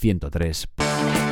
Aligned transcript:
103. 0.00 1.27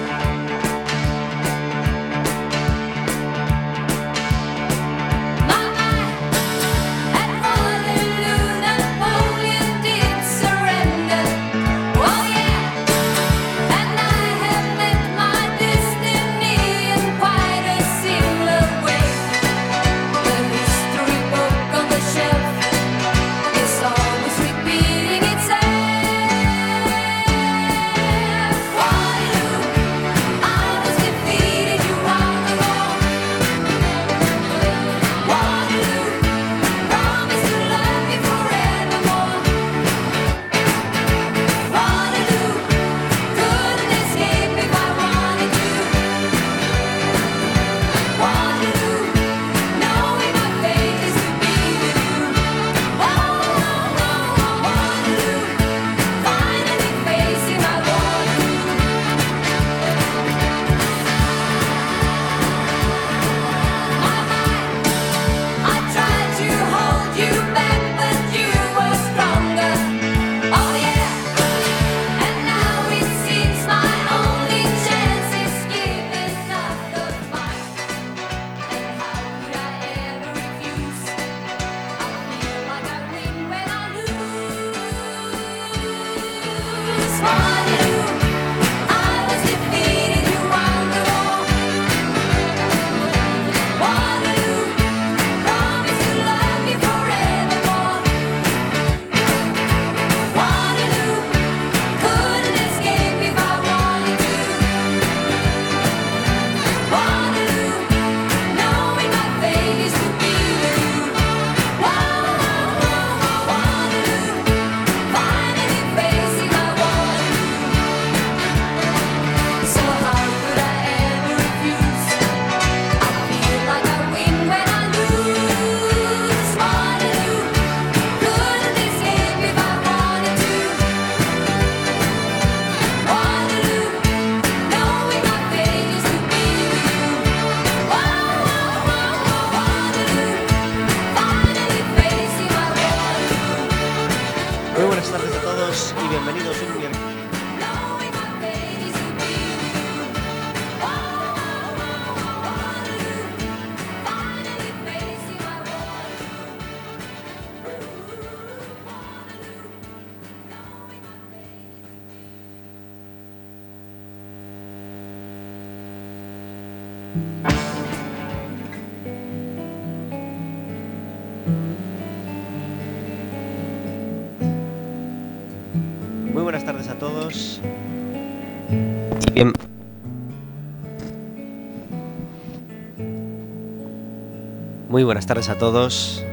Buenas 185.07 185.27
tardes 185.27 185.49
a 185.49 185.57
todos 185.57 186.25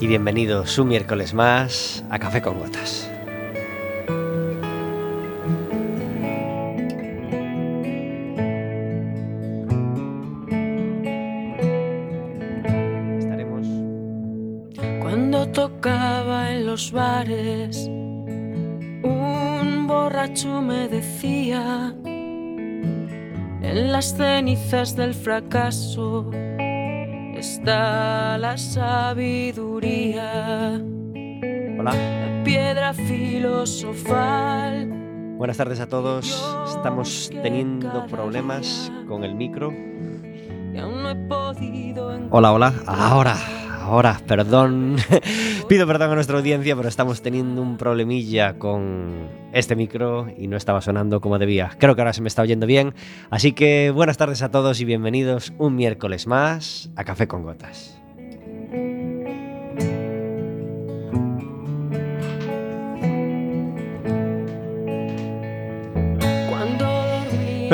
y 0.00 0.06
bienvenidos 0.06 0.78
un 0.78 0.88
miércoles 0.88 1.34
más 1.34 2.02
a 2.08 2.18
Café 2.18 2.40
con 2.40 2.58
Gotas. 2.58 3.06
Estaremos 13.18 13.66
Cuando 15.02 15.46
tocaba 15.50 16.52
en 16.52 16.64
los 16.64 16.90
bares, 16.92 17.86
un 19.02 19.86
borracho 19.86 20.62
me 20.62 20.88
decía, 20.88 21.94
en 23.62 23.92
las 23.92 24.16
cenizas 24.16 24.96
del 24.96 25.12
fracaso 25.12 26.30
está 27.40 28.38
la 28.38 28.56
sabiduría. 28.58 30.22
Hola. 31.78 31.92
La 31.94 32.42
piedra 32.44 32.92
filosofal. 32.92 34.86
Buenas 35.38 35.56
tardes 35.56 35.80
a 35.80 35.88
todos. 35.88 36.26
Estamos 36.68 37.30
teniendo 37.42 38.06
problemas 38.08 38.92
con 39.08 39.24
el 39.24 39.34
micro. 39.34 39.72
Hola, 42.30 42.52
hola. 42.52 42.74
Ahora, 42.86 43.36
ahora, 43.80 44.20
perdón. 44.26 44.96
Pido 45.70 45.86
perdón 45.86 46.10
a 46.10 46.14
nuestra 46.16 46.36
audiencia, 46.36 46.74
pero 46.74 46.88
estamos 46.88 47.22
teniendo 47.22 47.62
un 47.62 47.76
problemilla 47.76 48.58
con 48.58 49.28
este 49.52 49.76
micro 49.76 50.26
y 50.36 50.48
no 50.48 50.56
estaba 50.56 50.80
sonando 50.80 51.20
como 51.20 51.38
debía. 51.38 51.70
Creo 51.78 51.94
que 51.94 52.00
ahora 52.00 52.12
se 52.12 52.22
me 52.22 52.26
está 52.26 52.42
oyendo 52.42 52.66
bien. 52.66 52.92
Así 53.30 53.52
que 53.52 53.92
buenas 53.94 54.16
tardes 54.16 54.42
a 54.42 54.50
todos 54.50 54.80
y 54.80 54.84
bienvenidos 54.84 55.52
un 55.58 55.76
miércoles 55.76 56.26
más 56.26 56.90
a 56.96 57.04
Café 57.04 57.28
con 57.28 57.44
Gotas. 57.44 57.99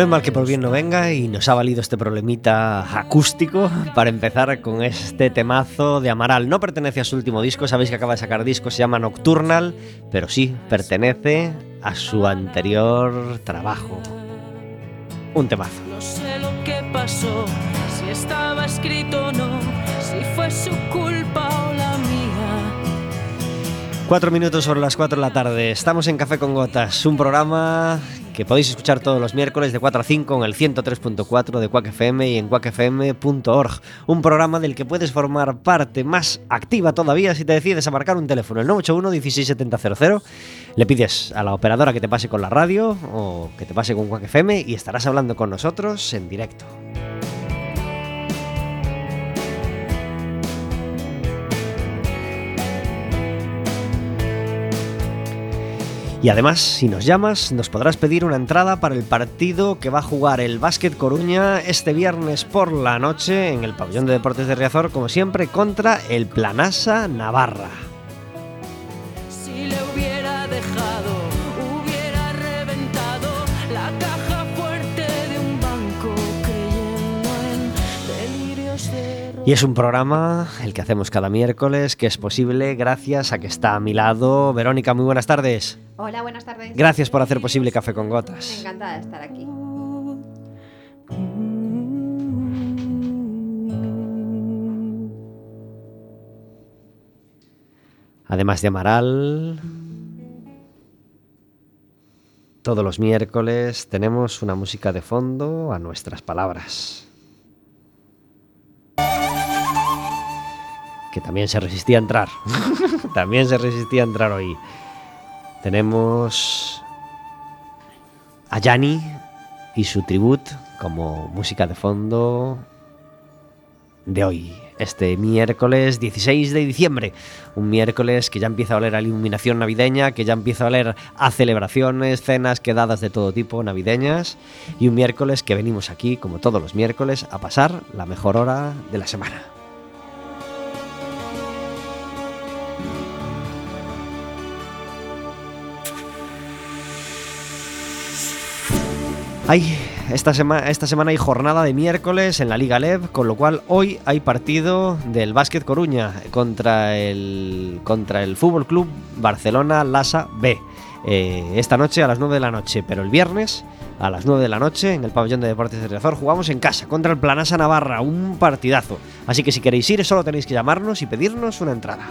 Es 0.02 0.08
mal 0.08 0.20
que 0.20 0.30
por 0.30 0.46
bien 0.46 0.60
no 0.60 0.70
venga 0.70 1.12
y 1.12 1.26
nos 1.26 1.48
ha 1.48 1.54
valido 1.54 1.80
este 1.80 1.96
problemita 1.96 2.98
acústico 2.98 3.70
para 3.94 4.10
empezar 4.10 4.60
con 4.60 4.82
este 4.82 5.30
temazo 5.30 6.02
de 6.02 6.10
Amaral. 6.10 6.50
No 6.50 6.60
pertenece 6.60 7.00
a 7.00 7.04
su 7.04 7.16
último 7.16 7.40
disco, 7.40 7.66
sabéis 7.66 7.88
que 7.88 7.96
acaba 7.96 8.12
de 8.12 8.18
sacar 8.18 8.44
disco, 8.44 8.70
se 8.70 8.78
llama 8.78 8.98
Nocturnal, 8.98 9.74
pero 10.10 10.28
sí 10.28 10.54
pertenece 10.68 11.52
a 11.82 11.94
su 11.94 12.26
anterior 12.26 13.38
trabajo. 13.42 13.98
Un 15.32 15.48
temazo. 15.48 15.80
No 15.88 16.00
sé 16.00 16.38
lo 16.40 16.50
que 16.64 16.82
pasó, 16.92 17.46
si 17.98 18.10
estaba 18.10 18.66
escrito 18.66 19.28
o 19.28 19.32
no, 19.32 19.58
si 20.00 20.22
fue 20.34 20.50
su 20.50 20.70
culpa 20.92 21.48
o 21.68 21.72
la 21.72 21.96
mía. 21.96 22.72
Cuatro 24.08 24.30
minutos 24.30 24.64
sobre 24.64 24.80
las 24.80 24.94
cuatro 24.94 25.16
de 25.16 25.26
la 25.26 25.32
tarde. 25.32 25.70
Estamos 25.70 26.06
en 26.06 26.18
Café 26.18 26.38
con 26.38 26.52
Gotas, 26.52 27.06
un 27.06 27.16
programa 27.16 27.98
que 28.36 28.44
podéis 28.44 28.68
escuchar 28.68 29.00
todos 29.00 29.18
los 29.18 29.34
miércoles 29.34 29.72
de 29.72 29.80
4 29.80 29.98
a 30.02 30.04
5 30.04 30.36
en 30.36 30.42
el 30.44 30.54
103.4 30.54 31.58
de 31.58 31.68
Quack 31.70 31.86
FM 31.86 32.28
y 32.28 32.36
en 32.36 32.48
quackfm.org. 32.48 33.80
Un 34.06 34.20
programa 34.20 34.60
del 34.60 34.74
que 34.74 34.84
puedes 34.84 35.10
formar 35.10 35.62
parte 35.62 36.04
más 36.04 36.42
activa 36.50 36.92
todavía 36.92 37.34
si 37.34 37.46
te 37.46 37.54
decides 37.54 37.86
a 37.86 37.90
marcar 37.90 38.18
un 38.18 38.26
teléfono, 38.26 38.60
el 38.60 38.66
981 38.66 39.10
16700. 39.10 40.22
Le 40.76 40.84
pides 40.84 41.32
a 41.34 41.42
la 41.42 41.54
operadora 41.54 41.94
que 41.94 42.00
te 42.02 42.10
pase 42.10 42.28
con 42.28 42.42
la 42.42 42.50
radio 42.50 42.98
o 43.14 43.48
que 43.56 43.64
te 43.64 43.72
pase 43.72 43.94
con 43.94 44.06
Quack 44.08 44.24
FM 44.24 44.64
y 44.66 44.74
estarás 44.74 45.06
hablando 45.06 45.34
con 45.34 45.48
nosotros 45.48 46.12
en 46.12 46.28
directo. 46.28 46.66
Y 56.22 56.28
además, 56.30 56.60
si 56.60 56.88
nos 56.88 57.04
llamas, 57.04 57.52
nos 57.52 57.68
podrás 57.68 57.96
pedir 57.96 58.24
una 58.24 58.36
entrada 58.36 58.80
para 58.80 58.94
el 58.94 59.02
partido 59.02 59.78
que 59.78 59.90
va 59.90 59.98
a 60.00 60.02
jugar 60.02 60.40
el 60.40 60.58
Básquet 60.58 60.96
Coruña 60.96 61.60
este 61.60 61.92
viernes 61.92 62.44
por 62.44 62.72
la 62.72 62.98
noche 62.98 63.52
en 63.52 63.64
el 63.64 63.74
pabellón 63.74 64.06
de 64.06 64.14
deportes 64.14 64.46
de 64.46 64.54
Riazor, 64.54 64.90
como 64.90 65.08
siempre, 65.08 65.46
contra 65.46 66.00
el 66.08 66.26
Planasa 66.26 67.06
Navarra. 67.06 67.95
Y 79.46 79.52
es 79.52 79.62
un 79.62 79.74
programa, 79.74 80.48
el 80.64 80.74
que 80.74 80.80
hacemos 80.80 81.08
cada 81.08 81.30
miércoles, 81.30 81.94
que 81.94 82.08
es 82.08 82.18
posible 82.18 82.74
gracias 82.74 83.32
a 83.32 83.38
que 83.38 83.46
está 83.46 83.76
a 83.76 83.80
mi 83.80 83.94
lado 83.94 84.52
Verónica. 84.52 84.92
Muy 84.92 85.04
buenas 85.04 85.28
tardes. 85.28 85.78
Hola, 85.94 86.22
buenas 86.22 86.44
tardes. 86.44 86.76
Gracias 86.76 87.10
por 87.10 87.22
hacer 87.22 87.40
posible 87.40 87.70
Café 87.70 87.94
con 87.94 88.08
Gotas. 88.10 88.58
Encantada 88.58 88.94
de 88.94 89.00
estar 89.02 89.22
aquí. 89.22 89.46
Además 98.26 98.62
de 98.62 98.66
Amaral, 98.66 99.60
todos 102.62 102.82
los 102.82 102.98
miércoles 102.98 103.88
tenemos 103.88 104.42
una 104.42 104.56
música 104.56 104.92
de 104.92 105.02
fondo 105.02 105.72
a 105.72 105.78
nuestras 105.78 106.20
palabras. 106.20 107.06
Que 111.16 111.22
también 111.22 111.48
se 111.48 111.58
resistía 111.58 111.96
a 111.96 112.00
entrar. 112.00 112.28
también 113.14 113.48
se 113.48 113.56
resistía 113.56 114.02
a 114.02 114.04
entrar 114.04 114.32
hoy. 114.32 114.54
Tenemos 115.62 116.82
a 118.50 118.58
Yanni 118.58 119.00
y 119.74 119.84
su 119.84 120.02
tribut 120.02 120.42
como 120.78 121.28
música 121.28 121.66
de 121.66 121.74
fondo 121.74 122.58
de 124.04 124.24
hoy, 124.24 124.52
este 124.78 125.16
miércoles 125.16 126.00
16 126.00 126.52
de 126.52 126.66
diciembre. 126.66 127.14
Un 127.54 127.70
miércoles 127.70 128.28
que 128.28 128.38
ya 128.38 128.46
empieza 128.46 128.74
a 128.74 128.76
oler 128.76 128.94
a 128.94 129.00
iluminación 129.00 129.58
navideña, 129.58 130.12
que 130.12 130.26
ya 130.26 130.34
empieza 130.34 130.64
a 130.64 130.66
oler 130.66 130.96
a 131.16 131.30
celebraciones, 131.30 132.20
cenas, 132.20 132.60
quedadas 132.60 133.00
de 133.00 133.08
todo 133.08 133.32
tipo 133.32 133.62
navideñas. 133.62 134.36
Y 134.78 134.88
un 134.88 134.94
miércoles 134.94 135.42
que 135.42 135.54
venimos 135.54 135.88
aquí, 135.88 136.18
como 136.18 136.40
todos 136.40 136.60
los 136.60 136.74
miércoles, 136.74 137.26
a 137.30 137.38
pasar 137.38 137.80
la 137.94 138.04
mejor 138.04 138.36
hora 138.36 138.74
de 138.92 138.98
la 138.98 139.06
semana. 139.06 139.55
Hay, 149.48 149.78
esta, 150.12 150.34
sema- 150.34 150.68
esta 150.68 150.88
semana 150.88 151.12
hay 151.12 151.16
jornada 151.16 151.62
de 151.62 151.72
miércoles 151.72 152.40
en 152.40 152.48
la 152.48 152.58
Liga 152.58 152.80
LEV, 152.80 153.10
con 153.12 153.28
lo 153.28 153.36
cual 153.36 153.62
hoy 153.68 154.00
hay 154.04 154.18
partido 154.20 154.98
del 155.06 155.32
Básquet 155.34 155.64
Coruña 155.64 156.12
contra 156.32 156.96
el, 156.96 157.80
contra 157.84 158.24
el 158.24 158.36
Fútbol 158.36 158.66
Club 158.66 158.88
Barcelona 159.18 159.84
Lasa 159.84 160.26
B. 160.40 160.58
Eh, 161.06 161.52
esta 161.54 161.76
noche 161.76 162.02
a 162.02 162.08
las 162.08 162.18
9 162.18 162.34
de 162.34 162.40
la 162.40 162.50
noche, 162.50 162.82
pero 162.82 163.02
el 163.02 163.08
viernes 163.10 163.64
a 164.00 164.10
las 164.10 164.26
9 164.26 164.42
de 164.42 164.48
la 164.48 164.58
noche 164.58 164.94
en 164.94 165.04
el 165.04 165.12
pabellón 165.12 165.40
de 165.40 165.46
deportes 165.46 165.80
de 165.80 165.86
Riazor 165.86 166.16
jugamos 166.16 166.48
en 166.48 166.58
casa 166.58 166.88
contra 166.88 167.12
el 167.12 167.18
Planasa 167.18 167.56
Navarra, 167.56 168.00
un 168.00 168.38
partidazo. 168.40 168.98
Así 169.28 169.44
que 169.44 169.52
si 169.52 169.60
queréis 169.60 169.88
ir 169.90 170.04
solo 170.04 170.24
tenéis 170.24 170.46
que 170.46 170.54
llamarnos 170.54 171.02
y 171.02 171.06
pedirnos 171.06 171.60
una 171.60 171.70
entrada. 171.70 172.02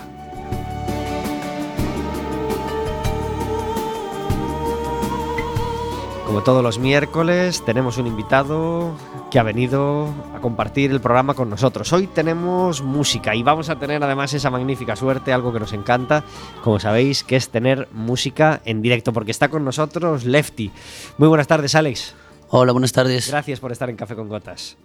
Como 6.35 6.43
todos 6.43 6.63
los 6.63 6.79
miércoles, 6.79 7.63
tenemos 7.63 7.97
un 7.97 8.07
invitado 8.07 8.93
que 9.31 9.39
ha 9.39 9.43
venido 9.43 10.13
a 10.35 10.41
compartir 10.41 10.91
el 10.91 10.99
programa 10.99 11.33
con 11.33 11.49
nosotros. 11.49 11.93
Hoy 11.93 12.07
tenemos 12.07 12.81
música 12.81 13.33
y 13.33 13.41
vamos 13.41 13.69
a 13.69 13.79
tener 13.79 14.03
además 14.03 14.33
esa 14.33 14.49
magnífica 14.49 14.97
suerte, 14.97 15.31
algo 15.31 15.53
que 15.53 15.61
nos 15.61 15.71
encanta, 15.71 16.25
como 16.61 16.77
sabéis, 16.77 17.23
que 17.23 17.37
es 17.37 17.47
tener 17.47 17.87
música 17.93 18.61
en 18.65 18.81
directo, 18.81 19.13
porque 19.13 19.31
está 19.31 19.47
con 19.47 19.63
nosotros 19.63 20.25
Lefty. 20.25 20.73
Muy 21.17 21.29
buenas 21.29 21.47
tardes, 21.47 21.73
Alex. 21.73 22.15
Hola, 22.49 22.73
buenas 22.73 22.91
tardes. 22.91 23.29
Gracias 23.29 23.61
por 23.61 23.71
estar 23.71 23.89
en 23.89 23.95
Café 23.95 24.17
con 24.17 24.27
Gotas. 24.27 24.75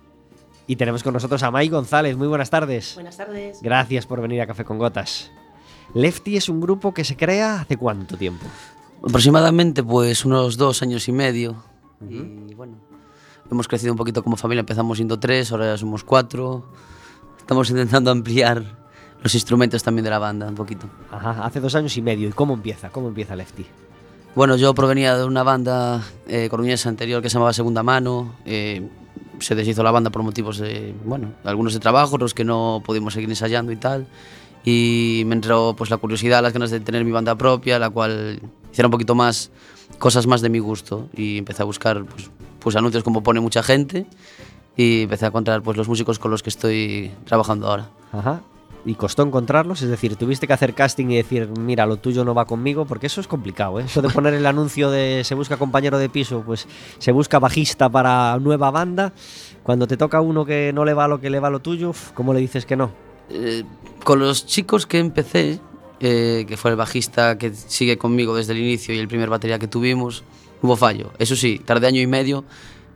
Y 0.69 0.77
tenemos 0.77 1.03
con 1.03 1.15
nosotros 1.15 1.43
a 1.43 1.51
Mai 1.51 1.69
González. 1.69 2.17
Muy 2.17 2.29
buenas 2.29 2.51
tardes. 2.51 2.95
Buenas 2.95 3.17
tardes. 3.17 3.59
Gracias 3.61 4.07
por 4.07 4.21
venir 4.21 4.41
a 4.41 4.47
Café 4.47 4.65
con 4.65 4.79
Gotas. 4.79 5.33
Lefty 5.95 6.37
es 6.37 6.49
un 6.49 6.61
grupo 6.61 6.95
que 6.95 7.03
se 7.03 7.17
crea 7.17 7.63
hace 7.63 7.77
cuánto 7.77 8.17
tiempo. 8.17 8.47
Aproximadamente 9.03 9.83
pues 9.83 10.25
unos 10.25 10.57
dos 10.57 10.83
años 10.83 11.09
y 11.09 11.13
medio. 11.13 11.57
Y 12.09 12.55
bueno, 12.55 12.75
hemos 13.51 13.69
crecido 13.69 13.93
un 13.93 13.99
poquito 13.99 14.23
como 14.23 14.37
familia. 14.37 14.61
Empezamos 14.61 14.99
siendo 14.99 15.19
tres, 15.19 15.53
ahora 15.53 15.67
ya 15.67 15.79
somos 15.79 16.05
cuatro. 16.05 16.65
Estamos 17.39 17.69
intentando 17.71 18.11
ampliar 18.11 18.79
los 19.23 19.35
instrumentos 19.35 19.83
también 19.83 20.05
de 20.05 20.11
la 20.11 20.19
banda 20.19 20.49
un 20.49 20.55
poquito. 20.55 20.87
Ajá, 21.11 21.45
hace 21.45 21.61
dos 21.61 21.75
años 21.75 21.97
y 21.97 22.03
medio. 22.03 22.29
¿Y 22.29 22.33
cómo 22.33 22.55
empieza? 22.55 22.91
¿Cómo 22.91 23.09
empieza 23.09 23.37
Lefty? 23.37 23.67
Bueno, 24.35 24.57
yo 24.57 24.73
provenía 24.75 25.17
de 25.17 25.25
una 25.25 25.43
banda 25.43 26.03
eh, 26.29 26.49
coruñesa 26.49 26.89
anterior 26.89 27.21
que 27.21 27.29
se 27.29 27.35
llamaba 27.35 27.53
Segunda 27.53 27.83
Mano. 27.83 28.37
eh, 28.45 28.89
se 29.41 29.55
deshizo 29.55 29.83
la 29.83 29.91
banda 29.91 30.11
por 30.11 30.23
motivos 30.23 30.59
de, 30.59 30.95
bueno, 31.05 31.33
algunos 31.45 31.73
de 31.73 31.81
trabajo, 31.81 32.19
los 32.19 32.35
que 32.35 32.45
no 32.45 32.83
pudimos 32.85 33.15
seguir 33.15 33.29
ensayando 33.29 33.73
y 33.73 33.77
tal. 33.77 34.07
Y 34.65 35.23
me 35.27 35.35
entró 35.35 35.75
pues 35.77 35.91
la 35.91 35.97
curiosidad, 35.97 36.43
las 36.43 36.53
ganas 36.53 36.71
de 36.71 36.81
tener 36.81 37.05
mi 37.05 37.11
banda 37.11 37.35
propia, 37.37 37.79
la 37.79 37.89
cual 37.89 38.41
hiciera 38.71 38.87
un 38.87 38.93
poquito 38.93 39.15
más 39.15 39.51
cosas 39.99 40.27
más 40.27 40.41
de 40.41 40.49
mi 40.49 40.59
gusto. 40.59 41.09
Y 41.15 41.39
empecé 41.39 41.63
a 41.63 41.65
buscar 41.65 42.05
pues, 42.05 42.31
pues 42.59 42.77
anuncios 42.77 43.05
como 43.05 43.23
pone 43.23 43.41
mucha 43.41 43.63
gente 43.63 44.07
y 44.77 45.03
empecé 45.03 45.27
a 45.27 45.29
encontrar 45.29 45.63
pues 45.63 45.77
los 45.77 45.89
músicos 45.89 46.19
con 46.19 46.31
los 46.31 46.43
que 46.43 46.51
estoy 46.51 47.11
trabajando 47.25 47.69
ahora. 47.69 47.91
Ajá. 48.13 48.41
¿Y 48.87 48.95
costó 48.95 49.23
encontrarlos? 49.23 49.83
Es 49.83 49.91
decir, 49.91 50.17
tuviste 50.17 50.47
que 50.47 50.55
hacer 50.55 50.73
casting 50.73 51.11
y 51.11 51.17
decir, 51.17 51.51
mira, 51.59 51.85
lo 51.85 51.99
tuyo 51.99 52.25
no 52.25 52.35
va 52.35 52.47
conmigo, 52.47 52.87
porque 52.87 53.09
eso 53.09 53.21
es 53.21 53.29
complicado, 53.29 53.79
¿eh? 53.79 53.85
Eso 53.85 54.01
de 54.01 54.09
poner 54.09 54.33
el 54.33 54.47
anuncio 54.47 54.91
de 54.91 55.23
se 55.23 55.35
busca 55.35 55.59
compañero 55.59 55.99
de 55.99 56.09
piso, 56.09 56.43
pues 56.47 56.67
se 56.99 57.13
busca 57.13 57.39
bajista 57.39 57.91
para 57.91 58.39
nueva 58.41 58.71
banda. 58.71 59.13
Cuando 59.63 59.87
te 59.87 59.99
toca 59.99 60.23
uno 60.23 60.47
que 60.47 60.73
no 60.73 60.87
le 60.87 60.95
va 60.95 61.09
lo 61.09 61.21
que 61.21 61.29
le 61.29 61.41
va 61.41 61.51
lo 61.51 61.61
tuyo, 61.61 61.93
¿cómo 62.15 62.33
le 62.33 62.41
dices 62.41 62.65
que 62.65 62.77
no? 62.77 62.91
Eh, 63.29 63.65
con 64.03 64.19
los 64.19 64.47
chicos 64.47 64.87
que 64.87 64.99
empecé, 64.99 65.61
eh, 66.01 66.45
que 66.49 66.57
fue 66.57 66.71
el 66.71 66.77
bajista 66.77 67.39
que 67.39 67.53
sigue 67.55 67.99
conmigo 67.99 68.35
desde 68.35 68.53
el 68.53 68.59
inicio 68.59 68.95
y 68.95 68.99
el 68.99 69.09
primer 69.09 69.29
batería 69.29 69.59
que 69.59 69.69
tuvimos, 69.69 70.25
hubo 70.63 70.77
fallo. 70.77 71.13
Eso 71.19 71.37
sí, 71.37 71.61
tardé 71.65 71.87
año 71.87 72.01
y 72.01 72.07
medio 72.07 72.45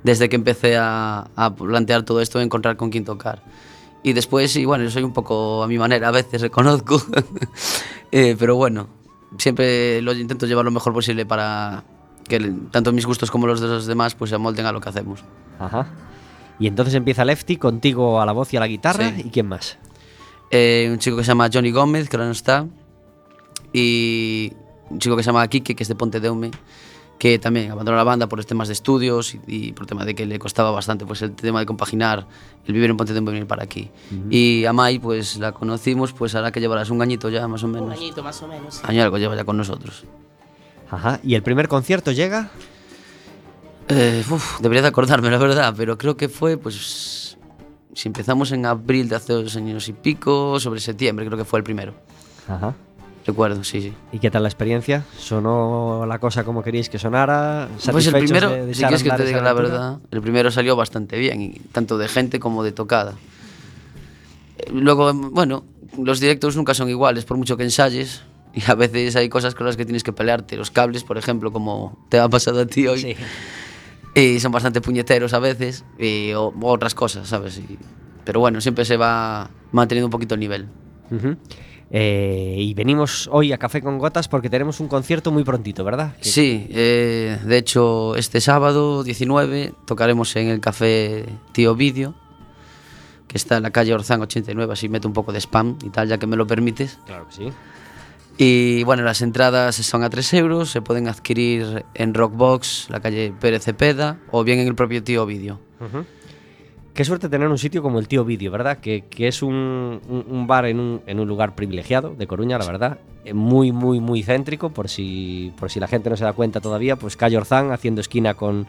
desde 0.03 0.29
que 0.29 0.37
empecé 0.37 0.77
a, 0.77 1.29
a 1.37 1.55
plantear 1.55 2.03
todo 2.03 2.21
esto, 2.21 2.39
a 2.39 2.43
encontrar 2.43 2.77
con 2.77 2.91
quién 2.91 3.05
tocar. 3.05 3.43
Y 4.03 4.13
después, 4.13 4.53
sí, 4.53 4.67
bueno, 4.67 4.85
yo 4.85 4.91
soy 4.91 5.03
un 5.03 5.15
poco 5.15 5.63
a 5.63 5.67
mi 5.67 5.79
manera, 5.79 6.09
a 6.09 6.11
veces 6.11 6.43
reconozco, 6.43 7.03
Eh, 8.17 8.37
pero 8.39 8.55
bueno, 8.55 8.87
siempre 9.39 10.01
lo 10.01 10.13
intento 10.13 10.47
llevar 10.47 10.65
lo 10.65 10.71
mejor 10.71 10.93
posible 10.93 11.27
para 11.27 11.83
que 12.29 12.39
tanto 12.71 12.93
mis 12.93 13.05
gustos 13.07 13.29
como 13.29 13.49
los 13.49 13.61
de 13.61 13.67
los 13.67 13.87
demás 13.87 14.15
pues 14.15 14.29
se 14.29 14.37
amolden 14.37 14.67
a 14.67 14.73
lo 14.73 14.81
que 14.81 14.89
hacemos. 14.89 15.25
Ajá. 15.59 15.89
Y 16.61 16.69
entonces 16.69 16.95
empieza 16.95 17.25
Lefty 17.25 17.57
contigo 17.57 18.21
a 18.21 18.27
la 18.27 18.31
voz 18.31 18.55
y 18.55 18.57
a 18.57 18.61
la 18.61 18.69
guitarra. 18.69 19.11
Sí. 19.11 19.23
¿Y 19.27 19.31
quién 19.31 19.49
más? 19.49 19.79
Eh, 20.53 20.89
un 20.93 21.01
chico 21.01 21.17
que 21.17 21.25
se 21.25 21.29
llama 21.29 21.51
Johnny 21.53 21.73
Gómez, 21.73 22.09
que 22.09 22.17
ahora 22.17 22.27
no 22.27 22.33
está, 22.33 22.69
y 23.75 24.53
un 24.89 24.99
chico 24.99 25.17
que 25.17 25.23
se 25.23 25.27
llama 25.27 25.47
Kike, 25.49 25.75
que 25.75 25.83
es 25.83 25.89
de 25.89 25.95
Ponte 25.95 26.21
de 26.21 26.31
Ume, 26.31 26.51
que 27.19 27.39
también 27.39 27.71
abandonó 27.71 27.97
la 27.97 28.05
banda 28.05 28.29
por 28.29 28.39
los 28.39 28.47
temas 28.47 28.69
de 28.69 28.75
estudios 28.75 29.35
y, 29.35 29.41
y 29.47 29.73
por 29.73 29.87
tema 29.87 30.05
de 30.05 30.15
que 30.15 30.27
le 30.27 30.39
costaba 30.39 30.71
bastante 30.71 31.05
pues 31.07 31.23
el 31.23 31.33
tema 31.33 31.61
de 31.61 31.67
compaginar 31.67 32.27
el 32.67 32.75
vivir 32.75 32.91
en 32.91 32.97
Ponte 32.97 33.13
de 33.13 33.21
Ume 33.21 33.31
y 33.31 33.35
venir 33.35 33.47
para 33.49 33.63
aquí. 33.65 33.91
Y 34.31 34.65
a 34.65 34.73
Mai, 34.73 34.99
pues 34.99 35.37
la 35.39 35.53
conocimos, 35.53 36.13
pues 36.13 36.35
ahora 36.35 36.51
que 36.53 36.61
llevarás 36.61 36.91
un 36.91 37.03
añito 37.03 37.29
ya, 37.29 37.47
más 37.49 37.63
o 37.63 37.67
Un 37.67 37.73
menos. 37.73 37.91
añito 37.93 38.23
más 38.23 38.43
o 38.43 38.49
menos. 38.49 38.83
Año 38.85 38.99
y 38.99 39.01
algo 39.01 39.19
lleva 39.19 39.37
ya 39.37 39.45
con 39.45 39.57
nosotros. 39.57 40.05
Ajá. 40.91 41.19
¿Y 41.25 41.35
el 41.35 41.43
primer 41.43 41.67
concierto 41.69 42.13
llega? 42.13 42.51
Eh, 43.89 44.25
uf, 44.31 44.61
debería 44.61 44.83
de 44.83 44.89
acordarme, 44.89 45.31
la 45.31 45.39
verdad, 45.39 45.75
pero 45.77 45.99
creo 45.99 46.17
que 46.17 46.29
fue, 46.29 46.57
pues, 46.57 47.37
si 47.93 48.09
empezamos 48.09 48.51
en 48.53 48.65
abril 48.67 49.09
de 49.09 49.17
hace 49.17 49.33
dos 49.33 49.55
años 49.57 49.89
y 49.89 49.93
pico, 49.93 50.59
sobre 50.59 50.81
septiembre 50.81 51.27
creo 51.27 51.37
que 51.39 51.45
fue 51.45 51.59
el 51.59 51.65
primero. 51.65 51.95
Ajá. 52.49 52.75
Recuerdo, 53.27 53.65
sí, 53.65 53.81
sí. 53.81 53.93
¿Y 54.13 54.19
qué 54.19 54.31
tal 54.31 54.43
la 54.43 54.49
experiencia? 54.49 55.05
¿Sonó 55.19 56.05
la 56.07 56.19
cosa 56.19 56.45
como 56.45 56.63
queríais 56.63 56.89
que 56.89 56.99
sonara? 56.99 57.69
Pues 57.73 57.87
el 57.89 57.93
¿Satisfechos 57.95 58.21
primero, 58.31 58.51
de- 58.51 58.67
de 58.67 58.75
si 58.75 58.81
quieres 58.83 59.03
que 59.03 59.11
te 59.11 59.25
diga 59.25 59.41
la 59.43 59.51
aventura? 59.51 59.79
verdad, 59.79 59.99
el 60.11 60.21
primero 60.21 60.51
salió 60.51 60.77
bastante 60.77 61.19
bien, 61.19 61.55
tanto 61.73 61.99
de 61.99 62.09
gente 62.09 62.39
como 62.41 62.63
de 62.63 62.73
tocada. 62.73 63.15
Luego, 64.73 65.13
bueno, 65.13 65.65
los 66.03 66.21
directos 66.21 66.57
nunca 66.57 66.75
son 66.75 66.89
iguales, 66.89 67.25
por 67.25 67.37
mucho 67.37 67.57
que 67.57 67.65
ensayes. 67.65 68.23
Y 68.55 68.63
a 68.71 68.75
veces 68.77 69.17
hay 69.17 69.29
cosas 69.29 69.55
con 69.57 69.67
las 69.67 69.77
que 69.77 69.85
tienes 69.85 70.05
que 70.05 70.13
pelearte. 70.13 70.57
Los 70.57 70.71
cables, 70.71 71.03
por 71.03 71.19
ejemplo, 71.19 71.51
como 71.53 71.99
te 72.09 72.21
ha 72.21 72.29
pasado 72.29 72.61
a 72.61 72.67
ti 72.67 72.87
hoy. 72.87 73.01
Sí. 73.01 73.17
Y 74.15 74.39
son 74.39 74.53
bastante 74.53 74.81
puñeteros 74.81 75.35
a 75.35 75.41
veces. 75.41 75.85
Y, 75.99 76.33
o, 76.35 76.55
otras 76.63 76.95
cosas, 76.95 77.27
¿sabes? 77.29 77.59
Y- 77.59 77.79
pero 78.25 78.39
bueno, 78.41 78.61
siempre 78.61 78.85
se 78.85 78.97
va 78.97 79.51
manteniendo 79.73 80.07
un 80.07 80.13
poquito 80.13 80.35
el 80.35 80.41
nivel. 80.41 80.69
Ujú. 81.11 81.37
Eh, 81.97 82.57
y 82.59 82.75
venimos 82.75 83.29
hoy 83.31 83.53
a 83.53 83.59
Café 83.59 83.81
con 83.81 83.99
Gotas 83.99 84.27
porque 84.27 84.51
tenemos 84.51 84.81
un 84.81 84.89
concierto 84.89 85.31
muy 85.31 85.45
prontito, 85.45 85.85
¿verdad? 85.85 86.17
Sí, 86.21 86.67
eh, 86.71 87.39
de 87.45 87.57
hecho, 87.57 88.17
este 88.17 88.41
sábado 88.41 89.05
19 89.05 89.75
tocaremos 89.87 90.35
en 90.35 90.49
el 90.49 90.59
café 90.59 91.25
Tío 91.53 91.77
Vídeo, 91.77 92.17
que 93.29 93.37
está 93.37 93.59
en 93.59 93.63
la 93.63 93.71
calle 93.71 93.95
Orzán 93.95 94.21
89, 94.21 94.73
así 94.73 94.89
meto 94.89 95.07
un 95.07 95.15
poco 95.15 95.33
de 95.33 95.39
spam 95.39 95.79
y 95.85 95.91
tal, 95.91 96.09
ya 96.09 96.19
que 96.19 96.27
me 96.27 96.35
lo 96.35 96.49
permites. 96.49 96.99
Claro 97.07 97.29
que 97.29 97.33
sí. 97.33 97.53
Y 98.39 98.83
bueno, 98.83 99.05
las 99.05 99.23
entradas 99.23 99.77
son 99.77 100.03
a 100.03 100.11
3 100.11 100.35
euros, 100.35 100.73
se 100.73 100.83
pueden 100.83 101.07
adquirir 101.07 101.85
en 101.95 102.13
Rockbox, 102.13 102.89
la 102.91 102.99
calle 102.99 103.33
Pérez 103.39 103.63
Cepeda, 103.63 104.19
o 104.33 104.43
bien 104.43 104.59
en 104.59 104.67
el 104.67 104.75
propio 104.75 105.05
Tío 105.05 105.27
Vídeo. 105.27 105.61
Ujú. 105.79 106.05
Qué 106.95 107.05
suerte 107.05 107.29
tener 107.29 107.49
un 107.49 107.59
sitio 107.59 107.83
como 107.83 107.99
el 107.99 108.07
Tío 108.07 108.25
Vídeo, 108.25 108.53
¿verdad? 108.53 108.79
Que, 108.79 109.05
que 109.11 109.27
es 109.27 109.43
un, 109.43 110.01
un- 110.09 110.25
un 110.29 110.47
bar 110.47 110.67
en 110.67 110.79
un, 110.79 111.01
en 111.07 111.19
un 111.19 111.27
lugar 111.27 111.57
privilegiado 111.57 112.15
de 112.17 112.27
Coruña, 112.29 112.57
la 112.57 112.67
verdad. 112.67 112.99
Eh, 113.25 113.35
Muy, 113.35 113.73
muy, 113.73 113.99
muy 114.01 114.23
céntrico, 114.23 114.71
por 114.71 114.89
si, 114.89 115.53
por 115.59 115.71
si 115.73 115.81
la 115.81 115.89
gente 115.89 116.09
no 116.09 116.17
se 116.17 116.23
da 116.25 116.33
cuenta 116.33 116.61
todavía, 116.61 116.95
pues 116.97 117.17
calle 117.17 117.37
Orzán 117.37 117.73
haciendo 117.73 118.01
esquina 118.01 118.35
con, 118.35 118.67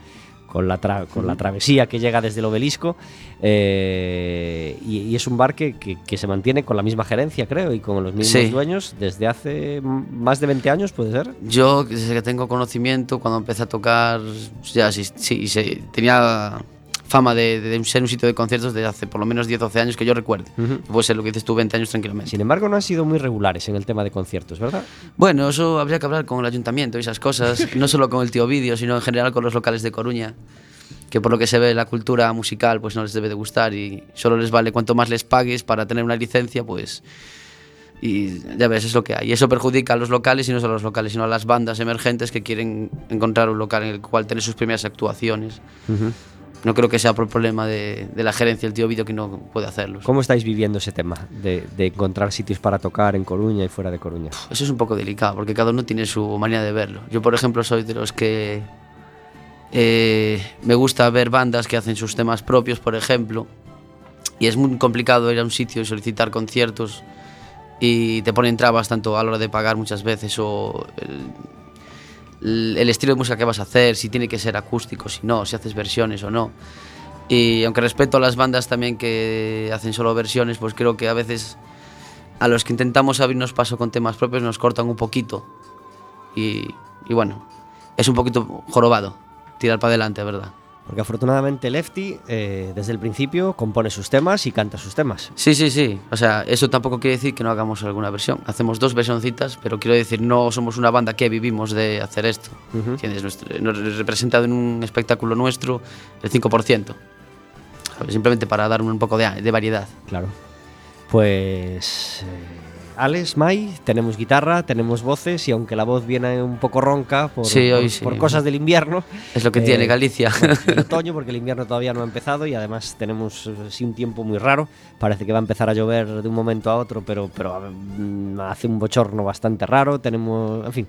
con, 0.47 0.67
la, 0.67 0.81
tra- 0.81 1.05
con 1.07 1.27
la 1.27 1.35
travesía 1.35 1.85
que 1.85 1.99
llega 1.99 2.19
desde 2.19 2.39
el 2.39 2.45
obelisco. 2.45 2.95
eh, 3.43 4.75
y, 4.87 5.01
y 5.01 5.15
es 5.15 5.27
un 5.27 5.37
bar 5.37 5.53
que, 5.53 5.73
que- 5.77 5.97
que 6.07 6.17
se 6.17 6.25
mantiene 6.25 6.63
con 6.63 6.77
la 6.77 6.81
misma 6.83 7.03
gerencia, 7.03 7.45
creo, 7.45 7.73
y 7.73 7.79
con 7.79 8.03
los 8.03 8.15
mismos 8.15 8.41
Sí. 8.43 8.49
dueños 8.49 8.95
desde 8.99 9.27
hace 9.27 9.81
más 9.81 10.39
de 10.39 10.47
20 10.47 10.69
años, 10.71 10.93
¿puede 10.93 11.11
ser? 11.11 11.29
Yo, 11.43 11.83
desde 11.83 12.13
que 12.15 12.23
tengo 12.23 12.47
conocimiento, 12.47 13.19
cuando 13.19 13.37
empecé 13.37 13.61
a 13.61 13.65
tocar, 13.67 14.19
ya 14.73 14.91
sí, 14.91 15.03
sí, 15.15 15.47
sí, 15.47 15.83
tenía 15.91 16.57
fama 17.07 17.35
de, 17.35 17.61
de 17.61 17.83
ser 17.83 18.01
un 18.01 18.07
sitio 18.07 18.27
de 18.27 18.33
conciertos 18.33 18.73
desde 18.73 18.87
hace 18.87 19.07
por 19.07 19.19
lo 19.19 19.25
menos 19.25 19.47
10 19.47 19.59
12 19.59 19.79
años 19.79 19.97
que 19.97 20.05
yo 20.05 20.13
recuerde. 20.13 20.51
Ujú. 20.57 20.79
Puede 20.81 21.03
ser 21.03 21.15
lo 21.15 21.23
que 21.23 21.29
dices 21.29 21.45
tú, 21.45 21.55
20 21.55 21.77
años 21.77 21.89
tranquilamente. 21.89 22.31
Sin 22.31 22.41
embargo, 22.41 22.67
no 22.69 22.75
han 22.75 22.81
sido 22.81 23.05
muy 23.05 23.17
regulares 23.17 23.67
en 23.69 23.75
el 23.75 23.85
tema 23.85 24.03
de 24.03 24.11
conciertos, 24.11 24.59
¿verdad? 24.59 24.83
Bueno, 25.17 25.49
eso 25.49 25.79
habría 25.79 25.99
que 25.99 26.05
hablar 26.05 26.25
con 26.25 26.39
el 26.39 26.45
ayuntamiento 26.45 26.97
y 26.97 27.01
esas 27.01 27.19
cosas, 27.19 27.67
no 27.75 27.87
solo 27.87 28.09
con 28.09 28.23
el 28.23 28.31
tío 28.31 28.47
vídeo, 28.47 28.77
sino 28.77 28.95
en 28.95 29.01
general 29.01 29.31
con 29.31 29.43
los 29.43 29.53
locales 29.53 29.81
de 29.81 29.91
Coruña, 29.91 30.33
que 31.09 31.21
por 31.21 31.31
lo 31.31 31.37
que 31.37 31.47
se 31.47 31.59
ve 31.59 31.73
la 31.73 31.85
cultura 31.85 32.31
musical 32.33 32.81
pues 32.81 32.95
no 32.95 33.03
les 33.03 33.13
debe 33.13 33.29
de 33.29 33.35
gustar 33.35 33.73
y 33.73 34.03
solo 34.13 34.37
les 34.37 34.51
vale 34.51 34.71
cuanto 34.71 34.95
más 34.95 35.09
les 35.09 35.23
pagues 35.23 35.63
para 35.63 35.85
tener 35.85 36.03
una 36.03 36.15
licencia, 36.15 36.63
pues 36.63 37.03
y 38.01 38.39
ya 38.57 38.67
ves, 38.67 38.85
es 38.85 38.93
lo 38.93 39.03
que 39.03 39.15
hay. 39.15 39.29
Y 39.29 39.31
eso 39.31 39.47
perjudica 39.49 39.93
a 39.93 39.95
los 39.95 40.09
locales 40.09 40.47
y 40.49 40.53
no 40.53 40.59
solo 40.59 40.73
a 40.73 40.75
los 40.75 40.83
locales, 40.83 41.13
sino 41.13 41.23
a 41.23 41.27
las 41.27 41.45
bandas 41.45 41.79
emergentes 41.79 42.31
que 42.31 42.43
quieren 42.43 42.91
encontrar 43.09 43.49
un 43.49 43.57
local 43.57 43.83
en 43.83 43.89
el 43.89 44.01
cual 44.01 44.27
tener 44.27 44.43
sus 44.43 44.55
primeras 44.55 44.85
actuaciones. 44.85 45.61
No 46.65 46.73
creo 46.73 46.89
que 46.89 46.97
sea 46.97 47.13
por 47.13 47.29
problema 47.29 47.67
de, 47.67 48.07
de 48.15 48.23
la 48.23 48.33
gerencia 48.33 48.67
del 48.67 48.73
tío 48.73 48.87
vídeo 48.87 49.05
que 49.05 49.13
no 49.13 49.37
puede 49.53 49.67
hacerlos. 49.67 50.03
¿Cómo 50.03 50.21
estáis 50.21 50.43
viviendo 50.43 50.79
ese 50.79 50.91
tema 50.91 51.15
de, 51.29 51.63
de 51.77 51.85
encontrar 51.85 52.31
sitios 52.31 52.57
para 52.57 52.79
tocar 52.79 53.15
en 53.15 53.23
Coruña 53.23 53.63
y 53.63 53.67
fuera 53.67 53.91
de 53.91 53.99
Coruña? 53.99 54.31
Eso 54.49 54.63
es 54.63 54.69
un 54.71 54.75
poco 54.75 54.95
delicado, 54.95 55.35
porque 55.35 55.53
cada 55.53 55.69
uno 55.69 55.85
tiene 55.85 56.07
su 56.07 56.39
manera 56.39 56.63
de 56.63 56.71
verlo. 56.71 57.01
Yo, 57.11 57.21
por 57.21 57.35
ejemplo, 57.35 57.63
soy 57.63 57.83
de 57.83 57.93
los 57.93 58.11
que 58.11 58.63
eh, 59.71 60.41
me 60.63 60.73
gusta 60.73 61.07
ver 61.11 61.29
bandas 61.29 61.67
que 61.67 61.77
hacen 61.77 61.95
sus 61.95 62.15
temas 62.15 62.41
propios, 62.41 62.79
por 62.79 62.95
ejemplo, 62.95 63.45
y 64.39 64.47
es 64.47 64.57
muy 64.57 64.75
complicado 64.79 65.31
ir 65.31 65.39
a 65.39 65.43
un 65.43 65.51
sitio 65.51 65.83
y 65.83 65.85
solicitar 65.85 66.31
conciertos 66.31 67.03
y 67.79 68.23
te 68.23 68.33
ponen 68.33 68.57
trabas 68.57 68.87
tanto 68.87 69.19
a 69.19 69.23
la 69.23 69.29
hora 69.29 69.37
de 69.37 69.49
pagar 69.49 69.75
muchas 69.75 70.01
veces 70.01 70.39
o 70.39 70.87
el, 70.97 71.25
el 72.41 72.89
estilo 72.89 73.13
de 73.13 73.17
música 73.17 73.37
que 73.37 73.45
vas 73.45 73.59
a 73.59 73.63
hacer, 73.63 73.95
si 73.95 74.09
tiene 74.09 74.27
que 74.27 74.39
ser 74.39 74.57
acústico, 74.57 75.09
si 75.09 75.21
no, 75.23 75.45
si 75.45 75.55
haces 75.55 75.73
versiones 75.73 76.23
o 76.23 76.31
no. 76.31 76.51
Y 77.27 77.63
aunque 77.63 77.81
respeto 77.81 78.17
a 78.17 78.19
las 78.19 78.35
bandas 78.35 78.67
también 78.67 78.97
que 78.97 79.71
hacen 79.73 79.93
solo 79.93 80.13
versiones, 80.13 80.57
pues 80.57 80.73
creo 80.73 80.95
que 80.97 81.09
a 81.09 81.13
veces 81.13 81.57
a 82.39 82.47
los 82.47 82.63
que 82.63 82.73
intentamos 82.73 83.19
abrirnos 83.19 83.53
paso 83.53 83.77
con 83.77 83.91
temas 83.91 84.17
propios 84.17 84.43
nos 84.43 84.59
cortan 84.59 84.87
un 84.87 84.95
poquito. 84.95 85.45
Y, 86.35 86.67
y 87.07 87.13
bueno, 87.13 87.47
es 87.97 88.07
un 88.07 88.15
poquito 88.15 88.63
jorobado 88.69 89.17
tirar 89.57 89.79
para 89.79 89.89
adelante, 89.89 90.23
¿verdad? 90.23 90.51
Porque 90.85 91.01
afortunadamente 91.01 91.71
Lefty 91.71 92.19
eh, 92.27 92.71
desde 92.75 92.91
el 92.91 92.99
principio 92.99 93.53
compone 93.53 93.89
sus 93.89 94.09
temas 94.11 94.45
y 94.45 94.51
canta 94.51 94.77
sus 94.77 94.93
temas. 94.93 95.31
Sí, 95.33 95.55
sí, 95.55 95.71
sí. 95.71 95.99
O 96.11 96.15
sea, 96.17 96.43
eso 96.47 96.69
tampoco 96.69 96.99
quiere 96.99 97.17
decir 97.17 97.33
que 97.33 97.43
no 97.43 97.49
hagamos 97.49 97.83
alguna 97.83 98.11
versión. 98.11 98.39
Hacemos 98.45 98.77
dos 98.77 98.93
versioncitas, 98.93 99.57
pero 99.63 99.79
quiero 99.79 99.95
decir, 99.95 100.21
no 100.21 100.51
somos 100.51 100.77
una 100.77 100.91
banda 100.91 101.13
que 101.15 101.27
vivimos 101.27 101.71
de 101.71 102.01
hacer 102.01 102.27
esto. 102.27 102.51
Ujú. 102.73 102.91
¿Entiendes? 102.91 103.23
Nuestro- 103.23 103.59
nos 103.61 103.97
representa 103.97 104.37
en 104.43 104.51
un 104.51 104.83
espectáculo 104.83 105.33
nuestro 105.35 105.81
el 106.21 106.29
5%. 106.29 106.93
¿Sabes? 107.97 108.13
Simplemente 108.13 108.45
para 108.45 108.67
dar 108.67 108.81
un 108.83 108.99
poco 108.99 109.17
de, 109.17 109.41
de 109.41 109.51
variedad. 109.51 109.87
Claro. 110.07 110.27
Pues 111.09 112.21
eh, 112.23 112.25
Alex, 112.97 113.37
Mai, 113.37 113.69
tenemos 113.83 114.17
guitarra, 114.17 114.63
tenemos 114.65 115.01
voces 115.03 115.47
y 115.47 115.51
aunque 115.51 115.75
la 115.75 115.83
voz 115.83 116.05
viene 116.07 116.41
un 116.41 116.57
poco 116.57 116.81
ronca 116.81 117.27
por, 117.27 117.45
Sí, 117.45 117.69
por- 117.69 117.79
hoy 117.79 117.89
sí. 117.89 118.03
por 118.03 118.17
cosas 118.17 118.43
del 118.43 118.55
invierno. 118.55 119.03
Es 119.33 119.43
lo 119.43 119.51
que 119.51 119.59
eh, 119.59 119.63
tiene 119.63 119.85
Galicia. 119.85 120.31
bueno, 120.39 120.55
el 120.67 120.79
otoño, 120.79 121.13
porque 121.13 121.31
el 121.31 121.37
invierno 121.37 121.65
todavía 121.65 121.93
no 121.93 122.01
ha 122.01 122.05
empezado 122.05 122.45
y 122.47 122.55
además 122.55 122.95
tenemos 122.97 123.47
eh, 123.47 123.53
sí, 123.69 123.83
un 123.83 123.93
tiempo 123.93 124.23
muy 124.23 124.37
raro. 124.37 124.67
Parece 124.99 125.25
que 125.25 125.31
va 125.31 125.39
a 125.39 125.41
empezar 125.41 125.69
a 125.69 125.73
llover 125.73 126.07
de 126.21 126.27
un 126.29 126.35
momento 126.35 126.69
a 126.71 126.77
otro, 126.77 127.01
pero, 127.05 127.29
pero 127.35 127.61
mm, 127.71 128.39
hace 128.39 128.67
un 128.67 128.79
bochorno 128.79 129.23
bastante 129.23 129.65
raro. 129.65 129.99
Tenemos, 129.99 130.65
en 130.65 130.73
fin, 130.73 130.87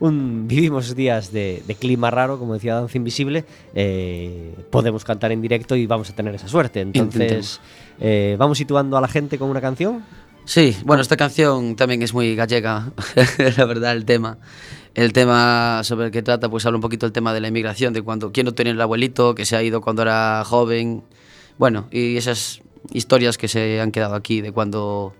un, 0.00 0.48
vivimos 0.48 0.94
días 0.96 1.30
de, 1.32 1.62
de 1.66 1.74
clima 1.76 2.10
raro, 2.10 2.38
como 2.38 2.54
decía 2.54 2.74
Danza 2.74 2.98
Invisible. 2.98 3.44
eh, 3.74 4.54
podemos 4.70 5.04
cantar 5.04 5.30
en 5.32 5.40
directo 5.40 5.76
y 5.76 5.86
vamos 5.86 6.10
a 6.10 6.14
tener 6.16 6.34
esa 6.34 6.48
suerte. 6.48 6.80
Entonces, 6.80 7.60
eh, 8.00 8.34
vamos 8.38 8.58
situando 8.58 8.96
a 8.96 9.00
la 9.00 9.08
gente 9.08 9.38
con 9.38 9.48
una 9.50 9.60
canción. 9.60 10.02
Sí, 10.44 10.76
bueno, 10.84 11.02
esta 11.02 11.16
canción 11.16 11.74
también 11.74 12.02
es 12.02 12.12
muy 12.12 12.36
gallega, 12.36 12.92
la 13.56 13.64
verdad, 13.64 13.92
el 13.92 14.04
tema. 14.04 14.38
El 14.94 15.12
tema 15.12 15.80
sobre 15.82 16.06
el 16.06 16.12
que 16.12 16.22
trata, 16.22 16.48
pues 16.48 16.64
habla 16.66 16.76
un 16.76 16.82
poquito 16.82 17.06
del 17.06 17.12
tema 17.12 17.32
de 17.32 17.40
la 17.40 17.48
inmigración, 17.48 17.92
de 17.92 18.02
cuando 18.02 18.30
quién 18.30 18.46
no 18.46 18.52
tiene 18.52 18.70
el 18.70 18.80
abuelito, 18.80 19.34
que 19.34 19.44
se 19.44 19.56
ha 19.56 19.62
ido 19.62 19.80
cuando 19.80 20.02
era 20.02 20.44
joven. 20.44 21.02
Bueno, 21.58 21.88
y 21.90 22.16
esas 22.16 22.60
historias 22.92 23.36
que 23.36 23.48
se 23.48 23.80
han 23.80 23.90
quedado 23.90 24.14
aquí, 24.14 24.40
de 24.40 24.52
cuando 24.52 25.14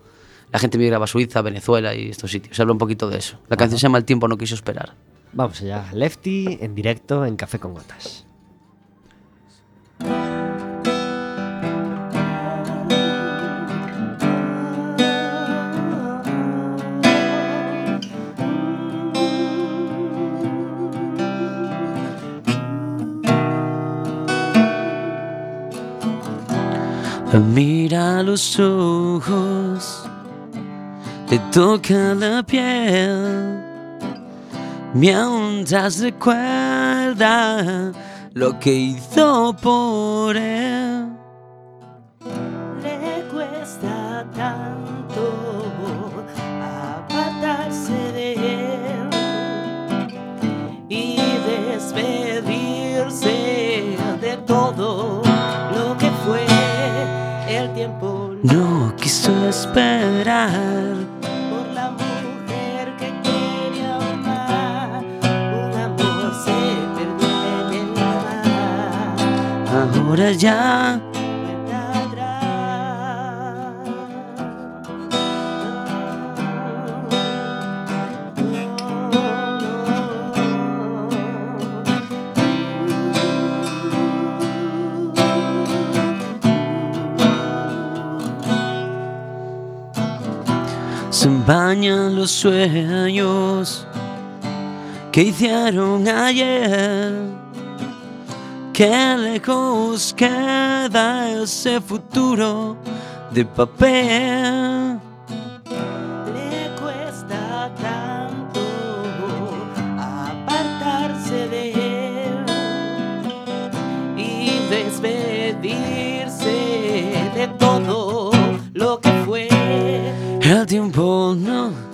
la 0.52 0.58
gente 0.60 0.78
migraba 0.78 1.04
a 1.04 1.08
Suiza, 1.08 1.42
Venezuela 1.42 1.94
y 1.94 2.10
estos 2.10 2.30
sitios. 2.30 2.54
Se 2.54 2.62
habla 2.62 2.72
un 2.72 2.78
poquito 2.78 3.10
de 3.10 3.18
eso. 3.18 3.38
La 3.48 3.56
canción 3.56 3.78
se 3.80 3.82
llama 3.84 3.98
El 3.98 4.04
tiempo 4.04 4.28
no 4.28 4.38
quiso 4.38 4.54
esperar. 4.54 4.94
Vamos 5.32 5.60
allá, 5.62 5.86
Lefty 5.92 6.58
en 6.60 6.76
directo 6.76 7.26
en 7.26 7.34
Café 7.34 7.58
con 7.58 7.74
Gotas. 7.74 8.24
Mira 27.40 28.22
los 28.22 28.60
ojos, 28.60 30.08
te 31.28 31.40
toca 31.52 32.14
la 32.14 32.44
piel, 32.44 33.60
mientras 34.94 35.98
recuerda 35.98 37.90
lo 38.34 38.56
que 38.60 38.72
hizo 38.72 39.52
por 39.60 40.36
él. 40.36 41.08
Le 42.80 43.24
cuesta 43.32 44.24
tanto 44.32 45.64
apartarse 46.62 48.12
de 48.12 48.34
él 48.34 49.10
y 50.88 51.16
despedirse 51.72 53.33
por 60.24 61.66
la 61.74 61.90
mujer 61.90 62.96
que 62.96 63.12
quería 63.22 63.96
amar. 63.96 65.04
Un 65.20 65.74
amor 65.78 66.34
se 66.42 66.58
perdió 66.94 67.28
en 67.60 67.74
el 67.74 67.88
mar. 67.92 69.16
ahora 69.98 70.32
ya 70.32 70.98
sueños 92.44 93.86
que 95.10 95.22
hicieron 95.22 96.06
ayer. 96.06 97.14
Qué 98.74 99.16
lejos 99.16 100.12
queda 100.12 101.30
ese 101.42 101.80
futuro 101.80 102.76
de 103.30 103.46
papel. 103.46 105.00
Le 106.34 106.70
cuesta 106.78 107.72
tanto 107.80 108.60
apartarse 109.96 111.48
de 111.48 111.72
él 112.26 112.44
y 114.18 114.58
despedirse 114.68 116.56
de 117.36 117.48
todo 117.58 118.32
lo 118.74 119.00
que 119.00 119.12
fue. 119.24 119.48
El 120.42 120.66
tiempo 120.66 121.34
no 121.34 121.93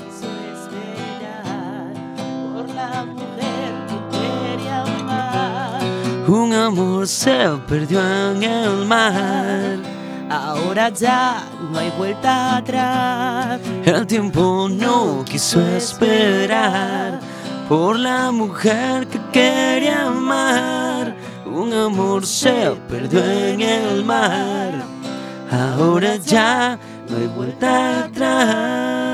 amor 6.61 7.09
se 7.09 7.49
perdió 7.67 8.01
en 8.01 8.43
el 8.43 8.87
mar. 8.87 9.79
Ahora 10.31 10.91
ya 10.91 11.45
no 11.73 11.79
hay 11.79 11.91
vuelta 11.99 12.59
atrás. 12.59 13.61
El 13.85 14.07
tiempo 14.07 14.69
no 14.71 15.25
quiso 15.25 15.61
esperar 15.61 17.21
por 17.69 17.99
la 17.99 18.31
mujer 18.31 19.09
que 19.09 19.19
quería 19.33 20.07
amar. 20.07 21.17
Un 21.47 21.73
amor 21.73 22.25
se 22.25 22.77
perdió 22.89 23.25
en 23.25 23.61
el 23.61 24.05
mar. 24.05 24.85
Ahora 25.51 26.17
ya 26.17 26.79
no 27.09 27.17
hay 27.17 27.27
vuelta 27.27 28.05
atrás. 28.05 29.10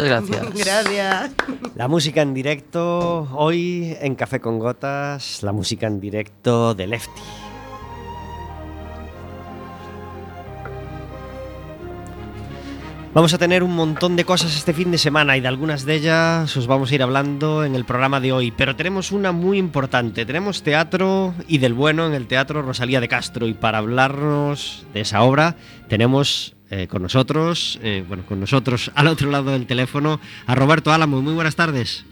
Muchas 0.00 0.28
gracias. 0.28 0.54
Gracias. 0.66 1.30
La 1.74 1.88
música 1.88 2.22
en 2.22 2.34
directo, 2.34 3.28
hoy 3.34 3.96
en 4.00 4.14
Café 4.14 4.40
con 4.40 4.58
Gotas, 4.58 5.42
la 5.42 5.52
música 5.52 5.86
en 5.86 6.00
directo 6.00 6.74
de 6.74 6.86
Lefty. 6.86 7.39
Vamos 13.12 13.34
a 13.34 13.38
tener 13.38 13.64
un 13.64 13.74
montón 13.74 14.14
de 14.14 14.24
cosas 14.24 14.54
este 14.56 14.72
fin 14.72 14.92
de 14.92 14.98
semana 14.98 15.36
y 15.36 15.40
de 15.40 15.48
algunas 15.48 15.84
de 15.84 15.96
ellas 15.96 16.56
os 16.56 16.68
vamos 16.68 16.92
a 16.92 16.94
ir 16.94 17.02
hablando 17.02 17.64
en 17.64 17.74
el 17.74 17.84
programa 17.84 18.20
de 18.20 18.30
hoy. 18.30 18.52
Pero 18.52 18.76
tenemos 18.76 19.10
una 19.10 19.32
muy 19.32 19.58
importante. 19.58 20.24
Tenemos 20.24 20.62
teatro 20.62 21.34
y 21.48 21.58
del 21.58 21.74
bueno 21.74 22.06
en 22.06 22.14
el 22.14 22.28
Teatro 22.28 22.62
Rosalía 22.62 23.00
de 23.00 23.08
Castro. 23.08 23.48
Y 23.48 23.54
para 23.54 23.78
hablarnos 23.78 24.86
de 24.94 25.00
esa 25.00 25.22
obra 25.22 25.56
tenemos 25.88 26.54
eh, 26.70 26.86
con 26.86 27.02
nosotros, 27.02 27.80
eh, 27.82 28.04
bueno, 28.06 28.22
con 28.24 28.38
nosotros 28.38 28.92
al 28.94 29.08
otro 29.08 29.28
lado 29.28 29.50
del 29.50 29.66
teléfono, 29.66 30.20
a 30.46 30.54
Roberto 30.54 30.92
Álamo. 30.92 31.20
Muy 31.20 31.34
buenas 31.34 31.56
tardes. 31.56 32.04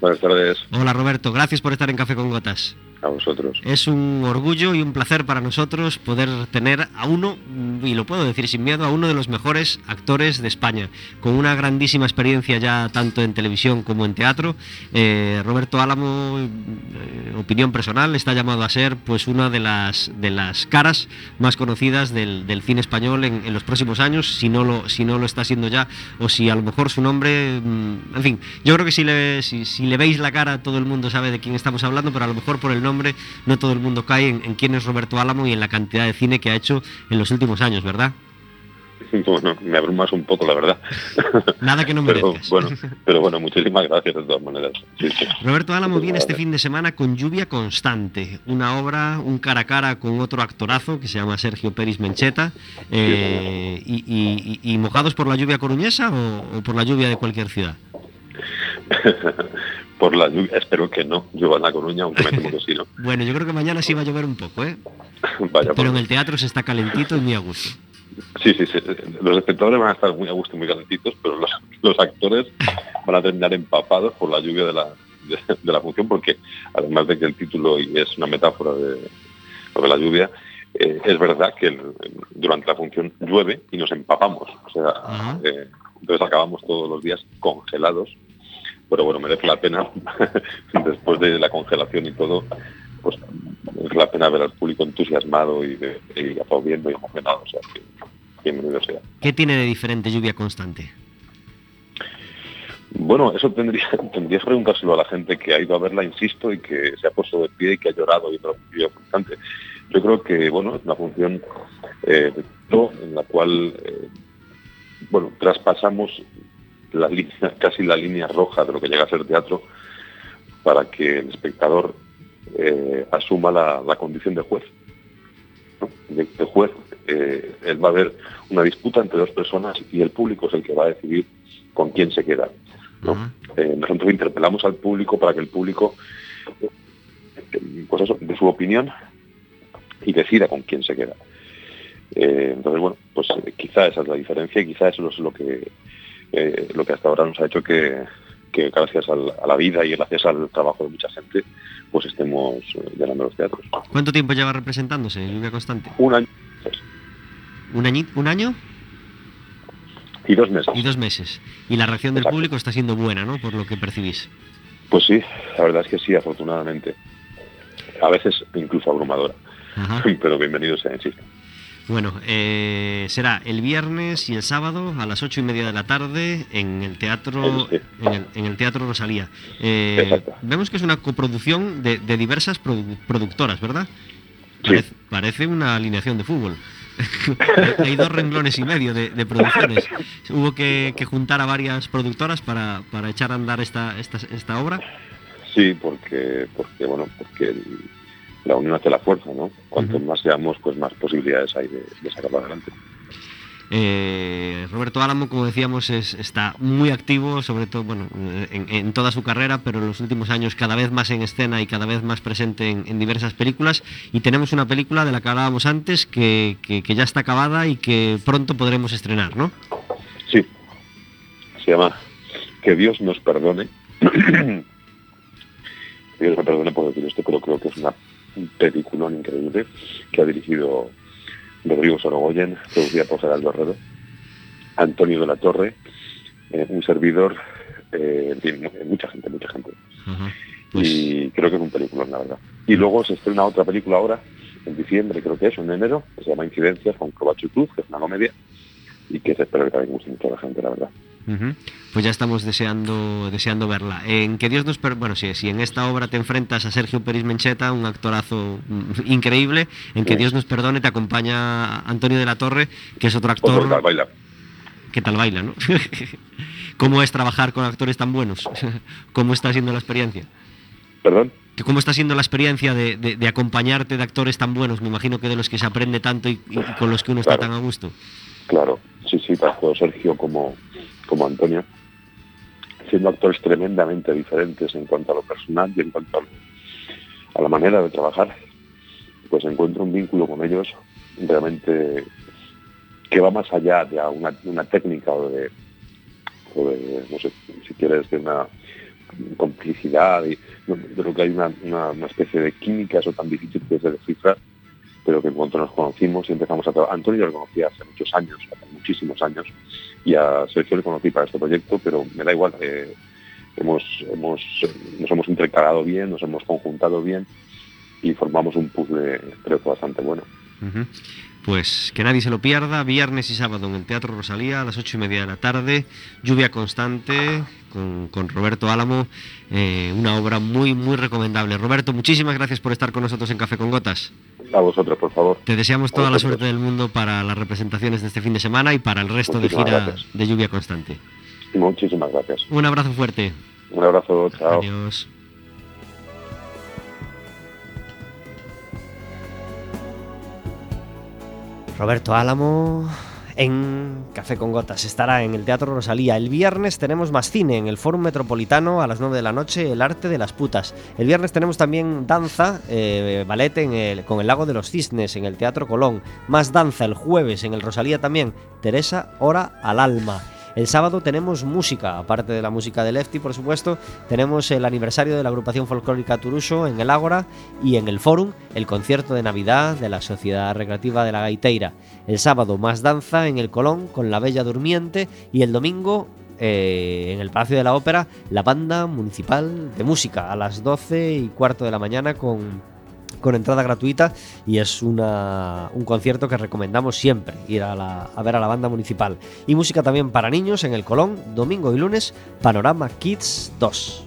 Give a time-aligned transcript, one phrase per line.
[0.00, 2.74] Buenas tardes Hola Roberto, gracias por estar en Café con Gotas.
[3.08, 3.60] Vosotros.
[3.64, 7.36] Es un orgullo y un placer para nosotros poder tener a uno,
[7.82, 11.32] y lo puedo decir sin miedo, a uno de los mejores actores de España, con
[11.32, 14.54] una grandísima experiencia ya tanto en televisión como en teatro.
[14.92, 20.30] Eh, Roberto Álamo, eh, opinión personal, está llamado a ser pues una de las, de
[20.30, 24.64] las caras más conocidas del, del cine español en, en los próximos años, si no,
[24.64, 28.16] lo, si no lo está siendo ya, o si a lo mejor su nombre, mm,
[28.16, 30.84] en fin, yo creo que si le, si, si le veis la cara todo el
[30.84, 32.89] mundo sabe de quién estamos hablando, pero a lo mejor por el nombre
[33.46, 36.06] no todo el mundo cae en, en quién es Roberto Álamo y en la cantidad
[36.06, 38.12] de cine que ha hecho en los últimos años, ¿verdad?
[39.26, 40.78] Bueno, me abrumas un poco, la verdad.
[41.60, 42.48] Nada que no pero merezcas.
[42.50, 42.68] bueno,
[43.04, 44.70] pero bueno, muchísimas gracias de todas maneras.
[45.00, 45.24] Sí, sí.
[45.42, 49.62] Roberto Álamo Muchísimas viene este fin de semana con Lluvia Constante, una obra, un cara
[49.62, 52.52] a cara con otro actorazo que se llama Sergio Peris Mencheta.
[52.92, 57.08] eh, y, y- y- y mojados por la lluvia coruñesa o, o por la lluvia
[57.08, 57.74] de cualquier ciudad?
[60.00, 61.26] Por la lluvia, espero que no.
[61.34, 62.86] Yo en La Coruña, aunque me temo que sí, ¿no?
[62.98, 64.76] Bueno, yo creo que mañana sí va a llover un poco, ¿eh?
[65.52, 67.68] Vaya, Pero en por- el teatro se está calentito y muy a gusto.
[68.42, 68.78] Sí, sí, sí.
[69.22, 71.50] Los espectadores van a estar muy a gusto y muy calentitos, pero los,
[71.82, 72.46] los actores
[73.06, 74.84] van a terminar empapados por la lluvia de la,
[75.28, 76.36] de, de la función, porque
[76.74, 80.30] además de que el título es una metáfora de, de la lluvia,
[80.74, 81.92] eh, es verdad que el-
[82.34, 84.48] durante la función llueve y nos empapamos.
[84.66, 85.68] O sea, eh,
[86.00, 88.08] entonces acabamos todos los días congelados,
[88.90, 89.88] pero bueno, merece la pena,
[90.84, 92.44] después de la congelación y todo,
[93.00, 93.16] pues
[93.72, 97.42] merece la pena ver al público entusiasmado y, de, y aplaudiendo y emocionado.
[97.42, 97.80] O sea, que
[98.42, 99.00] bienvenido sea.
[99.20, 100.90] ¿Qué tiene de diferente Lluvia Constante?
[102.92, 106.52] Bueno, eso tendría, tendría que preguntárselo a la gente que ha ido a verla, insisto,
[106.52, 108.56] y que se ha puesto de pie y que ha llorado y lo
[108.90, 109.36] bastante.
[109.90, 111.42] Yo creo que, bueno, es una función
[112.04, 112.32] eh,
[112.72, 114.08] en la cual, eh,
[115.10, 116.22] bueno, traspasamos
[116.92, 119.62] la línea, casi la línea roja de lo que llega a ser teatro
[120.62, 121.94] para que el espectador
[122.56, 124.64] eh, asuma la, la condición de juez.
[125.80, 125.88] ¿no?
[126.08, 126.70] De, de juez,
[127.06, 128.14] eh, él va a ver
[128.50, 131.26] una disputa entre dos personas y el público es el que va a decidir
[131.72, 132.50] con quién se queda.
[133.02, 133.32] ¿no?
[133.56, 135.94] Eh, nosotros interpelamos al público para que el público
[137.88, 138.90] pues eso, de su opinión
[140.04, 141.14] y decida con quién se queda.
[142.12, 145.68] Entonces, bueno, pues quizá esa es la diferencia y quizá eso es lo que,
[146.32, 148.04] eh, lo que hasta ahora nos ha hecho que,
[148.52, 151.44] que gracias al- a la vida y gracias al trabajo de mucha gente,
[151.90, 153.60] pues estemos eh, llenando los teatros.
[153.90, 155.90] ¿Cuánto tiempo lleva representándose Lluvia Constante?
[155.98, 156.26] Un año
[157.72, 158.54] ¿Un, añi- ¿Un año
[160.26, 160.72] y dos meses.
[160.74, 161.40] y dos meses?
[161.68, 163.38] Y la reacción del público está siendo buena, ¿no?
[163.38, 164.28] Por lo que percibís.
[164.88, 165.20] Pues sí,
[165.56, 166.94] la verdad es que sí, afortunadamente.
[168.02, 169.34] A veces incluso abrumadora,
[169.76, 170.02] Ajá.
[170.20, 171.22] pero bienvenido sea, insisto.
[171.90, 175.82] Bueno, eh, será el viernes y el sábado a las ocho y media de la
[175.82, 177.80] tarde en el teatro, Sí.
[178.02, 179.28] en el, en el teatro Rosalía.
[179.58, 183.88] Eh, vemos que es una coproducción de, de diversas produ- productoras, ¿verdad?
[184.62, 184.68] Sí.
[184.68, 186.56] Parece, parece una alineación de fútbol.
[187.78, 189.84] Hay dos renglones y medio de, de producciones.
[190.28, 194.60] Hubo que, que juntar a varias productoras para, para echar a andar esta, esta, esta
[194.60, 194.78] obra.
[195.56, 197.90] Sí, porque, porque bueno, porque el-
[198.44, 199.50] la unión hace la fuerza, ¿no?
[199.68, 202.72] Cuanto más seamos, pues más posibilidades hay de, de sacarlo adelante.
[203.72, 208.08] Eh, Roberto Álamo, como decíamos, es- está muy activo, sobre todo bueno,
[208.50, 211.62] en, en toda su carrera, pero en los últimos años cada vez más en escena
[211.62, 213.84] y cada vez más presente en, en diversas películas.
[214.12, 217.68] Y tenemos una película de la que hablábamos antes que, que- que ya está acabada
[217.68, 219.52] y que pronto podremos estrenar, ¿no?
[220.32, 220.44] Sí,
[221.64, 221.94] se llama
[222.62, 223.68] Que Dios nos perdone.
[224.00, 224.64] que
[226.18, 227.94] Dios me perdone por decir esto, pero creo que es una
[228.36, 229.66] un peliculón increíble
[230.12, 230.90] que ha dirigido
[231.64, 233.76] Rodrigo Sorogoyen, producida por Geraldo Herrero,
[234.76, 235.74] Antonio de la Torre,
[236.52, 237.36] eh, un servidor,
[237.92, 239.70] eh, en fin, mu- mucha gente, mucha gente.
[240.06, 240.32] Ajá.
[240.72, 242.38] Pues, Y creo que es un peliculón, la verdad.
[242.66, 244.20] Y luego se estrena otra película ahora,
[244.64, 247.50] en diciembre creo que es, o en enero, que se llama Incidencias, con Crobacho y
[247.50, 248.32] Cruz, que es una comedia,
[249.08, 250.90] y que espero que también guste mucho a la gente, la verdad.
[251.92, 254.02] Pues ya estamos deseando, deseando verla.
[254.06, 257.00] En que Dios nos per- bueno, si, si en esta obra te enfrentas a Sergio
[257.00, 260.18] Peris Mencheta, un actorazo mm, increíble, en que Sí.
[260.18, 263.68] Dios nos perdone te acompaña Antonio de la Torre, que es otro actor.
[263.68, 264.08] tal baila.
[264.92, 265.54] ¿Qué tal baila, no?
[266.76, 268.48] ¿Cómo es trabajar con actores tan buenos?
[269.12, 270.24] ¿Cómo está siendo la experiencia?
[271.02, 271.32] Perdón.
[271.56, 274.80] ¿Que ¿Cómo está siendo la experiencia de, de- de acompañarte de actores tan buenos?
[274.80, 277.20] Me imagino que de los que se aprende tanto y, y con los que uno
[277.20, 277.92] está tan a gusto.
[278.46, 278.78] Claro,
[279.74, 280.54] Sergio como,
[281.06, 281.64] como Antonio,
[282.88, 286.22] siendo actores tremendamente diferentes en cuanto a lo personal y en cuanto
[287.34, 288.34] a, la manera de trabajar,
[289.30, 290.68] pues encuentro un vínculo con ellos
[291.18, 292.04] realmente
[293.08, 295.50] que va más allá de una, una técnica o de,
[297.10, 297.32] no sé,
[297.66, 298.46] si quieres, de una
[299.36, 300.24] complicidad.
[300.24, 303.82] Y, yo creo que hay una, una, especie de química, eso tan difícil que es
[303.82, 304.38] de descifrar,
[305.04, 308.14] pero que en cuanto nos conocimos y empezamos a trabajar, Antonio lo conocí hace muchos
[308.14, 308.38] años,
[308.80, 309.46] muchísimos años,
[310.04, 312.94] y a Sergio le conocí para este proyecto, pero me da igual, eh,
[313.56, 314.42] hemos, hemos,
[314.98, 317.26] nos hemos intercalado bien, nos hemos conjuntado bien
[318.02, 320.22] y formamos un puzzle creo que bastante bueno.
[321.44, 324.76] Pues que nadie se lo pierda, viernes y sábado en el Teatro Rosalía a las
[324.76, 325.86] ocho y media de la tarde,
[326.22, 329.06] Lluvia Constante con, con Roberto Álamo,
[329.50, 331.56] eh, una obra muy, muy recomendable.
[331.56, 334.12] Roberto, muchísimas gracias por estar con nosotros en Café con Gotas.
[334.52, 335.38] A vosotros, por favor.
[335.44, 338.74] Te deseamos toda la suerte del mundo para las representaciones de este fin de semana
[338.74, 340.06] y para el resto de gira gracias.
[340.12, 340.98] de Lluvia Constante.
[341.54, 342.46] Muchísimas gracias.
[342.50, 343.32] Un abrazo fuerte.
[343.70, 344.58] Un abrazo, chao.
[344.58, 345.08] Adiós.
[351.78, 352.90] Roberto Álamo
[353.40, 354.84] en Café con Gotas.
[354.84, 356.18] Estará en el Teatro Rosalía.
[356.18, 359.72] El viernes tenemos más cine en el Fórum Metropolitano a las 9 de la noche,
[359.72, 360.74] El Arte de las Putas.
[360.98, 365.38] El viernes tenemos también danza, eh, ballet con el Lago de los Cisnes en el
[365.38, 366.02] Teatro Colón.
[366.28, 368.34] Más danza el jueves en el Rosalía también.
[368.60, 370.20] Teresa, Hora al Alma.
[370.56, 375.16] El sábado tenemos música, aparte de la música de Lefty, por supuesto, tenemos el aniversario
[375.16, 377.26] de la agrupación folclórica Turuso en el Ágora
[377.62, 381.72] y en el Fórum el concierto de Navidad de la Sociedad Recreativa de la Gaiteira.
[382.08, 386.08] El sábado más danza en el Colón con la Bella Durmiente y el domingo
[386.40, 391.12] eh, en el Palacio de la Ópera la banda municipal de música a las 12
[391.12, 392.62] y cuarto de la mañana con
[393.20, 394.12] con entrada gratuita
[394.46, 398.46] y es una, un concierto que recomendamos siempre ir a, la- a ver a la
[398.46, 399.16] banda municipal.
[399.46, 404.06] Y música también para niños en el Colón, domingo y lunes, Panorama Kids 2.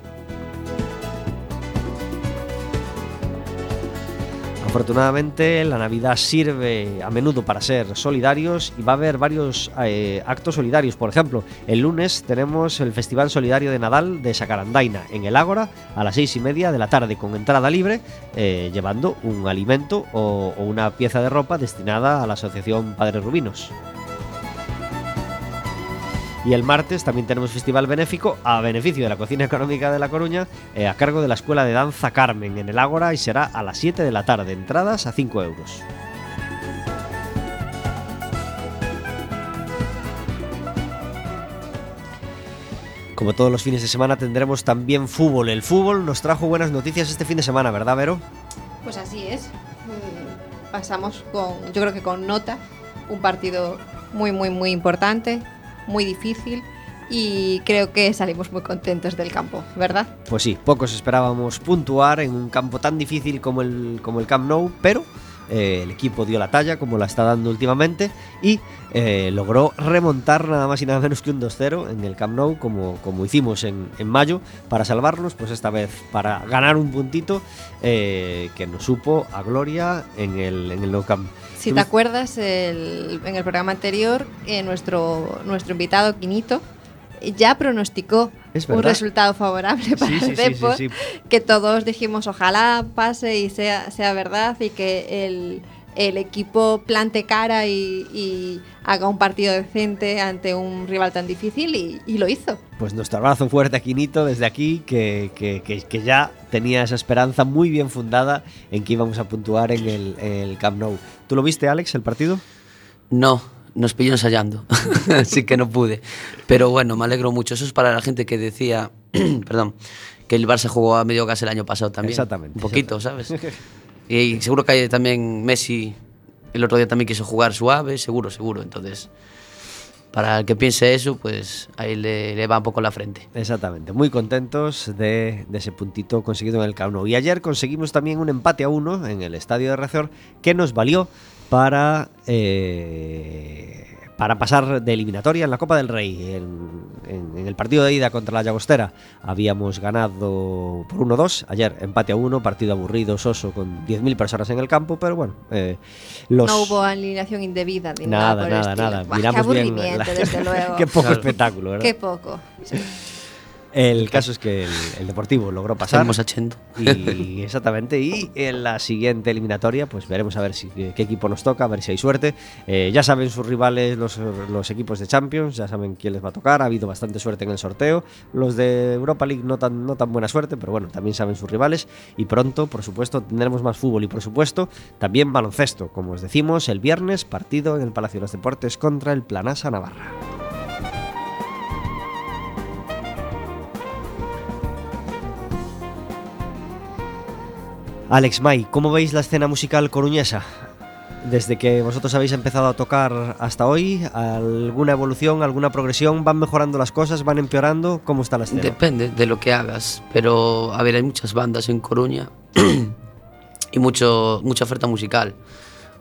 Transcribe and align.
Afortunadamente 4.73 5.63
la 5.65 5.77
Navidad 5.77 6.15
sirve 6.15 7.03
a 7.03 7.11
menudo 7.11 7.45
para 7.45 7.61
ser 7.61 7.95
solidarios 7.95 8.73
y 8.75 8.81
va 8.81 8.93
a 8.93 8.95
haber 8.95 9.19
varios 9.19 9.69
eh, 9.79 10.23
actos 10.25 10.55
solidarios. 10.55 10.95
Por 10.95 11.11
ejemplo, 11.11 11.43
el 11.67 11.81
lunes 11.81 12.23
tenemos 12.25 12.79
el 12.79 12.91
Festival 12.91 13.29
Solidario 13.29 13.69
de 13.69 13.77
Nadal 13.77 14.23
de 14.23 14.33
Sacarandaina 14.33 15.03
en 15.11 15.25
el 15.25 15.35
Ágora 15.35 15.69
a 15.95 16.03
las 16.03 16.15
seis 16.15 16.35
y 16.37 16.39
media 16.39 16.71
de 16.71 16.79
la 16.79 16.87
tarde 16.87 17.17
con 17.17 17.35
entrada 17.35 17.69
libre, 17.69 18.01
eh, 18.35 18.71
llevando 18.73 19.15
un 19.21 19.47
alimento 19.47 20.07
o, 20.11 20.55
o 20.57 20.63
una 20.63 20.89
pieza 20.89 21.21
de 21.21 21.29
ropa 21.29 21.59
destinada 21.59 22.23
a 22.23 22.25
la 22.25 22.33
Asociación 22.33 22.95
Padres 22.95 23.23
Rubinos. 23.23 23.69
Y 26.45 26.53
el 26.53 26.63
martes 26.63 27.03
también 27.03 27.25
tenemos 27.25 27.51
festival 27.51 27.87
benéfico 27.87 28.37
a 28.43 28.59
beneficio 28.59 29.03
de 29.03 29.09
la 29.09 29.15
Cocina 29.15 29.45
Económica 29.45 29.91
de 29.91 29.99
La 29.99 30.09
Coruña 30.09 30.47
eh, 30.75 30.87
a 30.87 30.93
cargo 30.95 31.21
de 31.21 31.27
la 31.29 31.35
Escuela 31.35 31.63
de 31.63 31.71
Danza 31.71 32.11
Carmen 32.11 32.57
en 32.57 32.67
el 32.67 32.79
Ágora 32.79 33.13
y 33.13 33.17
será 33.17 33.45
a 33.45 33.63
las 33.63 33.77
7 33.77 34.03
de 34.03 34.11
la 34.11 34.25
tarde. 34.25 34.51
Entradas 34.51 35.07
a 35.07 35.13
5 35.13 35.43
euros. 35.43 35.81
Como 43.15 43.33
todos 43.33 43.51
los 43.51 43.63
fines 43.63 43.81
de 43.81 43.87
semana 43.87 44.17
tendremos 44.17 44.65
también 44.65 45.07
fútbol. 45.07 45.47
El 45.47 45.61
fútbol 45.61 46.05
nos 46.05 46.21
trajo 46.21 46.47
buenas 46.47 46.71
noticias 46.71 47.09
este 47.09 47.23
fin 47.23 47.37
de 47.37 47.43
semana, 47.43 47.71
¿verdad, 47.71 47.95
Vero? 47.95 48.19
Pues 48.83 48.97
así 48.97 49.27
es. 49.27 49.43
Mm, 49.85 50.71
Pasamos 50.73 51.23
con, 51.31 51.53
yo 51.71 51.81
creo 51.83 51.93
que 51.93 52.01
con 52.01 52.25
nota, 52.25 52.57
un 53.07 53.19
partido 53.19 53.77
muy, 54.11 54.31
muy, 54.31 54.49
muy 54.49 54.71
importante, 54.71 55.39
muy 55.87 56.05
difícil 56.05 56.63
y 57.09 57.59
creo 57.61 57.91
que 57.93 58.11
salimos 58.13 58.51
muy 58.51 58.61
contentos 58.61 59.15
del 59.17 59.31
campo, 59.31 59.63
¿verdad? 59.75 60.07
Pues 60.29 60.43
sí, 60.43 60.57
pocos 60.63 60.93
esperábamos 60.93 61.59
puntuar 61.59 62.19
en 62.19 62.33
un 62.33 62.49
campo 62.49 62.79
tan 62.79 62.97
difícil 62.97 63.41
como 63.41 63.61
el, 63.61 63.99
como 64.01 64.19
el 64.19 64.25
Camp 64.25 64.47
Nou, 64.47 64.71
pero 64.81 65.03
eh, 65.49 65.81
el 65.83 65.91
equipo 65.91 66.25
dio 66.25 66.39
la 66.39 66.51
talla, 66.51 66.77
como 66.77 66.97
la 66.97 67.05
está 67.05 67.23
dando 67.23 67.49
últimamente, 67.49 68.11
y 68.41 68.59
eh, 68.93 69.31
logró 69.33 69.73
remontar 69.77 70.47
nada 70.47 70.67
más 70.67 70.81
y 70.81 70.85
nada 70.85 70.99
menos 70.99 71.21
que 71.21 71.31
un 71.31 71.41
2-0 71.41 71.89
en 71.89 72.03
el 72.03 72.15
Camp 72.15 72.35
Nou, 72.35 72.57
como, 72.57 72.97
como 73.03 73.25
hicimos 73.25 73.63
en, 73.63 73.89
en 73.97 74.07
mayo, 74.07 74.41
para 74.69 74.85
salvarnos, 74.85 75.33
pues 75.33 75.51
esta 75.51 75.69
vez 75.69 75.89
para 76.11 76.39
ganar 76.45 76.77
un 76.77 76.91
puntito 76.91 77.41
eh, 77.81 78.49
que 78.55 78.67
nos 78.67 78.83
supo 78.83 79.25
a 79.31 79.43
gloria 79.43 80.03
en 80.17 80.39
el, 80.39 80.71
en 80.71 80.83
el 80.83 80.91
Nou 80.91 81.03
Camp. 81.03 81.27
Si 81.57 81.71
te 81.71 81.79
acuerdas, 81.79 82.37
en 82.37 83.21
el 83.23 83.43
programa 83.43 83.71
anterior, 83.71 84.27
nuestro, 84.65 85.39
nuestro 85.45 85.71
invitado 85.71 86.19
Quinito 86.19 86.61
ya 87.37 87.57
pronosticó 87.57 88.31
Es 88.53 88.69
un 88.69 88.83
resultado 88.83 89.33
favorable 89.33 89.97
para 89.97 90.11
Sí, 90.11 90.19
sí, 90.19 90.25
el 90.31 90.35
sí, 90.37 90.43
sí, 90.43 90.49
Depor, 90.53 90.77
sí. 90.77 90.87
que 91.29 91.39
todos 91.41 91.85
dijimos 91.85 92.27
ojalá 92.27 92.85
pase 92.95 93.39
y 93.39 93.49
sea, 93.49 93.89
sea 93.91 94.13
verdad 94.13 94.55
y 94.59 94.69
que 94.69 95.25
el, 95.25 95.61
el 95.95 96.17
equipo 96.17 96.83
plante 96.85 97.23
cara 97.25 97.65
y, 97.67 98.07
y 98.13 98.61
haga 98.83 99.07
un 99.07 99.17
partido 99.17 99.53
decente 99.53 100.21
ante 100.21 100.53
un 100.55 100.87
rival 100.87 101.11
tan 101.11 101.25
difícil 101.27 101.75
y, 101.75 102.01
y 102.05 102.17
lo 102.17 102.27
hizo. 102.27 102.57
Pues 102.79 102.93
nuestro 102.93 103.19
abrazo 103.19 103.47
fuerte 103.49 103.77
a 103.77 103.79
Quinito 103.79 104.25
desde 104.25 104.45
aquí, 104.45 104.83
que, 104.85 105.31
que- 105.35 105.61
que- 105.63 105.81
que 105.81 106.01
ya 106.03 106.31
tenía 106.51 106.83
esa 106.83 106.95
esperanza 106.95 107.43
muy 107.45 107.69
bien 107.69 107.89
fundada 107.89 108.43
en 108.71 108.83
que 108.83 108.93
íbamos 108.93 109.17
a 109.19 109.23
puntuar 109.29 109.71
en 109.71 109.87
el, 109.87 110.15
en 110.19 110.31
el 110.49 110.57
Camp 110.57 110.77
Nou. 110.79 110.97
¿Tú 111.27 111.35
lo 111.35 111.41
viste, 111.43 111.67
Alex, 111.69 111.95
el 111.95 112.01
partido? 112.01 112.39
No, 113.09 113.41
nos 113.75 113.93
pilló 113.93 114.11
ensayando, 114.11 114.65
así 115.09 115.43
que 115.43 115.57
no 115.57 115.69
pude. 115.69 116.01
Pero 116.47 116.69
bueno, 116.69 116.95
me 116.95 117.05
alegro 117.05 117.31
mucho. 117.31 117.53
Eso 117.53 117.65
es 117.65 117.73
para 117.73 117.93
la 117.93 118.01
gente 118.01 118.25
que 118.25 118.37
decía, 118.37 118.91
perdón, 119.11 119.73
que 120.27 120.35
el 120.35 120.47
Barça 120.47 120.67
jugó 120.67 120.95
a 120.95 121.05
medio 121.05 121.25
gas 121.25 121.41
el 121.41 121.49
año 121.49 121.65
pasado 121.65 121.91
también. 121.91 122.11
Exactamente, 122.11 122.57
Un 122.57 122.61
poquito, 122.61 122.99
¿sabes? 122.99 123.33
Y 124.07 124.41
seguro 124.41 124.65
que 124.65 124.73
hay 124.73 124.89
también 124.89 125.43
Messi, 125.45 125.95
el 126.53 126.63
otro 126.63 126.77
día 126.77 126.87
también 126.87 127.07
quiso 127.07 127.23
jugar 127.23 127.53
suave, 127.53 127.97
seguro, 127.97 128.29
seguro. 128.29 128.61
Entonces, 128.61 129.09
para 130.11 130.39
el 130.39 130.45
que 130.45 130.55
piense 130.55 130.93
eso, 130.93 131.17
pues 131.17 131.69
ahí 131.77 131.95
le, 131.95 132.35
le 132.35 132.47
va 132.47 132.57
un 132.57 132.63
poco 132.63 132.81
la 132.81 132.91
frente. 132.91 133.27
Exactamente, 133.33 133.93
muy 133.93 134.09
contentos 134.09 134.91
de, 134.97 135.45
de 135.47 135.57
ese 135.57 135.71
puntito 135.71 136.21
conseguido 136.23 136.61
en 136.61 136.69
el 136.69 136.75
Camp 136.75 136.93
Nou. 136.93 137.07
Y 137.07 137.15
ayer 137.15 137.41
conseguimos 137.41 137.91
también 137.91 138.19
un 138.19 138.29
empate 138.29 138.63
a 138.63 138.69
uno 138.69 139.07
en 139.07 139.23
el 139.23 139.33
estadio 139.33 139.71
de 139.71 139.75
Razor 139.75 140.11
que 140.41 140.53
nos 140.53 140.73
valió 140.73 141.07
para, 141.53 142.09
eh, 142.25 143.85
para 144.17 144.39
pasar 144.39 144.81
de 144.81 144.91
eliminatoria 144.93 145.43
en 145.45 145.51
la 145.51 145.59
Copa 145.59 145.77
del 145.77 145.87
Rey. 145.87 146.33
En, 146.33 146.81
en- 147.07 147.37
en 147.37 147.47
el 147.47 147.55
partido 147.55 147.83
de 147.83 147.93
ida 147.93 148.09
contra 148.09 148.33
la 148.33 148.41
Llagostera 148.41 148.91
habíamos 149.21 149.79
ganado 149.79 150.83
por 150.89 150.97
1-2. 150.99 151.45
Ayer 151.49 151.75
empate 151.81 152.11
a 152.11 152.15
uno, 152.15 152.41
partido 152.41 152.71
aburrido, 152.73 153.19
soso, 153.19 153.51
con 153.51 153.85
10.000 153.85 154.15
personas 154.15 154.49
en 154.49 154.57
el 154.57 154.67
campo, 154.67 154.97
pero 154.97 155.15
bueno, 155.15 155.35
eh, 155.51 155.77
los... 156.29 156.47
No 156.47 156.63
hubo 156.63 156.81
alineación 156.81 157.43
indebida 157.43 157.93
ni 157.99 158.07
nada, 158.07 158.33
Nada, 158.35 158.41
por 158.41 158.51
nada, 158.51 158.75
nada. 158.75 159.03
Buah, 159.03 159.17
Miramos 159.17 159.45
qué 159.45 159.53
bien 159.53 159.67
aburrimiento, 159.67 160.03
la- 160.05 160.13
desde 160.19 160.43
luego. 160.43 160.75
Qué 160.75 160.87
poco 160.87 161.01
Claro. 161.01 161.15
espectáculo, 161.19 161.69
¿verdad? 161.71 161.83
Qué 161.85 161.93
poco. 161.93 162.39
Sí. 162.63 162.77
El 163.73 164.09
caso 164.11 164.31
es 164.31 164.37
que 164.37 164.65
el, 164.65 164.69
el 164.99 165.07
Deportivo 165.07 165.51
logró 165.51 165.75
pasar. 165.75 166.01
Estamos 166.01 166.19
achendo. 166.19 166.55
Y 166.77 167.41
exactamente, 167.43 167.99
y 167.99 168.31
en 168.35 168.63
la 168.63 168.77
siguiente 168.77 169.31
eliminatoria, 169.31 169.87
pues 169.87 170.07
veremos 170.07 170.37
a 170.37 170.41
ver 170.41 170.53
si, 170.53 170.67
qué, 170.69 170.93
equipo 170.95 171.27
nos 171.27 171.43
toca, 171.43 171.63
a 171.63 171.67
ver 171.67 171.81
si 171.81 171.91
hay 171.91 171.97
suerte. 171.97 172.35
Eh, 172.67 172.91
ya 172.93 173.01
saben 173.01 173.31
sus 173.31 173.45
rivales, 173.45 173.97
los, 173.97 174.17
los 174.17 174.69
equipos 174.69 174.99
de 174.99 175.07
Champions, 175.07 175.55
ya 175.55 175.67
saben 175.67 175.95
quién 175.95 176.13
les 176.13 176.23
va 176.23 176.29
a 176.29 176.31
tocar. 176.31 176.61
Ha 176.61 176.65
habido 176.65 176.87
bastante 176.87 177.17
suerte 177.17 177.45
en 177.45 177.51
el 177.51 177.57
sorteo. 177.57 178.03
Los 178.31 178.55
de 178.55 178.93
Europa 178.93 179.25
League 179.25 179.43
no 179.43 179.57
tan, 179.57 179.87
no 179.87 179.95
tan 179.95 180.11
buena 180.11 180.27
suerte, 180.27 180.55
pero 180.55 180.71
bueno, 180.71 180.89
también 180.89 181.15
saben 181.15 181.35
sus 181.35 181.49
rivales. 181.49 181.87
Y 182.15 182.25
pronto, 182.25 182.67
por 182.67 182.83
supuesto, 182.83 183.21
tendremos 183.21 183.63
más 183.63 183.77
fútbol 183.77 184.03
y, 184.03 184.07
por 184.07 184.21
supuesto, 184.21 184.69
también 184.99 185.33
baloncesto. 185.33 185.87
Como 185.87 186.11
os 186.11 186.21
decimos, 186.21 186.69
el 186.69 186.79
viernes, 186.79 187.25
partido 187.25 187.75
en 187.75 187.81
el 187.81 187.91
Palacio 187.91 188.19
de 188.19 188.25
los 188.25 188.31
Deportes 188.31 188.77
contra 188.77 189.13
el 189.13 189.23
Planasa 189.23 189.71
Navarra. 189.71 190.42
Alex 198.13 198.41
May, 198.41 198.67
¿cómo 198.69 198.91
veis 198.91 199.11
la 199.11 199.21
escena 199.21 199.47
musical 199.47 199.89
coruñesa? 199.89 200.43
Desde 201.31 201.57
que 201.57 201.81
vosotros 201.81 202.13
habéis 202.13 202.31
empezado 202.31 202.67
a 202.67 202.75
tocar 202.75 203.37
hasta 203.39 203.65
hoy, 203.65 204.07
¿alguna 204.13 204.91
evolución, 204.91 205.41
alguna 205.41 205.71
progresión? 205.71 206.23
¿Van 206.23 206.37
mejorando 206.37 206.77
las 206.77 206.91
cosas? 206.91 207.23
¿Van 207.23 207.39
empeorando? 207.39 208.01
¿Cómo 208.05 208.21
está 208.21 208.37
la 208.37 208.43
escena? 208.43 208.61
Depende 208.61 209.09
de 209.09 209.25
lo 209.25 209.39
que 209.39 209.51
hagas, 209.51 210.03
pero 210.13 210.75
a 210.75 210.83
ver, 210.83 210.95
hay 210.95 211.01
muchas 211.01 211.33
bandas 211.33 211.69
en 211.69 211.79
Coruña 211.79 212.29
y 213.71 213.79
mucho, 213.79 214.41
mucha 214.43 214.65
oferta 214.65 214.85
musical. 214.85 215.33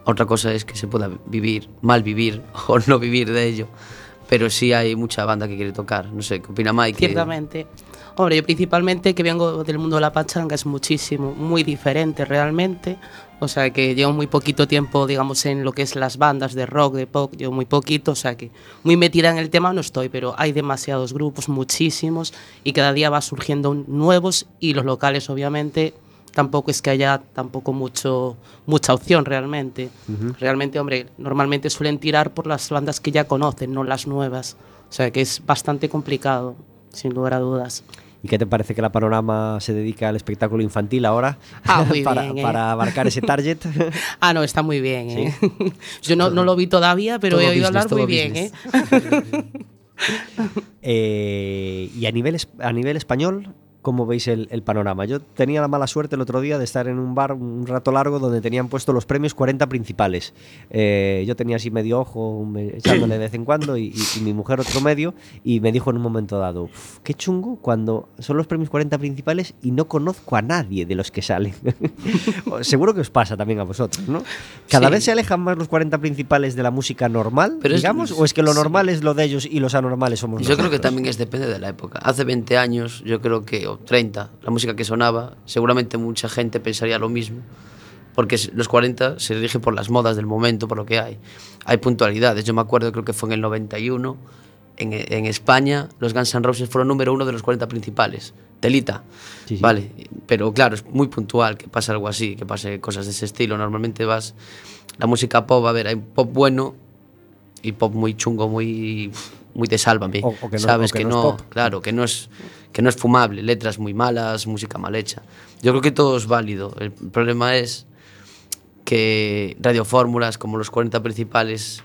Otra 0.04 0.26
cosa 0.26 0.52
es 0.52 0.66
que 0.66 0.76
se 0.76 0.88
pueda 0.88 1.08
vivir, 1.24 1.70
mal 1.80 2.02
vivir 2.02 2.42
o 2.66 2.78
no 2.80 2.98
vivir 2.98 3.32
de 3.32 3.46
ello, 3.46 3.68
pero 4.28 4.50
sí 4.50 4.74
hay 4.74 4.96
mucha 4.96 5.24
banda 5.24 5.48
que 5.48 5.56
quiere 5.56 5.72
tocar. 5.72 6.12
No 6.12 6.20
sé, 6.20 6.42
¿qué 6.42 6.52
opina 6.52 6.74
Mike? 6.74 6.98
Ciertamente. 6.98 7.66
Hombre, 8.14 8.36
yo 8.36 8.44
principalmente 8.44 9.14
que 9.14 9.22
vengo 9.22 9.64
del 9.64 9.78
mundo 9.78 9.96
de 9.96 10.02
la 10.02 10.12
pachanga 10.12 10.54
es 10.54 10.66
muchísimo, 10.66 11.32
muy 11.32 11.62
diferente 11.62 12.24
realmente. 12.24 12.98
O 13.40 13.48
sea 13.48 13.70
que 13.70 13.94
llevo 13.94 14.12
muy 14.12 14.26
poquito 14.26 14.68
tiempo, 14.68 15.06
digamos, 15.06 15.44
en 15.46 15.64
lo 15.64 15.72
que 15.72 15.82
es 15.82 15.96
las 15.96 16.16
bandas 16.16 16.54
de 16.54 16.66
rock, 16.66 16.94
de 16.94 17.06
pop, 17.06 17.34
llevo 17.36 17.52
muy 17.52 17.64
poquito, 17.64 18.12
o 18.12 18.14
sea 18.14 18.36
que 18.36 18.50
muy 18.84 18.96
metida 18.96 19.30
en 19.30 19.38
el 19.38 19.50
tema 19.50 19.72
no 19.72 19.80
estoy, 19.80 20.08
pero 20.08 20.34
hay 20.38 20.52
demasiados 20.52 21.12
grupos, 21.12 21.48
muchísimos, 21.48 22.32
y 22.62 22.72
cada 22.72 22.92
día 22.92 23.10
va 23.10 23.20
surgiendo 23.20 23.74
nuevos 23.74 24.46
y 24.60 24.74
los 24.74 24.84
locales 24.84 25.28
obviamente 25.28 25.94
tampoco 26.32 26.70
es 26.70 26.82
que 26.82 26.90
haya 26.90 27.20
tampoco 27.34 27.72
mucho 27.72 28.36
mucha 28.66 28.94
opción 28.94 29.24
realmente. 29.24 29.90
Realmente, 30.38 30.78
hombre, 30.78 31.06
normalmente 31.18 31.68
suelen 31.70 31.98
tirar 31.98 32.32
por 32.32 32.46
las 32.46 32.70
bandas 32.70 33.00
que 33.00 33.10
ya 33.10 33.24
conocen, 33.24 33.72
no 33.72 33.84
las 33.84 34.06
nuevas. 34.06 34.56
O 34.88 34.92
sea 34.92 35.10
que 35.10 35.20
es 35.20 35.42
bastante 35.44 35.88
complicado, 35.88 36.54
sin 36.92 37.14
lugar 37.14 37.34
a 37.34 37.38
dudas. 37.38 37.84
¿Y 38.22 38.28
qué 38.28 38.38
te 38.38 38.46
parece 38.46 38.74
que 38.74 38.82
la 38.82 38.92
panorama 38.92 39.58
se 39.60 39.74
dedica 39.74 40.08
al 40.08 40.16
espectáculo 40.16 40.62
infantil 40.62 41.04
ahora? 41.04 41.38
Ah, 41.64 41.84
muy 41.88 42.02
para, 42.02 42.22
bien, 42.22 42.38
¿eh? 42.38 42.42
para 42.42 42.70
abarcar 42.70 43.06
ese 43.06 43.20
target. 43.20 43.58
Ah, 44.20 44.32
no, 44.32 44.44
está 44.44 44.62
muy 44.62 44.80
bien, 44.80 45.10
¿eh? 45.10 45.34
Yo 46.02 46.14
no, 46.14 46.30
no 46.30 46.44
lo 46.44 46.54
vi 46.54 46.68
todavía, 46.68 47.18
pero 47.18 47.36
Todo 47.36 47.46
he 47.46 47.50
oído 47.50 47.68
business, 47.68 47.84
hablar 47.84 47.98
muy 47.98 48.06
bien. 48.06 48.36
¿eh? 50.82 51.90
Y 51.94 52.06
a 52.06 52.12
nivel, 52.12 52.36
a 52.60 52.72
nivel 52.72 52.96
español, 52.96 53.54
¿cómo 53.82 54.06
veis 54.06 54.28
el, 54.28 54.48
el 54.50 54.62
panorama? 54.62 55.04
Yo 55.04 55.20
tenía 55.20 55.60
la 55.60 55.68
mala 55.68 55.86
suerte 55.86 56.14
el 56.16 56.22
otro 56.22 56.40
día 56.40 56.56
de 56.58 56.64
estar 56.64 56.88
en 56.88 56.98
un 56.98 57.14
bar 57.14 57.32
un 57.32 57.66
rato 57.66 57.92
largo 57.92 58.18
donde 58.18 58.40
tenían 58.40 58.68
puesto 58.68 58.92
los 58.92 59.04
premios 59.06 59.34
40 59.34 59.68
principales. 59.68 60.32
Eh, 60.70 61.24
yo 61.26 61.36
tenía 61.36 61.56
así 61.56 61.70
medio 61.70 62.00
ojo 62.00 62.44
me- 62.44 62.68
echándole 62.78 63.14
de 63.14 63.18
vez 63.20 63.34
en 63.34 63.44
cuando 63.44 63.76
y, 63.76 63.86
y- 63.88 64.18
y 64.18 64.20
mi 64.22 64.32
mujer 64.32 64.60
otro 64.60 64.80
medio 64.80 65.14
y 65.44 65.60
me 65.60 65.72
dijo 65.72 65.90
en 65.90 65.96
un 65.96 66.02
momento 66.02 66.38
dado, 66.38 66.64
"Uf, 66.64 66.98
qué 67.02 67.14
chungo 67.14 67.56
cuando 67.56 68.08
son 68.18 68.36
los 68.36 68.46
premios 68.46 68.70
40 68.70 68.96
principales 68.98 69.54
y 69.62 69.72
no 69.72 69.86
conozco 69.88 70.36
a 70.36 70.42
nadie 70.42 70.86
de 70.86 70.94
los 70.94 71.10
que 71.10 71.22
salen. 71.22 71.54
Seguro 72.62 72.94
que 72.94 73.00
os 73.00 73.10
pasa 73.10 73.36
también 73.36 73.58
a 73.60 73.64
vosotros, 73.64 74.08
¿no? 74.08 74.22
Cada 74.70 74.86
Sí. 74.88 74.92
vez 74.92 75.04
se 75.04 75.12
alejan 75.12 75.40
más 75.40 75.56
los 75.58 75.68
40 75.68 75.98
principales 75.98 76.54
de 76.54 76.62
la 76.62 76.70
música 76.70 77.08
normal, 77.08 77.58
Pero 77.60 77.74
es- 77.74 77.80
digamos, 77.82 78.12
o 78.12 78.24
es 78.24 78.32
que 78.34 78.42
lo 78.42 78.52
sí. 78.52 78.58
normal 78.58 78.88
es 78.88 79.02
lo 79.02 79.14
de 79.14 79.24
ellos 79.24 79.46
y 79.50 79.60
los 79.60 79.74
anormales 79.74 80.20
somos 80.20 80.40
Yo 80.42 80.46
creo 80.48 80.56
que 80.56 80.62
nosotros? 80.62 80.80
también 80.82 81.06
es 81.08 81.18
depende 81.18 81.46
de 81.48 81.58
la 81.58 81.68
época. 81.68 81.98
Hace 82.00 82.24
20 82.24 82.58
años, 82.58 83.02
yo 83.04 83.20
creo 83.20 83.44
que, 83.44 83.66
o 83.72 83.78
30, 83.78 84.30
la 84.42 84.50
música 84.50 84.76
que 84.76 84.84
sonaba, 84.84 85.36
seguramente 85.44 85.96
mucha 85.98 86.28
gente 86.28 86.60
pensaría 86.60 86.98
lo 86.98 87.08
mismo. 87.08 87.40
Porque 88.14 88.38
los 88.52 88.68
40 88.68 89.18
se 89.18 89.34
rigen 89.34 89.60
por 89.60 89.74
las 89.74 89.88
modas 89.88 90.16
del 90.16 90.26
momento, 90.26 90.68
por 90.68 90.76
lo 90.76 90.84
que 90.84 90.98
hay. 90.98 91.18
Hay 91.64 91.78
puntualidades. 91.78 92.44
Yo 92.44 92.52
me 92.52 92.60
acuerdo, 92.60 92.92
creo 92.92 93.04
que 93.04 93.14
fue 93.14 93.30
en 93.30 93.32
el 93.34 93.40
91, 93.40 94.16
en, 94.76 94.92
en 94.92 95.26
España, 95.26 95.88
los 95.98 96.12
Guns 96.12 96.34
N' 96.34 96.42
Roses 96.42 96.68
fueron 96.68 96.88
número 96.88 97.12
uno 97.12 97.24
de 97.24 97.32
los 97.32 97.42
40 97.42 97.68
principales. 97.68 98.34
Telita. 98.60 99.02
Sí, 99.46 99.56
sí. 99.56 99.62
Vale, 99.62 99.90
pero 100.26 100.52
claro, 100.52 100.74
es 100.74 100.84
muy 100.84 101.08
puntual 101.08 101.56
que 101.56 101.68
pase 101.68 101.90
algo 101.92 102.06
así, 102.06 102.36
que 102.36 102.46
pase 102.46 102.80
cosas 102.80 103.06
de 103.06 103.12
ese 103.12 103.24
estilo. 103.24 103.56
Normalmente 103.56 104.04
vas. 104.04 104.34
La 104.98 105.06
música 105.06 105.46
pop, 105.46 105.64
a 105.66 105.72
ver, 105.72 105.88
hay 105.88 105.96
pop 105.96 106.30
bueno 106.32 106.74
y 107.62 107.72
pop 107.72 107.94
muy 107.94 108.14
chungo, 108.14 108.48
muy, 108.48 109.10
muy 109.54 109.68
de 109.68 109.78
sálvame. 109.78 110.20
O- 110.22 110.34
o 110.40 110.50
que 110.50 110.56
no- 110.56 110.58
Sabes 110.58 110.90
o 110.90 110.94
que 110.94 110.98
que, 111.00 111.04
no 111.04 111.36
claro, 111.48 111.80
que 111.82 111.92
no 111.92 112.04
es 112.04 112.28
que 112.72 112.80
no 112.82 112.88
es 112.88 112.96
fumable, 112.96 113.42
letras 113.42 113.78
muy 113.78 113.92
malas, 113.94 114.46
música 114.46 114.78
mal 114.78 114.94
hecha. 114.94 115.20
Yo 115.62 115.72
creo 115.72 115.82
que 115.82 115.90
todo 115.90 116.16
es 116.16 116.26
válido. 116.26 116.74
El 116.80 116.90
problema 116.92 117.56
es 117.56 117.86
que 118.84 119.56
radiofórmulas 119.60 120.38
como 120.38 120.58
los 120.58 120.70
40 120.70 121.02
principales 121.02 121.82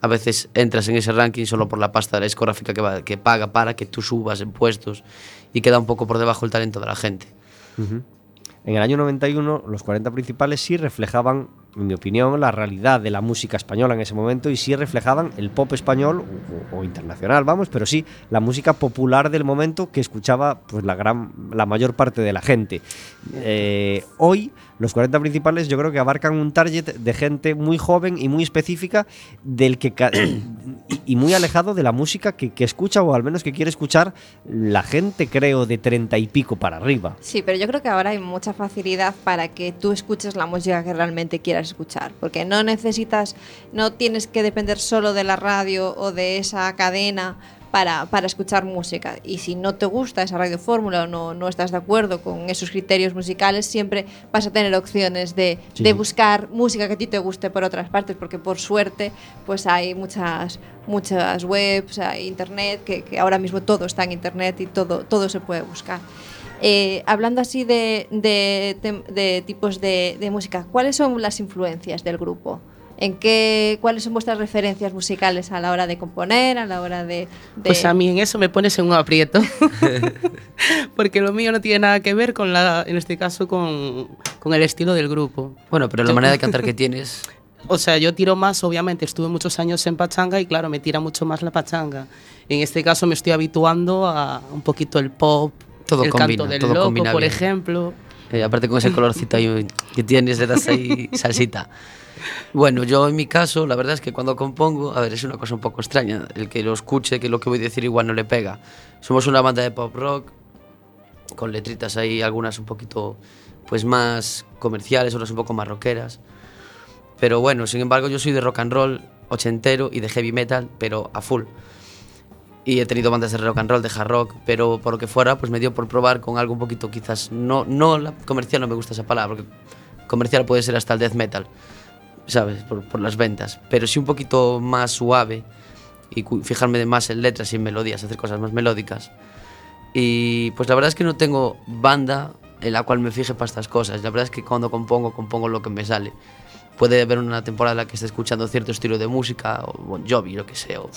a 0.00 0.08
veces 0.08 0.48
entras 0.54 0.88
en 0.88 0.96
ese 0.96 1.12
ranking 1.12 1.46
solo 1.46 1.68
por 1.68 1.78
la 1.78 1.90
pasta 1.92 2.16
de 2.16 2.20
la 2.20 2.24
discográfica 2.24 2.74
que, 2.74 2.80
va- 2.80 3.02
que 3.02 3.16
paga 3.16 3.52
para 3.52 3.74
que 3.74 3.86
tú 3.86 4.02
subas 4.02 4.40
en 4.40 4.52
puestos 4.52 5.02
y 5.52 5.62
queda 5.62 5.78
un 5.78 5.86
poco 5.86 6.06
por 6.06 6.18
debajo 6.18 6.44
el 6.44 6.50
talento 6.50 6.80
de 6.80 6.86
la 6.86 6.96
gente. 6.96 7.26
En 7.78 8.74
el 8.74 8.82
año 8.82 8.96
91, 8.96 9.64
los 9.68 9.82
40 9.82 10.10
principales 10.10 10.60
sí 10.60 10.76
reflejaban 10.76 11.48
en 11.76 11.86
mi 11.86 11.94
opinión, 11.94 12.40
la 12.40 12.50
realidad 12.50 13.00
de 13.00 13.10
la 13.10 13.20
música 13.20 13.56
española 13.56 13.94
en 13.94 14.00
ese 14.00 14.14
momento 14.14 14.50
y 14.50 14.56
sí 14.56 14.74
reflejaban 14.74 15.30
el 15.36 15.50
pop 15.50 15.72
español 15.72 16.24
o, 16.72 16.78
o 16.78 16.84
internacional, 16.84 17.44
vamos, 17.44 17.68
pero 17.68 17.86
sí 17.86 18.04
la 18.30 18.40
música 18.40 18.72
popular 18.72 19.30
del 19.30 19.44
momento 19.44 19.90
que 19.90 20.00
escuchaba 20.00 20.60
pues 20.60 20.84
la 20.84 20.94
gran, 20.94 21.32
la 21.52 21.66
mayor 21.66 21.94
parte 21.94 22.22
de 22.22 22.32
la 22.32 22.40
gente. 22.40 22.80
Eh, 23.34 24.04
hoy 24.18 24.52
los 24.78 24.92
40 24.92 25.18
principales 25.20 25.68
yo 25.68 25.78
creo 25.78 25.90
que 25.92 25.98
abarcan 25.98 26.34
un 26.34 26.52
target 26.52 26.94
de 26.96 27.14
gente 27.14 27.54
muy 27.54 27.78
joven 27.78 28.18
y 28.18 28.28
muy 28.28 28.42
específica 28.42 29.06
del 29.42 29.78
que 29.78 29.92
ca- 29.92 30.10
y, 30.88 31.12
y 31.12 31.16
muy 31.16 31.34
alejado 31.34 31.74
de 31.74 31.82
la 31.82 31.92
música 31.92 32.32
que, 32.32 32.50
que 32.50 32.64
escucha 32.64 33.02
o 33.02 33.14
al 33.14 33.22
menos 33.22 33.42
que 33.42 33.52
quiere 33.52 33.68
escuchar 33.68 34.14
la 34.48 34.82
gente 34.82 35.26
creo 35.28 35.66
de 35.66 35.78
30 35.78 36.18
y 36.18 36.26
pico 36.26 36.56
para 36.56 36.76
arriba. 36.76 37.16
Sí, 37.20 37.42
pero 37.42 37.58
yo 37.58 37.66
creo 37.66 37.82
que 37.82 37.88
ahora 37.88 38.10
hay 38.10 38.18
mucha 38.18 38.52
facilidad 38.52 39.14
para 39.24 39.48
que 39.48 39.72
tú 39.72 39.92
escuches 39.92 40.36
la 40.36 40.46
música 40.46 40.84
que 40.84 40.92
realmente 40.94 41.40
quieras 41.40 41.68
escuchar, 41.68 42.12
porque 42.20 42.44
no 42.44 42.62
necesitas, 42.62 43.36
no 43.72 43.92
tienes 43.92 44.26
que 44.26 44.42
depender 44.42 44.78
solo 44.78 45.12
de 45.12 45.24
la 45.24 45.36
radio 45.36 45.94
o 45.96 46.12
de 46.12 46.38
esa 46.38 46.74
cadena 46.76 47.36
para, 47.76 48.06
para 48.06 48.26
escuchar 48.26 48.64
música. 48.64 49.16
Y 49.22 49.36
si 49.36 49.54
no 49.54 49.74
te 49.74 49.84
gusta 49.84 50.22
esa 50.22 50.38
radio 50.38 50.58
fórmula 50.58 51.02
o 51.02 51.06
no, 51.06 51.34
no 51.34 51.46
estás 51.46 51.72
de 51.72 51.76
acuerdo 51.76 52.22
con 52.22 52.48
esos 52.48 52.70
criterios 52.70 53.12
musicales, 53.12 53.66
siempre 53.66 54.06
vas 54.32 54.46
a 54.46 54.50
tener 54.50 54.74
opciones 54.74 55.36
de, 55.36 55.58
Sí. 55.74 55.82
de 55.82 55.92
buscar 55.92 56.48
música 56.48 56.86
que 56.88 56.94
a 56.94 56.96
ti 56.96 57.06
te 57.06 57.18
guste 57.18 57.50
por 57.50 57.64
otras 57.64 57.90
partes, 57.90 58.16
porque 58.16 58.38
por 58.38 58.58
suerte 58.58 59.12
pues 59.44 59.66
hay 59.66 59.94
muchas, 59.94 60.58
muchas 60.86 61.44
webs, 61.44 61.98
hay 61.98 62.26
internet, 62.28 62.82
que, 62.82 63.02
que 63.02 63.18
ahora 63.18 63.38
mismo 63.38 63.60
todo 63.60 63.84
está 63.84 64.04
en 64.04 64.12
internet 64.12 64.58
y 64.62 64.66
todo, 64.66 65.04
todo 65.04 65.28
se 65.28 65.40
puede 65.40 65.60
buscar. 65.60 66.00
Eh, 66.62 67.02
hablando 67.04 67.42
así 67.42 67.64
de, 67.64 68.06
de 68.10 68.78
de 69.12 69.42
tipos 69.46 69.82
de, 69.82 70.16
de 70.18 70.30
música, 70.30 70.66
¿cuáles 70.72 70.96
son 70.96 71.20
las 71.20 71.40
influencias 71.40 72.02
del 72.04 72.16
grupo? 72.16 72.58
¿En 72.98 73.14
qué, 73.18 73.78
¿Cuáles 73.82 74.04
son 74.04 74.12
vuestras 74.14 74.38
referencias 74.38 74.92
musicales 74.92 75.52
a 75.52 75.60
la 75.60 75.70
hora 75.70 75.86
de 75.86 75.98
componer, 75.98 76.56
a 76.58 76.64
la 76.66 76.80
hora 76.80 77.04
de...? 77.04 77.28
de- 77.56 77.62
Pues 77.64 77.84
a 77.84 77.92
mí 77.92 78.08
en 78.08 78.18
eso 78.18 78.38
me 78.38 78.48
pones 78.48 78.78
en 78.78 78.86
un 78.86 78.94
aprieto. 78.94 79.40
Porque 80.96 81.20
lo 81.20 81.32
mío 81.32 81.52
no 81.52 81.60
tiene 81.60 81.80
nada 81.80 82.00
que 82.00 82.14
ver 82.14 82.32
con 82.32 82.52
la, 82.52 82.84
en 82.86 82.96
este 82.96 83.16
caso, 83.16 83.46
con, 83.48 84.08
con 84.38 84.54
el 84.54 84.62
estilo 84.62 84.94
del 84.94 85.08
grupo. 85.08 85.54
Bueno, 85.70 85.88
pero 85.88 86.04
la 86.04 86.10
Yo- 86.10 86.14
manera 86.14 86.32
de 86.32 86.38
cantar 86.38 86.62
que 86.62 86.74
tienes. 86.74 87.22
O 87.68 87.78
sea, 87.78 87.98
yo 87.98 88.14
tiro 88.14 88.36
más, 88.36 88.62
obviamente, 88.62 89.04
estuve 89.04 89.26
muchos 89.28 89.58
años 89.58 89.84
en 89.88 89.96
pachanga 89.96 90.38
y 90.40 90.46
claro, 90.46 90.68
me 90.68 90.78
tira 90.78 91.00
mucho 91.00 91.26
más 91.26 91.42
la 91.42 91.50
pachanga. 91.50 92.06
En 92.48 92.60
este 92.60 92.84
caso 92.84 93.06
me 93.08 93.14
estoy 93.14 93.32
habituando 93.32 94.06
a 94.06 94.40
un 94.52 94.62
poquito 94.62 95.00
el 95.00 95.10
pop, 95.10 95.52
Todo 95.84 96.04
el 96.04 96.10
combina, 96.10 96.44
canto 96.44 96.46
del 96.46 96.60
todo 96.60 96.74
loco, 96.74 96.94
por 97.12 97.20
bien. 97.22 97.24
ejemplo. 97.32 97.92
Eh, 98.30 98.42
aparte 98.44 98.68
con 98.68 98.78
ese 98.78 98.92
colorcito 98.92 99.36
ahí 99.36 99.66
que 99.94 100.02
tienes, 100.04 100.38
le 100.38 100.46
das 100.46 100.68
ahí 100.68 101.08
salsita. 101.14 101.68
Bueno, 102.52 102.84
yo 102.84 103.08
en 103.08 103.16
mi 103.16 103.26
caso, 103.26 103.66
la 103.66 103.76
verdad 103.76 103.94
es 103.94 104.00
que 104.00 104.12
cuando 104.12 104.36
compongo, 104.36 104.92
a 104.92 105.00
ver, 105.00 105.12
es 105.12 105.24
una 105.24 105.36
cosa 105.36 105.54
un 105.54 105.60
poco 105.60 105.80
extraña. 105.80 106.26
El 106.34 106.48
que 106.48 106.62
lo 106.62 106.72
escuche, 106.72 107.20
que 107.20 107.28
lo 107.28 107.40
que 107.40 107.48
voy 107.48 107.58
a 107.58 107.62
decir 107.62 107.84
igual 107.84 108.06
no 108.06 108.14
le 108.14 108.24
pega. 108.24 108.60
Somos 109.00 109.26
una 109.26 109.40
banda 109.40 109.62
de 109.62 109.70
pop 109.70 109.94
rock, 109.94 110.32
con 111.34 111.52
letritas 111.52 111.96
ahí, 111.96 112.22
algunas 112.22 112.58
un 112.58 112.64
poquito 112.64 113.16
pues 113.66 113.84
más 113.84 114.46
comerciales, 114.58 115.14
otras 115.14 115.30
un 115.30 115.36
poco 115.36 115.52
más 115.52 115.66
rockeras. 115.66 116.20
Pero 117.18 117.40
bueno, 117.40 117.66
sin 117.66 117.80
embargo, 117.80 118.08
yo 118.08 118.18
soy 118.18 118.32
de 118.32 118.40
rock 118.40 118.60
and 118.60 118.72
roll 118.72 119.00
ochentero 119.28 119.90
y 119.92 120.00
de 120.00 120.08
heavy 120.08 120.32
metal, 120.32 120.68
pero 120.78 121.10
a 121.14 121.20
full. 121.20 121.44
Y 122.64 122.80
he 122.80 122.86
tenido 122.86 123.10
bandas 123.10 123.32
de 123.32 123.38
rock 123.38 123.58
and 123.58 123.70
roll, 123.70 123.82
de 123.82 123.90
hard 123.94 124.08
rock, 124.08 124.34
pero 124.44 124.80
por 124.80 124.92
lo 124.92 124.98
que 124.98 125.06
fuera, 125.06 125.38
pues 125.38 125.50
me 125.50 125.60
dio 125.60 125.72
por 125.72 125.88
probar 125.88 126.20
con 126.20 126.38
algo 126.38 126.52
un 126.52 126.58
poquito 126.58 126.90
quizás, 126.90 127.30
no, 127.30 127.64
no 127.64 127.98
la 127.98 128.12
comercial, 128.26 128.60
no 128.60 128.68
me 128.68 128.74
gusta 128.74 128.92
esa 128.92 129.04
palabra, 129.04 129.36
porque 129.36 129.50
comercial 130.08 130.44
puede 130.44 130.62
ser 130.62 130.76
hasta 130.76 130.94
el 130.94 130.98
death 130.98 131.14
metal, 131.14 131.46
¿sabes? 132.26 132.62
Por, 132.64 133.00
las 133.00 133.16
ventas, 133.16 133.60
pero 133.70 133.86
sí 133.86 133.98
un 133.98 134.04
poquito 134.04 134.60
más 134.60 134.92
suave 134.92 135.44
y 136.10 136.24
fijarme 136.42 136.84
más 136.86 137.10
en 137.10 137.22
letras 137.22 137.52
y 137.52 137.56
en 137.56 137.62
melodías, 137.62 138.02
hacer 138.04 138.16
cosas 138.16 138.40
más 138.40 138.52
melódicas. 138.52 139.10
Y 139.94 140.50
pues 140.52 140.68
la 140.68 140.74
verdad 140.74 140.88
es 140.88 140.94
que 140.94 141.04
no 141.04 141.16
tengo 141.16 141.58
banda 141.66 142.32
en 142.60 142.72
la 142.72 142.82
cual 142.82 142.98
me 142.98 143.10
fije 143.10 143.34
para 143.34 143.46
estas 143.46 143.68
cosas. 143.68 144.02
La 144.02 144.10
verdad 144.10 144.24
es 144.24 144.30
que 144.30 144.44
cuando 144.44 144.70
compongo, 144.70 145.12
compongo 145.12 145.48
lo 145.48 145.62
que 145.62 145.70
me 145.70 145.84
sale. 145.84 146.12
Puede 146.76 147.00
haber 147.00 147.18
una 147.18 147.42
temporada 147.42 147.72
en 147.72 147.76
la 147.78 147.86
que 147.86 147.94
esté 147.94 148.06
escuchando 148.06 148.46
cierto 148.48 148.70
estilo 148.70 148.98
de 148.98 149.06
música, 149.06 149.62
o 149.64 149.82
Bon 149.82 150.06
Jovi, 150.06 150.34
lo 150.34 150.44
que 150.44 150.54
sea, 150.54 150.80
o, 150.80 150.90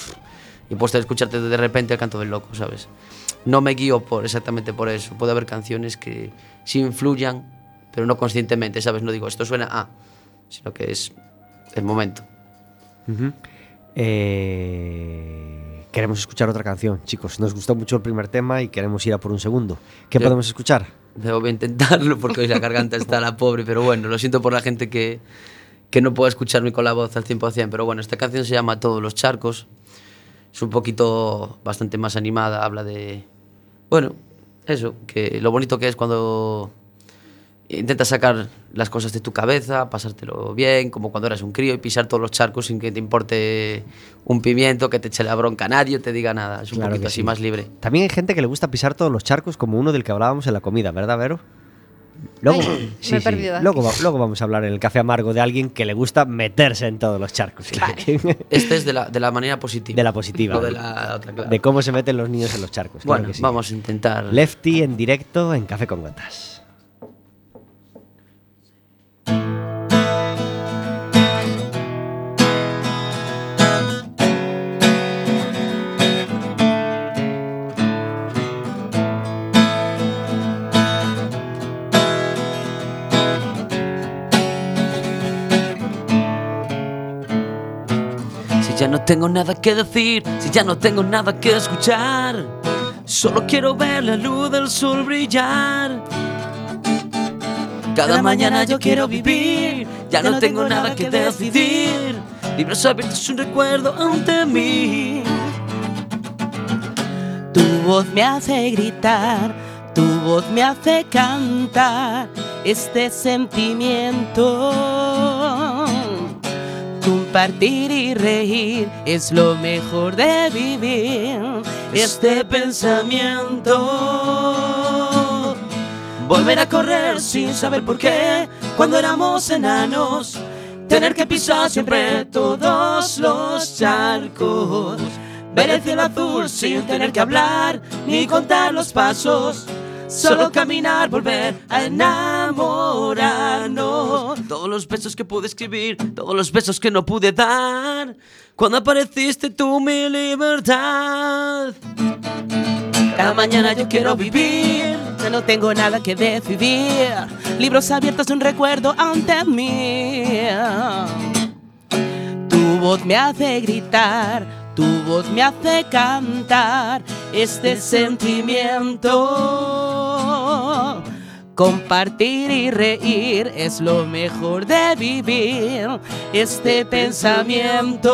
y 0.69 0.75
puedo 0.75 0.85
estar 0.85 0.99
escucharte 0.99 1.41
de 1.41 1.57
repente 1.57 1.93
el 1.93 1.99
canto 1.99 2.19
del 2.19 2.29
loco, 2.29 2.53
¿sabes? 2.53 2.87
No 3.45 3.61
me 3.61 3.71
guío 3.71 4.01
por 4.01 4.25
exactamente 4.25 4.73
por 4.73 4.89
eso. 4.89 5.15
Puede 5.17 5.31
haber 5.31 5.45
canciones 5.45 5.97
que 5.97 6.31
sí 6.63 6.79
influyan, 6.79 7.43
pero 7.91 8.05
no 8.05 8.17
conscientemente, 8.17 8.81
¿sabes? 8.81 9.01
No 9.01 9.11
digo 9.11 9.27
esto 9.27 9.45
suena 9.45 9.67
a, 9.71 9.87
sino 10.49 10.73
que 10.73 10.91
es 10.91 11.11
el 11.75 11.83
momento. 11.83 12.23
Eh, 13.95 15.85
queremos 15.91 16.19
escuchar 16.19 16.49
otra 16.49 16.63
canción, 16.63 17.01
chicos. 17.05 17.39
Nos 17.39 17.53
gustó 17.53 17.75
mucho 17.75 17.95
el 17.97 18.01
primer 18.01 18.27
tema 18.27 18.61
y 18.61 18.69
queremos 18.69 19.05
ir 19.05 19.13
a 19.13 19.17
por 19.19 19.31
un 19.31 19.39
segundo. 19.39 19.77
¿Qué 20.09 20.19
Yo- 20.19 20.23
podemos 20.25 20.47
escuchar? 20.47 20.87
Debo 21.15 21.45
intentarlo 21.47 22.17
porque 22.17 22.41
hoy 22.41 22.47
la 22.47 22.59
garganta 22.59 22.95
está 22.95 23.19
la 23.19 23.35
pobre, 23.35 23.63
pero 23.65 23.81
bueno, 23.83 24.07
lo 24.07 24.17
siento 24.19 24.41
por 24.41 24.53
la 24.53 24.61
gente 24.61 24.89
que, 24.89 25.19
que 25.89 26.01
no 26.01 26.13
pueda 26.13 26.29
escucharme 26.29 26.71
con 26.71 26.83
la 26.85 26.93
voz 26.93 27.15
al 27.17 27.23
100%, 27.25 27.67
pero 27.69 27.83
bueno, 27.85 27.99
esta 28.01 28.15
canción 28.15 28.45
se 28.45 28.53
llama 28.53 28.79
Todos 28.79 29.01
los 29.01 29.15
charcos, 29.15 29.67
es 30.53 30.61
un 30.61 30.69
poquito 30.69 31.59
bastante 31.63 31.97
más 31.97 32.15
animada, 32.15 32.63
habla 32.63 32.83
de, 32.83 33.25
bueno, 33.89 34.13
eso, 34.65 34.95
que 35.07 35.39
lo 35.41 35.51
bonito 35.51 35.77
que 35.79 35.87
es 35.87 35.95
cuando 35.95 36.71
intentas 37.69 38.07
sacar 38.07 38.47
las 38.73 38.89
cosas 38.89 39.13
de 39.13 39.19
tu 39.19 39.31
cabeza, 39.31 39.89
pasártelo 39.89 40.53
bien, 40.55 40.89
como 40.89 41.11
cuando 41.11 41.27
eras 41.27 41.41
un 41.43 41.51
crío 41.51 41.73
y 41.73 41.77
pisar 41.77 42.07
todos 42.07 42.19
los 42.19 42.31
charcos 42.31 42.65
sin 42.65 42.79
que 42.79 42.91
te 42.91 42.97
importe 42.99 43.83
un 44.25 44.41
pimiento, 44.41 44.89
que 44.89 44.99
te 44.99 45.07
eche 45.09 45.23
la 45.23 45.35
bronca 45.35 45.65
a 45.65 45.69
nadie 45.69 45.97
o 45.97 46.01
te 46.01 46.11
diga 46.11 46.33
nada, 46.33 46.63
es 46.63 46.71
un 46.71 46.79
Claro 46.79 46.91
poquito 46.91 47.07
así 47.07 47.17
sí. 47.17 47.23
más 47.23 47.39
libre. 47.39 47.67
También 47.79 48.03
hay 48.03 48.09
gente 48.09 48.33
que 48.35 48.41
le 48.41 48.47
gusta 48.47 48.69
pisar 48.71 48.95
todos 48.95 49.11
los 49.11 49.23
charcos, 49.23 49.55
como 49.55 49.77
uno 49.79 49.91
del 49.91 50.03
que 50.03 50.11
hablábamos 50.11 50.47
en 50.47 50.53
la 50.53 50.61
comida, 50.61 50.91
¿verdad, 50.91 51.17
Vero? 51.17 51.39
Luego, 52.41 52.59
Ay, 52.61 52.93
me 53.11 53.17
he 53.17 53.21
perdido 53.21 53.55
aquí. 53.55 53.63
Luego, 53.63 53.81
va- 53.81 53.91
luego 54.01 54.17
vamos 54.19 54.41
a 54.41 54.43
hablar 54.43 54.65
en 54.65 54.73
el 54.73 54.79
café 54.79 54.99
amargo 54.99 55.33
de 55.33 55.39
alguien 55.39 55.69
que 55.69 55.85
le 55.85 55.93
gusta 55.93 56.25
meterse 56.25 56.85
en 56.87 56.99
todos 56.99 57.17
los 57.19 57.31
charcos. 57.31 57.67
Este 58.49 58.75
es 58.75 58.83
de 58.83 58.91
la, 58.91 59.09
de 59.09 59.19
la 59.21 59.31
manera 59.31 59.57
positiva. 59.59 59.95
de 59.95 60.03
la 60.03 60.11
positiva. 60.11 60.55
No 60.55 60.59
de 60.61 60.71
la 60.71 61.13
otra, 61.15 61.31
claro. 61.33 61.49
de 61.49 61.59
cómo 61.61 61.81
se 61.81 61.93
meten 61.93 62.17
los 62.17 62.27
niños 62.29 62.53
en 62.55 62.61
los 62.61 62.71
charcos. 62.71 63.03
claro 63.03 63.19
bueno, 63.21 63.27
que 63.29 63.33
sí. 63.35 63.41
vamos 63.41 63.71
a 63.71 63.73
intentar. 63.73 64.25
Lefty 64.33 64.81
en 64.83 64.97
directo 64.97 65.53
en 65.53 65.65
Café 65.65 65.87
con 65.87 66.01
Gotas. 66.01 66.58
Tengo 89.09 89.27
nada 89.27 89.55
que 89.55 89.73
decir, 89.73 90.21
si 90.37 90.51
ya 90.51 90.63
no 90.63 90.77
tengo 90.77 91.01
nada 91.01 91.39
que 91.39 91.57
escuchar, 91.57 92.45
solo 93.05 93.43
quiero 93.47 93.73
ver 93.73 94.03
la 94.03 94.15
luz 94.15 94.51
del 94.51 94.69
sol 94.69 95.03
brillar. 95.03 96.03
Cada 97.95 98.21
mañana 98.21 98.65
yo 98.65 98.77
quiero 98.77 99.07
vivir, 99.07 99.87
ya 100.11 100.21
no 100.21 100.37
tengo 100.37 100.69
nada 100.69 100.93
que 100.93 101.09
decidir. 101.09 102.21
Libros 102.55 102.85
abiertos, 102.85 103.27
un 103.29 103.39
recuerdo 103.39 103.95
ante 103.97 104.45
mí. 104.45 105.23
Tu 107.51 107.63
voz 107.87 108.05
me 108.13 108.21
hace 108.21 108.69
gritar, 108.69 109.55
tu 109.95 110.05
voz 110.19 110.47
me 110.51 110.61
hace 110.61 111.03
cantar 111.09 112.29
este 112.63 113.09
sentimiento. 113.09 115.08
Compartir 117.29 117.91
y 117.91 118.15
reír 118.15 118.89
es 119.05 119.31
lo 119.31 119.53
mejor 119.53 120.15
de 120.15 120.49
vivir 120.49 121.61
este 121.93 122.43
pensamiento. 122.43 123.75
Volver 126.27 126.57
a 126.57 126.67
correr 126.67 127.21
sin 127.21 127.53
saber 127.53 127.85
por 127.85 127.99
qué 127.99 128.49
cuando 128.75 128.97
éramos 128.97 129.47
enanos. 129.51 130.39
Tener 130.87 131.13
que 131.13 131.27
pisar 131.27 131.69
siempre 131.69 132.25
todos 132.25 133.19
los 133.19 133.77
charcos. 133.77 134.99
Ver 135.53 135.69
el 135.69 135.83
cielo 135.83 136.01
azul 136.01 136.49
sin 136.49 136.81
tener 136.87 137.11
que 137.11 137.19
hablar 137.19 137.79
ni 138.07 138.25
contar 138.25 138.73
los 138.73 138.91
pasos. 138.91 139.67
Solo 140.07 140.51
caminar, 140.51 141.09
volver 141.09 141.53
a 141.69 141.83
enamorarnos. 141.83 144.39
Todos 144.69 144.83
los 144.83 144.87
besos 144.87 145.15
que 145.15 145.25
pude 145.25 145.47
escribir, 145.47 145.97
todos 146.13 146.35
los 146.35 146.51
besos 146.51 146.79
que 146.79 146.91
no 146.91 147.03
pude 147.03 147.31
dar. 147.31 148.15
Cuando 148.55 148.77
apareciste 148.77 149.49
tú, 149.49 149.79
mi 149.79 150.07
libertad. 150.07 151.73
Cada 153.17 153.33
mañana 153.33 153.73
yo 153.73 153.89
quiero 153.89 154.15
vivir. 154.15 154.95
Ya 155.23 155.31
no 155.31 155.41
tengo 155.43 155.73
nada 155.73 156.03
que 156.03 156.13
decidir. 156.13 157.15
Libros 157.57 157.89
abiertos, 157.89 158.29
un 158.29 158.41
recuerdo 158.41 158.93
ante 158.95 159.43
mí. 159.43 160.23
voz 162.79 163.03
me 163.03 163.15
hace 163.15 163.61
gritar, 163.61 164.45
tu 164.75 164.85
voz 165.07 165.27
me 165.31 165.41
hace 165.41 165.83
cantar 165.89 167.01
este 167.33 167.75
sentimiento. 167.81 169.09
Compartir 171.59 172.49
y 172.51 172.71
reír 172.71 173.51
es 173.53 173.81
lo 173.81 174.05
mejor 174.05 174.65
de 174.65 174.95
vivir 174.95 175.89
este 176.31 176.85
pensamiento. 176.85 178.13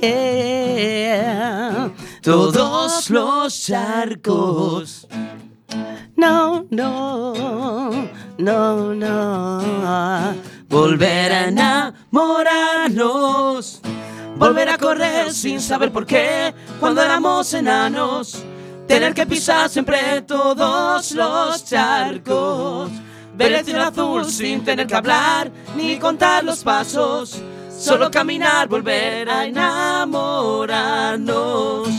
Yeah. 0.01 1.89
Todos 2.21 3.09
los 3.09 3.59
charcos. 3.65 5.07
No, 6.17 6.65
no, 6.69 8.08
no, 8.39 8.95
no. 8.95 9.61
Volver 10.69 11.31
a 11.31 11.49
enamorarnos. 11.49 13.81
Volver 14.37 14.69
a 14.69 14.77
correr 14.77 15.33
sin 15.33 15.59
saber 15.59 15.91
por 15.91 16.05
qué 16.05 16.53
cuando 16.79 17.01
éramos 17.01 17.51
enanos. 17.53 18.45
Tener 18.87 19.13
que 19.13 19.25
pisar 19.25 19.67
siempre 19.69 20.21
todos 20.21 21.11
los 21.11 21.65
charcos. 21.65 22.89
Ver 23.35 23.51
el 23.53 23.65
cielo 23.65 23.83
azul 23.83 24.23
sin 24.25 24.63
tener 24.63 24.87
que 24.87 24.95
hablar 24.95 25.51
ni 25.75 25.99
contar 25.99 26.45
los 26.45 26.63
pasos. 26.63 27.41
Solo 27.77 28.09
caminar, 28.09 28.69
volver 28.69 29.29
a 29.29 29.45
enamorarnos. 29.45 31.89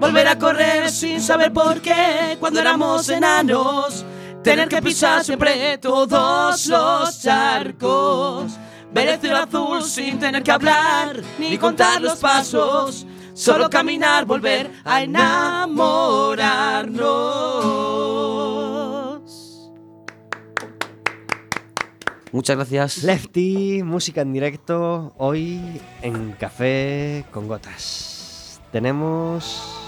Volver 0.00 0.28
a 0.28 0.38
correr 0.38 0.90
sin 0.90 1.20
saber 1.20 1.52
por 1.52 1.82
qué 1.82 2.38
cuando 2.40 2.60
éramos 2.60 3.06
enanos. 3.10 4.06
Tener 4.42 4.68
que 4.68 4.80
pisar 4.80 5.22
siempre 5.22 5.76
todos 5.78 6.66
los 6.66 7.20
charcos. 7.22 8.58
Ver 8.92 9.08
el 9.08 9.20
cielo 9.20 9.36
azul 9.36 9.84
sin 9.84 10.18
tener 10.18 10.42
que 10.42 10.50
hablar 10.50 11.20
ni 11.38 11.58
contar 11.58 12.00
los 12.00 12.18
pasos. 12.18 13.06
Solo 13.34 13.68
caminar, 13.70 14.24
volver 14.24 14.70
a 14.84 15.02
enamorarnos. 15.02 16.10
Muchas 22.32 22.56
gracias. 22.56 23.02
Lefty, 23.04 23.82
música 23.82 24.22
en 24.22 24.32
directo, 24.32 25.12
hoy 25.18 25.80
en 26.00 26.32
Café 26.32 27.24
con 27.30 27.46
Gotas. 27.46 28.60
Tenemos 28.72 29.79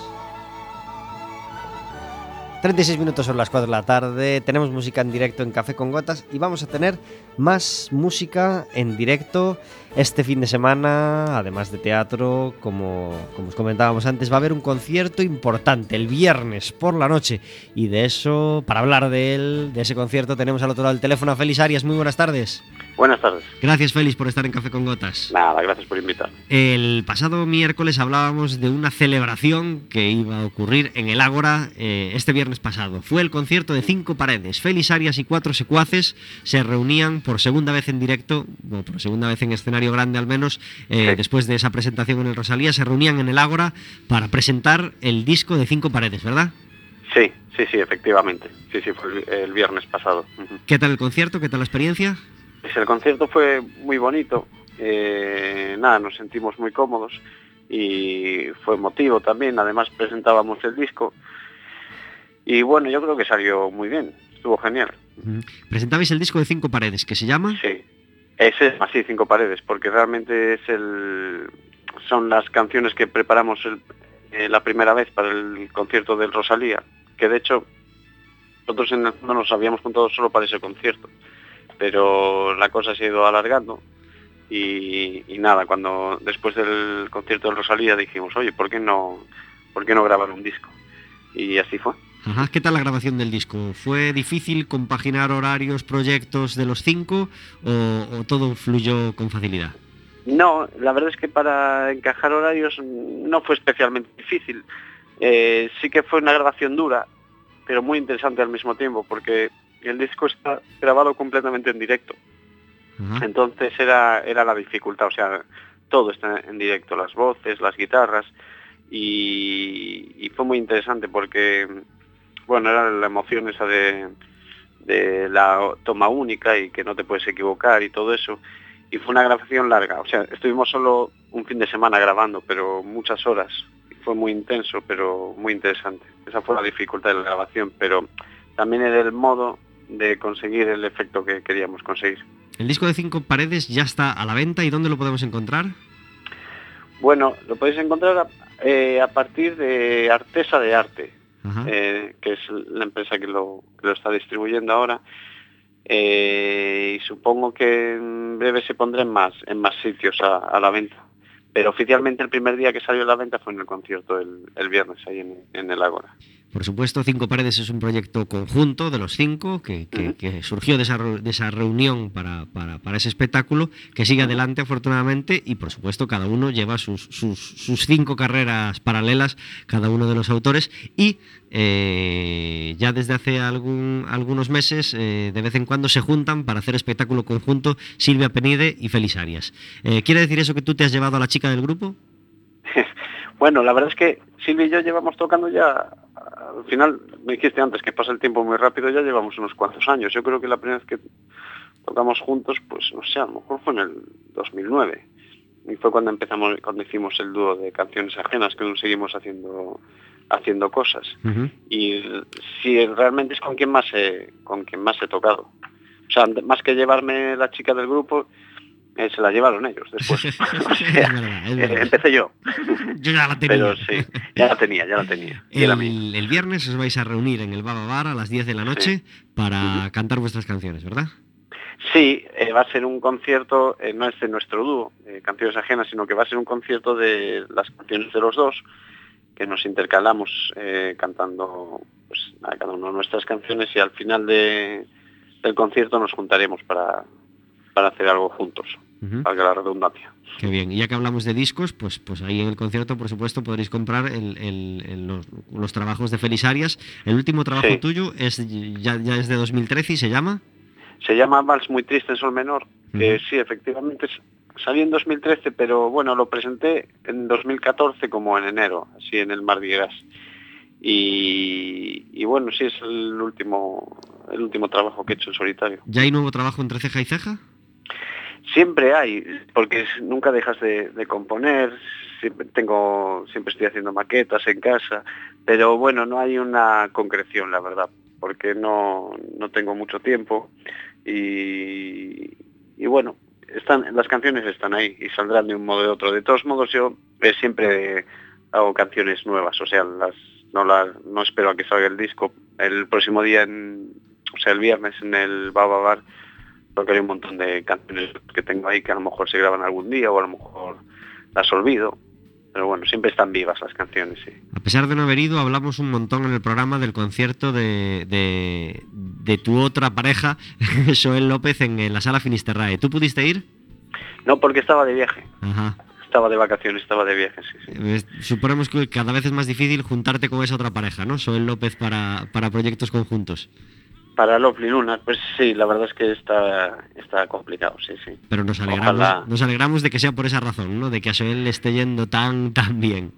36 2.62 2.96
minutos 3.00 3.26
son 3.26 3.36
las 3.36 3.50
4 3.50 3.66
de 3.66 3.72
la 3.72 3.82
tarde, 3.82 4.40
tenemos 4.40 4.70
música 4.70 5.00
en 5.00 5.10
directo 5.10 5.42
en 5.42 5.50
Café 5.50 5.74
con 5.74 5.90
Gotas 5.90 6.24
y 6.32 6.38
vamos 6.38 6.62
a 6.62 6.68
tener 6.68 6.96
más 7.36 7.88
música 7.90 8.68
en 8.72 8.96
directo 8.96 9.58
este 9.96 10.22
fin 10.22 10.40
de 10.40 10.46
semana, 10.46 11.38
además 11.38 11.72
de 11.72 11.78
teatro, 11.78 12.54
como, 12.60 13.16
como 13.34 13.48
os 13.48 13.56
comentábamos 13.56 14.06
antes, 14.06 14.30
va 14.30 14.36
a 14.36 14.38
haber 14.38 14.52
un 14.52 14.60
concierto 14.60 15.24
importante 15.24 15.96
el 15.96 16.06
viernes 16.06 16.70
por 16.70 16.94
la 16.94 17.08
noche 17.08 17.40
y 17.74 17.88
de 17.88 18.04
eso, 18.04 18.62
para 18.64 18.78
hablar 18.78 19.10
de 19.10 19.34
él, 19.34 19.70
de 19.74 19.80
ese 19.80 19.96
concierto, 19.96 20.36
tenemos 20.36 20.62
al 20.62 20.70
otro 20.70 20.84
lado 20.84 20.94
del 20.94 21.00
teléfono 21.00 21.32
a 21.32 21.36
Félix 21.36 21.58
Arias. 21.58 21.82
Muy 21.82 21.96
buenas 21.96 22.14
tardes. 22.14 22.62
Buenas 23.02 23.20
tardes. 23.20 23.42
Gracias 23.60 23.92
Félix 23.92 24.14
por 24.14 24.28
estar 24.28 24.46
en 24.46 24.52
Café 24.52 24.70
con 24.70 24.84
Gotas. 24.84 25.32
Nada, 25.34 25.60
gracias 25.60 25.88
por 25.88 25.98
invitar. 25.98 26.30
El 26.48 27.02
pasado 27.04 27.46
miércoles 27.46 27.98
hablábamos 27.98 28.60
de 28.60 28.70
una 28.70 28.92
celebración 28.92 29.88
que 29.90 30.08
iba 30.12 30.38
a 30.42 30.44
ocurrir 30.44 30.92
en 30.94 31.08
el 31.08 31.20
Ágora 31.20 31.70
eh, 31.76 32.12
este 32.14 32.32
viernes 32.32 32.60
pasado. 32.60 33.02
Fue 33.02 33.20
el 33.20 33.32
concierto 33.32 33.74
de 33.74 33.82
Cinco 33.82 34.14
Paredes. 34.14 34.60
Félix 34.60 34.92
Arias 34.92 35.18
y 35.18 35.24
cuatro 35.24 35.52
secuaces 35.52 36.14
se 36.44 36.62
reunían 36.62 37.22
por 37.22 37.40
segunda 37.40 37.72
vez 37.72 37.88
en 37.88 37.98
directo, 37.98 38.46
bueno, 38.62 38.84
por 38.84 39.00
segunda 39.00 39.26
vez 39.26 39.42
en 39.42 39.50
escenario 39.50 39.90
grande 39.90 40.20
al 40.20 40.28
menos, 40.28 40.60
eh, 40.88 41.08
Sí. 41.10 41.16
después 41.16 41.48
de 41.48 41.56
esa 41.56 41.70
presentación 41.70 42.20
en 42.20 42.28
el 42.28 42.36
Rosalía, 42.36 42.72
se 42.72 42.84
reunían 42.84 43.18
en 43.18 43.28
el 43.28 43.38
Ágora 43.38 43.74
para 44.06 44.28
presentar 44.28 44.92
el 45.00 45.24
disco 45.24 45.56
de 45.56 45.66
Cinco 45.66 45.90
Paredes, 45.90 46.22
¿verdad? 46.22 46.52
Sí, 47.14 47.32
sí, 47.56 47.64
sí, 47.68 47.78
efectivamente. 47.80 48.48
Sí, 48.70 48.78
sí, 48.84 48.92
fue 48.92 49.24
el, 49.26 49.28
el 49.46 49.52
viernes 49.52 49.86
pasado. 49.86 50.24
¿Qué 50.66 50.78
tal 50.78 50.92
el 50.92 50.98
concierto? 50.98 51.40
¿Qué 51.40 51.48
tal 51.48 51.58
la 51.58 51.64
experiencia? 51.64 52.16
Pues 52.62 52.74
el 52.76 52.86
concierto 52.86 53.28
fue 53.28 53.60
muy 53.60 53.98
bonito. 53.98 54.46
eh, 54.78 55.76
nada, 55.78 55.98
nos 55.98 56.16
sentimos 56.16 56.58
muy 56.58 56.72
cómodos 56.72 57.12
y 57.68 58.46
fue 58.64 58.74
emotivo 58.76 59.20
también. 59.20 59.58
Además 59.58 59.90
presentábamos 59.90 60.62
el 60.64 60.74
disco 60.76 61.12
y 62.44 62.62
bueno, 62.62 62.90
yo 62.90 63.00
creo 63.02 63.16
que 63.16 63.24
salió 63.24 63.70
muy 63.70 63.88
bien. 63.88 64.12
Estuvo 64.34 64.56
genial. 64.56 64.92
Presentabais 65.68 66.10
el 66.10 66.18
disco 66.18 66.38
de 66.38 66.44
Cinco 66.46 66.68
Paredes, 66.68 67.04
que 67.04 67.14
se 67.14 67.26
llama... 67.26 67.56
Sí. 67.60 67.84
Ese 68.38 68.68
es 68.68 68.80
así 68.80 69.04
cinco 69.04 69.26
paredes, 69.26 69.60
porque 69.62 69.88
realmente 69.90 70.54
es 70.54 70.60
el 70.68 71.48
son 72.08 72.28
las 72.28 72.48
canciones 72.50 72.92
que 72.94 73.06
preparamos 73.06 73.64
el- 73.66 73.80
eh, 74.32 74.48
la 74.48 74.64
primera 74.64 74.94
vez 74.94 75.08
para 75.10 75.30
el 75.30 75.68
concierto 75.72 76.16
del 76.16 76.32
Rosalía, 76.32 76.82
que 77.16 77.28
de 77.28 77.36
hecho 77.36 77.64
nosotros 78.62 78.90
en 78.92 79.06
el 79.06 79.12
fondo 79.12 79.34
nos 79.34 79.52
habíamos 79.52 79.80
juntado 79.82 80.08
solo 80.08 80.30
para 80.30 80.46
ese 80.46 80.58
concierto, 80.58 81.08
pero 81.82 82.54
la 82.54 82.68
cosa 82.68 82.94
se 82.94 83.02
ha 83.02 83.08
ido 83.08 83.26
alargando 83.26 83.82
y, 84.48 85.24
y 85.26 85.38
nada, 85.38 85.66
cuando 85.66 86.16
después 86.20 86.54
del 86.54 87.08
concierto 87.10 87.48
del 87.48 87.56
Rosalía 87.56 87.96
dijimos, 87.96 88.36
oye, 88.36 88.52
¿por 88.52 88.70
qué 88.70 88.78
no, 88.78 89.18
por 89.72 89.84
qué 89.84 89.92
no 89.92 90.04
grabar 90.04 90.30
un 90.30 90.44
disco? 90.44 90.70
Y 91.34 91.58
así 91.58 91.78
fue. 91.78 91.94
Ajá, 92.24 92.46
¿Qué 92.52 92.60
tal 92.60 92.74
la 92.74 92.80
grabación 92.80 93.18
del 93.18 93.32
disco? 93.32 93.72
¿Fue 93.74 94.12
difícil 94.12 94.68
compaginar 94.68 95.32
horarios, 95.32 95.82
proyectos 95.82 96.54
de 96.54 96.66
los 96.66 96.84
cinco 96.84 97.28
o, 97.64 98.06
o 98.12 98.24
todo 98.28 98.54
fluyó 98.54 99.16
con 99.16 99.28
facilidad? 99.30 99.72
No, 100.24 100.68
la 100.78 100.92
verdad 100.92 101.10
es 101.10 101.16
que 101.16 101.26
para 101.26 101.90
encajar 101.90 102.32
horarios 102.32 102.78
no 102.78 103.40
fue 103.40 103.56
especialmente 103.56 104.08
difícil. 104.16 104.62
Eh, 105.18 105.68
sí 105.80 105.90
que 105.90 106.04
fue 106.04 106.20
una 106.20 106.32
grabación 106.32 106.76
dura, 106.76 107.08
pero 107.66 107.82
muy 107.82 107.98
interesante 107.98 108.40
al 108.40 108.50
mismo 108.50 108.76
tiempo, 108.76 109.04
porque 109.08 109.50
el 109.84 109.98
disco 109.98 110.26
está 110.26 110.60
grabado 110.80 111.14
completamente 111.14 111.70
en 111.70 111.78
directo. 111.78 112.14
Entonces 113.20 113.72
era, 113.80 114.20
era 114.20 114.44
la 114.44 114.54
dificultad, 114.54 115.08
o 115.08 115.10
sea, 115.10 115.42
todo 115.88 116.12
está 116.12 116.38
en 116.38 116.56
directo, 116.56 116.94
las 116.94 117.12
voces, 117.14 117.60
las 117.60 117.76
guitarras, 117.76 118.24
y, 118.90 120.14
y 120.18 120.28
fue 120.28 120.44
muy 120.44 120.58
interesante 120.58 121.08
porque, 121.08 121.66
bueno, 122.46 122.70
era 122.70 122.90
la 122.90 123.06
emoción 123.06 123.48
esa 123.48 123.66
de, 123.66 124.08
de 124.80 125.28
la 125.28 125.74
toma 125.82 126.08
única 126.08 126.56
y 126.56 126.70
que 126.70 126.84
no 126.84 126.94
te 126.94 127.02
puedes 127.02 127.26
equivocar 127.26 127.82
y 127.82 127.90
todo 127.90 128.14
eso. 128.14 128.38
Y 128.90 128.98
fue 128.98 129.12
una 129.12 129.22
grabación 129.24 129.68
larga, 129.68 130.00
o 130.00 130.06
sea, 130.06 130.22
estuvimos 130.30 130.70
solo 130.70 131.10
un 131.30 131.44
fin 131.44 131.58
de 131.58 131.66
semana 131.66 131.98
grabando, 131.98 132.40
pero 132.42 132.82
muchas 132.82 133.26
horas. 133.26 133.50
Fue 134.04 134.14
muy 134.14 134.32
intenso, 134.32 134.80
pero 134.86 135.34
muy 135.36 135.54
interesante. 135.54 136.04
Esa 136.26 136.40
fue 136.42 136.54
la 136.54 136.62
dificultad 136.62 137.10
de 137.10 137.16
la 137.16 137.22
grabación, 137.22 137.72
pero 137.78 138.06
también 138.54 138.82
era 138.82 139.00
el 139.00 139.12
modo 139.12 139.58
de 139.98 140.18
conseguir 140.18 140.68
el 140.68 140.84
efecto 140.84 141.24
que 141.24 141.42
queríamos 141.42 141.82
conseguir. 141.82 142.24
El 142.58 142.68
disco 142.68 142.86
de 142.86 142.94
Cinco 142.94 143.20
Paredes 143.22 143.68
ya 143.68 143.82
está 143.82 144.12
a 144.12 144.24
la 144.26 144.34
venta 144.34 144.64
y 144.64 144.70
¿dónde 144.70 144.88
lo 144.88 144.96
podemos 144.96 145.22
encontrar? 145.22 145.66
Bueno, 147.00 147.34
lo 147.48 147.56
podéis 147.56 147.78
encontrar 147.78 148.16
a, 148.18 148.26
eh, 148.62 149.00
a 149.00 149.08
partir 149.08 149.56
de 149.56 150.10
Artesa 150.10 150.60
de 150.60 150.74
Arte, 150.74 151.12
eh, 151.66 152.14
que 152.20 152.34
es 152.34 152.38
la 152.68 152.84
empresa 152.84 153.18
que 153.18 153.26
lo, 153.26 153.64
que 153.80 153.86
lo 153.88 153.92
está 153.92 154.10
distribuyendo 154.10 154.72
ahora. 154.72 155.00
Eh, 155.84 156.98
y 157.00 157.04
supongo 157.04 157.52
que 157.52 157.94
en 157.94 158.38
breve 158.38 158.62
se 158.62 158.74
pondrá 158.74 159.02
en 159.02 159.10
más, 159.10 159.34
en 159.46 159.58
más 159.58 159.74
sitios 159.82 160.20
a, 160.20 160.36
a 160.36 160.60
la 160.60 160.70
venta. 160.70 160.96
Pero 161.52 161.70
oficialmente 161.70 162.22
el 162.22 162.30
primer 162.30 162.56
día 162.56 162.72
que 162.72 162.80
salió 162.80 163.02
a 163.02 163.06
la 163.06 163.16
venta 163.16 163.38
fue 163.40 163.52
en 163.52 163.60
el 163.60 163.66
concierto 163.66 164.18
el, 164.18 164.44
el 164.54 164.68
viernes 164.68 164.98
ahí 165.06 165.20
en, 165.20 165.38
en 165.52 165.70
el 165.70 165.82
Ágora. 165.82 166.14
Por 166.52 166.64
supuesto, 166.64 167.02
Cinco 167.02 167.28
Paredes 167.28 167.58
es 167.58 167.70
un 167.70 167.78
proyecto 167.78 168.26
conjunto 168.28 168.90
de 168.90 168.98
los 168.98 169.14
cinco 169.16 169.62
que, 169.62 169.86
que- 169.88 170.08
Ujú. 170.10 170.14
que 170.16 170.42
surgió 170.42 170.76
de 170.76 170.82
esa, 170.82 170.98
reu- 170.98 171.18
de 171.20 171.30
esa 171.30 171.50
reunión 171.50 172.10
para, 172.10 172.44
para- 172.52 172.78
para 172.78 172.98
ese 172.98 173.08
espectáculo, 173.08 173.70
que 173.94 174.04
sigue 174.04 174.22
adelante 174.22 174.60
afortunadamente 174.60 175.42
y 175.46 175.54
por 175.54 175.70
supuesto 175.70 176.06
cada 176.06 176.26
uno 176.26 176.50
lleva 176.50 176.76
sus, 176.76 177.04
sus- 177.10 177.38
sus 177.38 177.86
cinco 177.86 178.16
carreras 178.16 178.80
paralelas, 178.80 179.38
cada 179.66 179.88
uno 179.88 180.06
de 180.06 180.14
los 180.14 180.28
autores 180.28 180.70
y 180.94 181.18
eh, 181.50 182.74
ya 182.78 182.92
desde 182.92 183.14
hace 183.14 183.40
algún- 183.40 184.04
algunos 184.08 184.50
meses 184.50 184.94
eh, 184.94 185.30
de 185.34 185.42
vez 185.42 185.54
en 185.54 185.64
cuando 185.64 185.88
se 185.88 186.00
juntan 186.00 186.44
para 186.44 186.58
hacer 186.58 186.74
espectáculo 186.74 187.22
conjunto 187.24 187.76
Silvia 187.96 188.28
Penide 188.28 188.76
y 188.78 188.88
Félix 188.90 189.16
Arias. 189.16 189.54
Eh, 189.84 190.02
¿Quiere 190.02 190.20
decir 190.20 190.38
eso 190.38 190.54
que 190.54 190.62
tú 190.62 190.74
te 190.74 190.84
has 190.84 190.92
llevado 190.92 191.16
a 191.16 191.20
la 191.20 191.28
chica 191.28 191.48
del 191.50 191.62
grupo? 191.62 191.94
Bueno, 193.38 193.64
la 193.64 193.72
verdad 193.72 193.90
es 193.90 193.96
que 193.96 194.20
Silvia 194.46 194.66
y 194.66 194.70
yo 194.70 194.80
llevamos 194.82 195.16
tocando 195.16 195.48
ya, 195.48 195.88
al 196.58 196.64
final, 196.64 197.00
me 197.24 197.34
dijiste 197.34 197.60
antes 197.60 197.82
que 197.82 197.92
pasa 197.92 198.12
el 198.12 198.18
tiempo 198.18 198.44
muy 198.44 198.56
rápido, 198.56 198.90
ya 198.90 199.00
llevamos 199.00 199.36
unos 199.38 199.54
cuantos 199.54 199.88
años. 199.88 200.12
Yo 200.12 200.22
creo 200.22 200.40
que 200.40 200.48
la 200.48 200.56
primera 200.56 200.78
vez 200.78 200.86
que 200.86 200.98
tocamos 201.84 202.20
juntos, 202.20 202.58
pues 202.68 202.92
no 202.94 203.02
sé, 203.02 203.18
a 203.18 203.26
lo 203.26 203.40
mejor 203.40 203.60
fue 203.64 203.72
en 203.74 203.78
el 203.80 204.02
2009. 204.34 205.08
Y 205.68 205.76
fue 205.76 205.90
cuando 205.90 206.10
empezamos, 206.10 206.60
cuando 206.60 206.82
hicimos 206.82 207.18
el 207.20 207.32
dúo 207.32 207.56
de 207.56 207.70
canciones 207.72 208.16
ajenas, 208.18 208.54
que 208.56 208.64
nos 208.64 208.80
seguimos 208.80 209.14
haciendo 209.14 209.80
haciendo 210.32 210.70
cosas. 210.70 211.06
Y 211.68 212.02
si 212.62 212.86
realmente 212.86 213.34
es 213.34 213.40
con 213.40 213.54
quien 213.54 213.70
más 213.70 213.84
he, 213.92 214.32
con 214.44 214.64
quien 214.64 214.82
más 214.82 214.96
he 215.02 215.08
tocado. 215.08 215.50
O 215.62 216.10
sea, 216.10 216.24
más 216.42 216.62
que 216.62 216.74
llevarme 216.74 217.36
la 217.36 217.50
chica 217.50 217.74
del 217.74 217.86
grupo, 217.86 218.28
eh, 218.96 219.08
se 219.14 219.20
la 219.20 219.30
llevaron 219.30 219.64
ellos 219.66 219.88
después. 219.92 220.24
O 220.70 220.74
sea, 220.74 221.08
verdad, 221.12 221.46
eh, 221.58 221.82
empecé 221.82 222.12
yo. 222.12 222.32
Yo 222.96 223.12
ya 223.12 223.28
la 223.28 223.38
tenía. 223.38 223.56
Pero 223.56 223.76
sí, 223.76 224.06
ya 224.36 224.46
la 224.48 224.56
tenía, 224.56 224.86
ya 224.86 224.96
la 224.98 225.04
tenía. 225.04 225.44
El, 225.50 226.14
el 226.14 226.28
viernes 226.28 226.68
os 226.68 226.76
vais 226.76 226.96
a 226.96 227.04
reunir 227.04 227.40
en 227.40 227.52
el 227.52 227.62
Baba 227.62 227.86
Bar 227.86 228.06
a 228.06 228.14
las 228.14 228.28
10 228.28 228.46
de 228.46 228.54
la 228.54 228.64
noche 228.64 229.02
para 229.34 229.90
cantar 229.92 230.18
vuestras 230.20 230.46
canciones, 230.46 230.84
¿verdad? 230.84 231.06
Sí, 231.92 232.24
eh, 232.38 232.52
va 232.52 232.60
a 232.60 232.70
ser 232.70 232.84
un 232.84 233.00
concierto, 233.00 233.76
eh, 233.80 233.92
no 233.92 234.08
es 234.08 234.18
de 234.20 234.28
nuestro 234.28 234.62
dúo, 234.62 234.92
Canciones 235.24 235.56
Ajenas, 235.56 235.88
sino 235.90 236.06
que 236.06 236.14
va 236.14 236.22
a 236.22 236.26
ser 236.26 236.38
un 236.38 236.44
concierto 236.44 236.94
de 236.94 237.44
las 237.52 237.68
canciones 237.72 238.12
de 238.12 238.20
los 238.20 238.36
dos, 238.36 238.62
que 239.34 239.46
nos 239.48 239.64
intercalamos 239.66 240.52
cantando 240.96 241.80
pues, 242.06 242.20
a 242.44 242.56
cada 242.56 242.72
uno 242.72 242.92
nuestras 242.92 243.24
canciones 243.24 243.68
y 243.74 243.78
al 243.80 243.90
final 243.90 244.26
de- 244.26 244.84
del 245.42 245.54
concierto 245.56 245.98
nos 245.98 246.12
juntaremos 246.12 246.62
para, 246.64 247.02
para 247.74 247.88
hacer 247.88 248.06
algo 248.08 248.28
juntos, 248.30 248.66
Ujú. 249.02 249.22
valga 249.22 249.44
la 249.44 249.54
redundancia. 249.54 250.12
Qué 250.38 250.46
bien. 250.48 250.72
Y 250.72 250.78
ya 250.78 250.88
que 250.88 250.94
hablamos 250.94 251.24
de 251.24 251.34
discos, 251.34 251.72
pues, 251.72 251.98
pues 251.98 252.22
ahí 252.22 252.40
en 252.40 252.48
el 252.48 252.56
concierto, 252.56 252.96
por 252.96 253.08
supuesto, 253.08 253.42
podréis 253.42 253.68
comprar 253.70 254.06
el- 254.06 254.38
el- 254.38 254.82
el- 254.88 255.06
los, 255.06 255.26
los 255.52 255.72
trabajos 255.72 256.10
de 256.10 256.18
Félix 256.18 256.44
Arias. 256.44 256.78
El 257.04 257.14
último 257.16 257.44
trabajo 257.44 257.68
Sí. 257.68 257.76
tuyo 257.78 258.12
es 258.18 258.36
ya, 258.82 258.96
ya 258.96 259.16
es 259.16 259.28
de 259.28 259.34
2013 259.36 259.92
y 259.92 259.96
se 259.96 260.08
llama. 260.08 260.40
Se 261.06 261.14
llama 261.16 261.42
Vals 261.42 261.68
muy 261.68 261.82
triste 261.82 262.12
en 262.12 262.16
sol 262.16 262.32
menor, 262.32 262.66
que 262.96 263.16
Ujú. 263.16 263.24
sí, 263.28 263.36
efectivamente 263.36 264.06
salió 264.64 264.82
en 264.82 264.90
2013, 264.90 265.50
pero 265.52 265.90
bueno, 265.90 266.14
lo 266.14 266.28
presenté 266.30 266.88
en 267.04 267.26
2014 267.28 268.08
como 268.08 268.38
en 268.38 268.44
enero, 268.44 268.86
así 268.96 269.18
en 269.18 269.30
el 269.30 269.42
Mardi 269.42 269.68
Gras. 269.68 269.92
Y, 270.84 272.06
y 272.12 272.24
bueno, 272.24 272.50
sí 272.56 272.64
es 272.64 272.74
el 272.82 273.20
último 273.20 273.96
el 274.32 274.40
último 274.40 274.68
trabajo 274.68 275.04
que 275.04 275.12
he 275.12 275.16
hecho 275.16 275.30
en 275.30 275.34
solitario. 275.34 275.80
¿Ya 275.86 276.02
hay 276.02 276.10
nuevo 276.10 276.30
trabajo 276.30 276.62
entre 276.62 276.78
ceja 276.80 277.00
y 277.00 277.04
ceja? 277.04 277.38
Siempre 278.52 278.94
hay, 278.94 279.24
porque 279.54 279.86
nunca 280.00 280.32
dejas 280.32 280.60
de, 280.60 280.90
de 280.90 281.06
componer, 281.06 281.72
siempre 282.20 282.46
tengo 282.46 283.24
siempre 283.30 283.52
estoy 283.52 283.66
haciendo 283.66 283.92
maquetas 283.92 284.46
en 284.46 284.60
casa, 284.60 285.04
pero 285.44 285.76
bueno, 285.76 286.06
no 286.06 286.18
hay 286.18 286.38
una 286.38 286.88
concreción, 286.92 287.50
la 287.50 287.60
verdad, 287.60 287.88
porque 288.20 288.54
no, 288.54 289.12
no 289.38 289.50
tengo 289.50 289.74
mucho 289.74 290.00
tiempo 290.00 290.50
y, 291.04 292.36
y 292.76 292.86
bueno, 292.86 293.16
están 293.48 293.94
las 293.94 294.08
canciones 294.08 294.44
están 294.46 294.74
ahí 294.74 294.96
y 294.98 295.08
saldrán 295.10 295.46
de 295.48 295.54
un 295.54 295.64
modo 295.64 295.80
o 295.80 295.82
de 295.82 295.88
otro. 295.88 296.12
De 296.12 296.22
todos 296.22 296.44
modos, 296.44 296.70
yo 296.72 296.96
eh, 297.20 297.34
siempre 297.38 298.04
hago 298.52 298.72
canciones 298.74 299.26
nuevas, 299.26 299.60
o 299.60 299.66
sea, 299.66 299.84
las 299.84 300.14
no 300.52 300.64
las 300.64 300.88
no 301.04 301.22
espero 301.22 301.50
a 301.50 301.56
que 301.56 301.64
salga 301.64 301.86
el 301.86 301.96
disco. 301.96 302.32
El 302.58 302.86
próximo 302.88 303.22
día, 303.22 303.42
en, 303.42 303.92
o 304.34 304.38
sea, 304.38 304.52
el 304.52 304.58
viernes 304.58 304.94
en 305.02 305.14
el 305.14 305.50
Baba 305.50 305.78
Bar 305.80 306.02
tocaré 306.74 307.00
un 307.00 307.06
montón 307.06 307.38
de 307.38 307.64
canciones 307.64 308.10
que 308.34 308.42
tengo 308.42 308.68
ahí 308.68 308.82
que 308.82 308.92
a 308.92 308.94
lo 308.94 309.00
mejor 309.00 309.28
se 309.28 309.38
graban 309.38 309.62
algún 309.62 309.90
día 309.90 310.10
o 310.10 310.18
a 310.18 310.22
lo 310.22 310.28
mejor 310.28 310.76
las 311.34 311.52
olvido. 311.52 311.98
Pero 312.52 312.66
bueno, 312.66 312.84
siempre 312.84 313.10
están 313.10 313.32
vivas 313.32 313.58
las 313.62 313.72
canciones, 313.72 314.18
sí. 314.24 314.30
A 314.54 314.60
pesar 314.60 314.86
de 314.86 314.94
no 314.94 315.04
haber 315.04 315.18
ido, 315.18 315.38
hablamos 315.38 315.78
un 315.78 315.90
montón 315.90 316.24
en 316.24 316.34
el 316.34 316.42
programa 316.42 316.78
del 316.78 316.92
concierto 316.92 317.50
de, 317.50 318.04
de, 318.06 318.82
de 318.92 319.38
tu 319.38 319.58
otra 319.58 319.90
pareja, 319.90 320.36
Joel 321.02 321.30
López, 321.30 321.62
en, 321.62 321.80
en 321.80 321.94
la 321.94 322.02
sala 322.02 322.20
Finisterrae. 322.20 322.76
¿Tú 322.76 322.90
pudiste 322.90 323.26
ir? 323.26 323.46
No, 324.26 324.38
porque 324.38 324.60
estaba 324.60 324.84
de 324.84 324.92
viaje. 324.92 325.24
Ajá. 325.40 325.76
Estaba 326.04 326.28
de 326.28 326.36
vacaciones, 326.36 326.82
estaba 326.82 327.06
de 327.06 327.14
viaje, 327.14 327.40
sí, 327.42 327.72
sí. 327.72 328.06
Suponemos 328.20 328.68
que 328.68 328.86
cada 328.86 329.12
vez 329.12 329.24
es 329.24 329.32
más 329.32 329.46
difícil 329.46 329.80
juntarte 329.80 330.28
con 330.28 330.44
esa 330.44 330.56
otra 330.56 330.70
pareja, 330.70 331.06
¿no? 331.06 331.16
Joel 331.18 331.46
López 331.46 331.74
para, 331.74 332.28
para 332.32 332.50
proyectos 332.50 332.90
conjuntos. 332.90 333.48
Para 334.22 334.38
Lovely 334.38 334.68
Luna, 334.68 335.00
pues 335.04 335.18
sí, 335.36 335.52
la 335.52 335.66
verdad 335.66 335.86
es 335.86 335.94
que 335.94 336.12
está, 336.12 336.78
está 336.94 337.26
complicado, 337.26 337.74
sí, 337.84 337.94
sí. 338.04 338.12
Pero 338.28 338.44
nos 338.44 338.60
alegramos, 338.60 338.94
Ojalá. 339.00 339.24
nos 339.26 339.42
alegramos 339.42 339.82
de 339.82 339.90
que 339.90 339.98
sea 339.98 340.12
por 340.12 340.26
esa 340.26 340.38
razón, 340.38 340.78
¿no? 340.78 340.90
De 340.90 341.00
que 341.00 341.10
a 341.10 341.12
Joel 341.12 341.42
le 341.42 341.50
esté 341.50 341.72
yendo 341.72 342.06
tan, 342.06 342.52
tan 342.54 342.78
bien. 342.80 343.10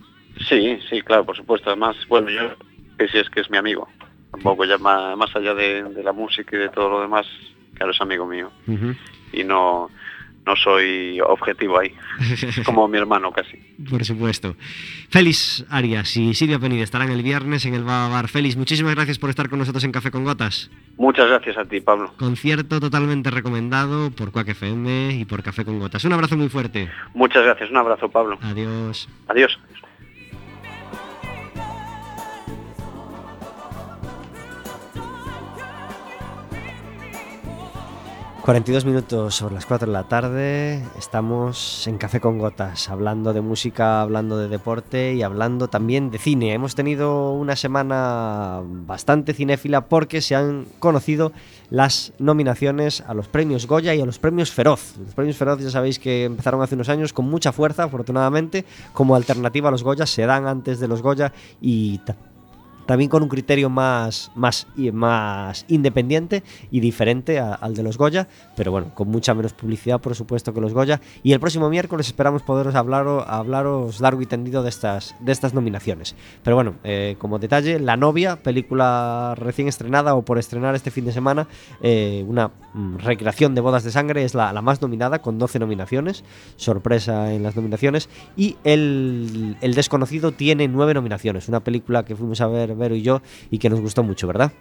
Sí, 0.48 0.78
sí, 0.88 1.02
claro, 1.02 1.26
por 1.26 1.36
supuesto. 1.36 1.68
Además, 1.68 1.94
bueno, 2.08 2.30
yo 2.30 2.56
que 2.98 3.06
sí 3.08 3.18
es 3.18 3.28
que 3.28 3.42
es 3.42 3.50
mi 3.50 3.58
amigo. 3.58 3.86
Tampoco 4.30 4.64
ya 4.64 4.78
más, 4.78 5.14
más 5.18 5.36
allá 5.36 5.52
de, 5.52 5.82
de 5.82 6.02
la 6.02 6.12
música 6.12 6.56
y 6.56 6.60
de 6.60 6.70
todo 6.70 6.88
lo 6.88 7.00
demás, 7.02 7.26
claro, 7.74 7.92
es 7.92 8.00
amigo 8.00 8.24
mío. 8.26 8.50
Y 9.30 9.44
no, 9.44 9.90
no 10.46 10.56
soy 10.56 11.20
objetivo 11.20 11.78
ahí. 11.78 11.92
Como 12.64 12.86
mi 12.88 12.98
hermano 12.98 13.32
casi. 13.32 13.56
Por 13.88 14.04
supuesto. 14.04 14.56
Félix 15.08 15.64
Arias 15.70 16.16
y 16.16 16.34
Silvia 16.34 16.58
Penide 16.58 16.82
estarán 16.82 17.10
el 17.10 17.22
viernes 17.22 17.64
en 17.66 17.74
el 17.74 17.84
Bar. 17.84 18.28
Félix, 18.28 18.56
muchísimas 18.56 18.94
gracias 18.94 19.18
por 19.18 19.30
estar 19.30 19.48
con 19.48 19.58
nosotros 19.58 19.84
en 19.84 19.92
Café 19.92 20.10
con 20.10 20.24
Gotas. 20.24 20.70
Muchas 20.96 21.28
gracias 21.28 21.56
a 21.56 21.64
ti, 21.64 21.80
Pablo. 21.80 22.12
Concierto 22.18 22.78
totalmente 22.78 23.30
recomendado 23.30 24.10
por 24.10 24.32
Quack 24.32 24.48
FM 24.48 25.14
y 25.14 25.24
por 25.24 25.42
Café 25.42 25.64
con 25.64 25.78
Gotas. 25.78 26.04
Un 26.04 26.12
abrazo 26.12 26.36
muy 26.36 26.48
fuerte. 26.48 26.90
Muchas 27.14 27.44
gracias. 27.44 27.70
Un 27.70 27.78
abrazo, 27.78 28.08
Pablo. 28.08 28.38
Adiós. 28.42 29.08
Adiós. 29.28 29.58
42 38.44 38.84
minutos 38.84 39.36
sobre 39.36 39.54
las 39.54 39.64
4 39.64 39.86
de 39.86 39.92
la 39.94 40.06
tarde, 40.06 40.84
estamos 40.98 41.86
en 41.86 41.96
Café 41.96 42.20
con 42.20 42.38
Gotas, 42.38 42.90
hablando 42.90 43.32
de 43.32 43.40
música, 43.40 44.02
hablando 44.02 44.36
de 44.36 44.48
deporte 44.48 45.14
y 45.14 45.22
hablando 45.22 45.68
también 45.68 46.10
de 46.10 46.18
cine. 46.18 46.52
Hemos 46.52 46.74
tenido 46.74 47.32
una 47.32 47.56
semana 47.56 48.60
bastante 48.62 49.32
cinéfila 49.32 49.86
porque 49.86 50.20
se 50.20 50.34
han 50.34 50.66
conocido 50.78 51.32
las 51.70 52.12
nominaciones 52.18 53.00
a 53.06 53.14
los 53.14 53.28
premios 53.28 53.66
Goya 53.66 53.94
y 53.94 54.02
a 54.02 54.04
los 54.04 54.18
premios 54.18 54.52
Feroz. 54.52 54.98
Los 55.02 55.14
premios 55.14 55.38
Feroz 55.38 55.60
ya 55.60 55.70
sabéis 55.70 55.98
que 55.98 56.24
empezaron 56.24 56.60
hace 56.60 56.74
unos 56.74 56.90
años 56.90 57.14
con 57.14 57.24
mucha 57.24 57.50
fuerza, 57.50 57.84
afortunadamente, 57.84 58.66
como 58.92 59.16
alternativa 59.16 59.68
a 59.68 59.72
los 59.72 59.82
Goya, 59.82 60.04
se 60.04 60.26
dan 60.26 60.46
antes 60.46 60.80
de 60.80 60.88
los 60.88 61.00
Goya 61.00 61.32
y 61.62 61.98
también 62.86 63.10
con 63.10 63.22
un 63.22 63.28
criterio 63.28 63.70
más, 63.70 64.30
más, 64.34 64.66
más 64.92 65.64
independiente 65.68 66.42
y 66.70 66.80
diferente 66.80 67.38
al 67.38 67.74
de 67.74 67.82
los 67.82 67.98
Goya, 67.98 68.28
pero 68.56 68.70
bueno, 68.70 68.94
con 68.94 69.08
mucha 69.08 69.34
menos 69.34 69.52
publicidad, 69.52 70.00
por 70.00 70.14
supuesto, 70.14 70.52
que 70.52 70.60
los 70.60 70.74
Goya. 70.74 71.00
Y 71.22 71.32
el 71.32 71.40
próximo 71.40 71.68
miércoles 71.70 72.06
esperamos 72.06 72.42
poderos 72.42 72.74
hablar, 72.74 73.06
hablaros 73.26 74.00
largo 74.00 74.22
y 74.22 74.26
tendido 74.26 74.62
de 74.62 74.68
estas, 74.68 75.14
de 75.20 75.32
estas 75.32 75.54
nominaciones. 75.54 76.14
Pero 76.42 76.56
bueno, 76.56 76.74
eh, 76.84 77.16
como 77.18 77.38
detalle, 77.38 77.78
La 77.78 77.96
novia, 77.96 78.36
película 78.42 79.34
recién 79.36 79.68
estrenada 79.68 80.14
o 80.14 80.22
por 80.22 80.38
estrenar 80.38 80.74
este 80.74 80.90
fin 80.90 81.04
de 81.04 81.12
semana, 81.12 81.46
eh, 81.82 82.24
una 82.26 82.50
recreación 82.98 83.54
de 83.54 83.60
bodas 83.60 83.84
de 83.84 83.92
sangre, 83.92 84.24
es 84.24 84.34
la, 84.34 84.52
más 84.60 84.82
nominada, 84.82 85.20
con 85.20 85.38
12 85.38 85.58
nominaciones, 85.58 86.24
sorpresa 86.56 87.32
en 87.32 87.42
las 87.42 87.56
nominaciones. 87.56 88.08
Y 88.36 88.56
el, 88.64 89.56
desconocido 89.60 90.32
tiene 90.32 90.68
9 90.68 90.94
nominaciones, 90.94 91.48
una 91.48 91.60
película 91.60 92.04
que 92.04 92.16
fuimos 92.16 92.40
a 92.40 92.48
ver 92.48 92.74
Vero 92.74 92.94
y 92.94 93.02
yo 93.02 93.22
y 93.50 93.58
que 93.58 93.70
nos 93.70 93.80
gustó 93.80 94.02
mucho, 94.02 94.26
¿verdad? 94.26 94.52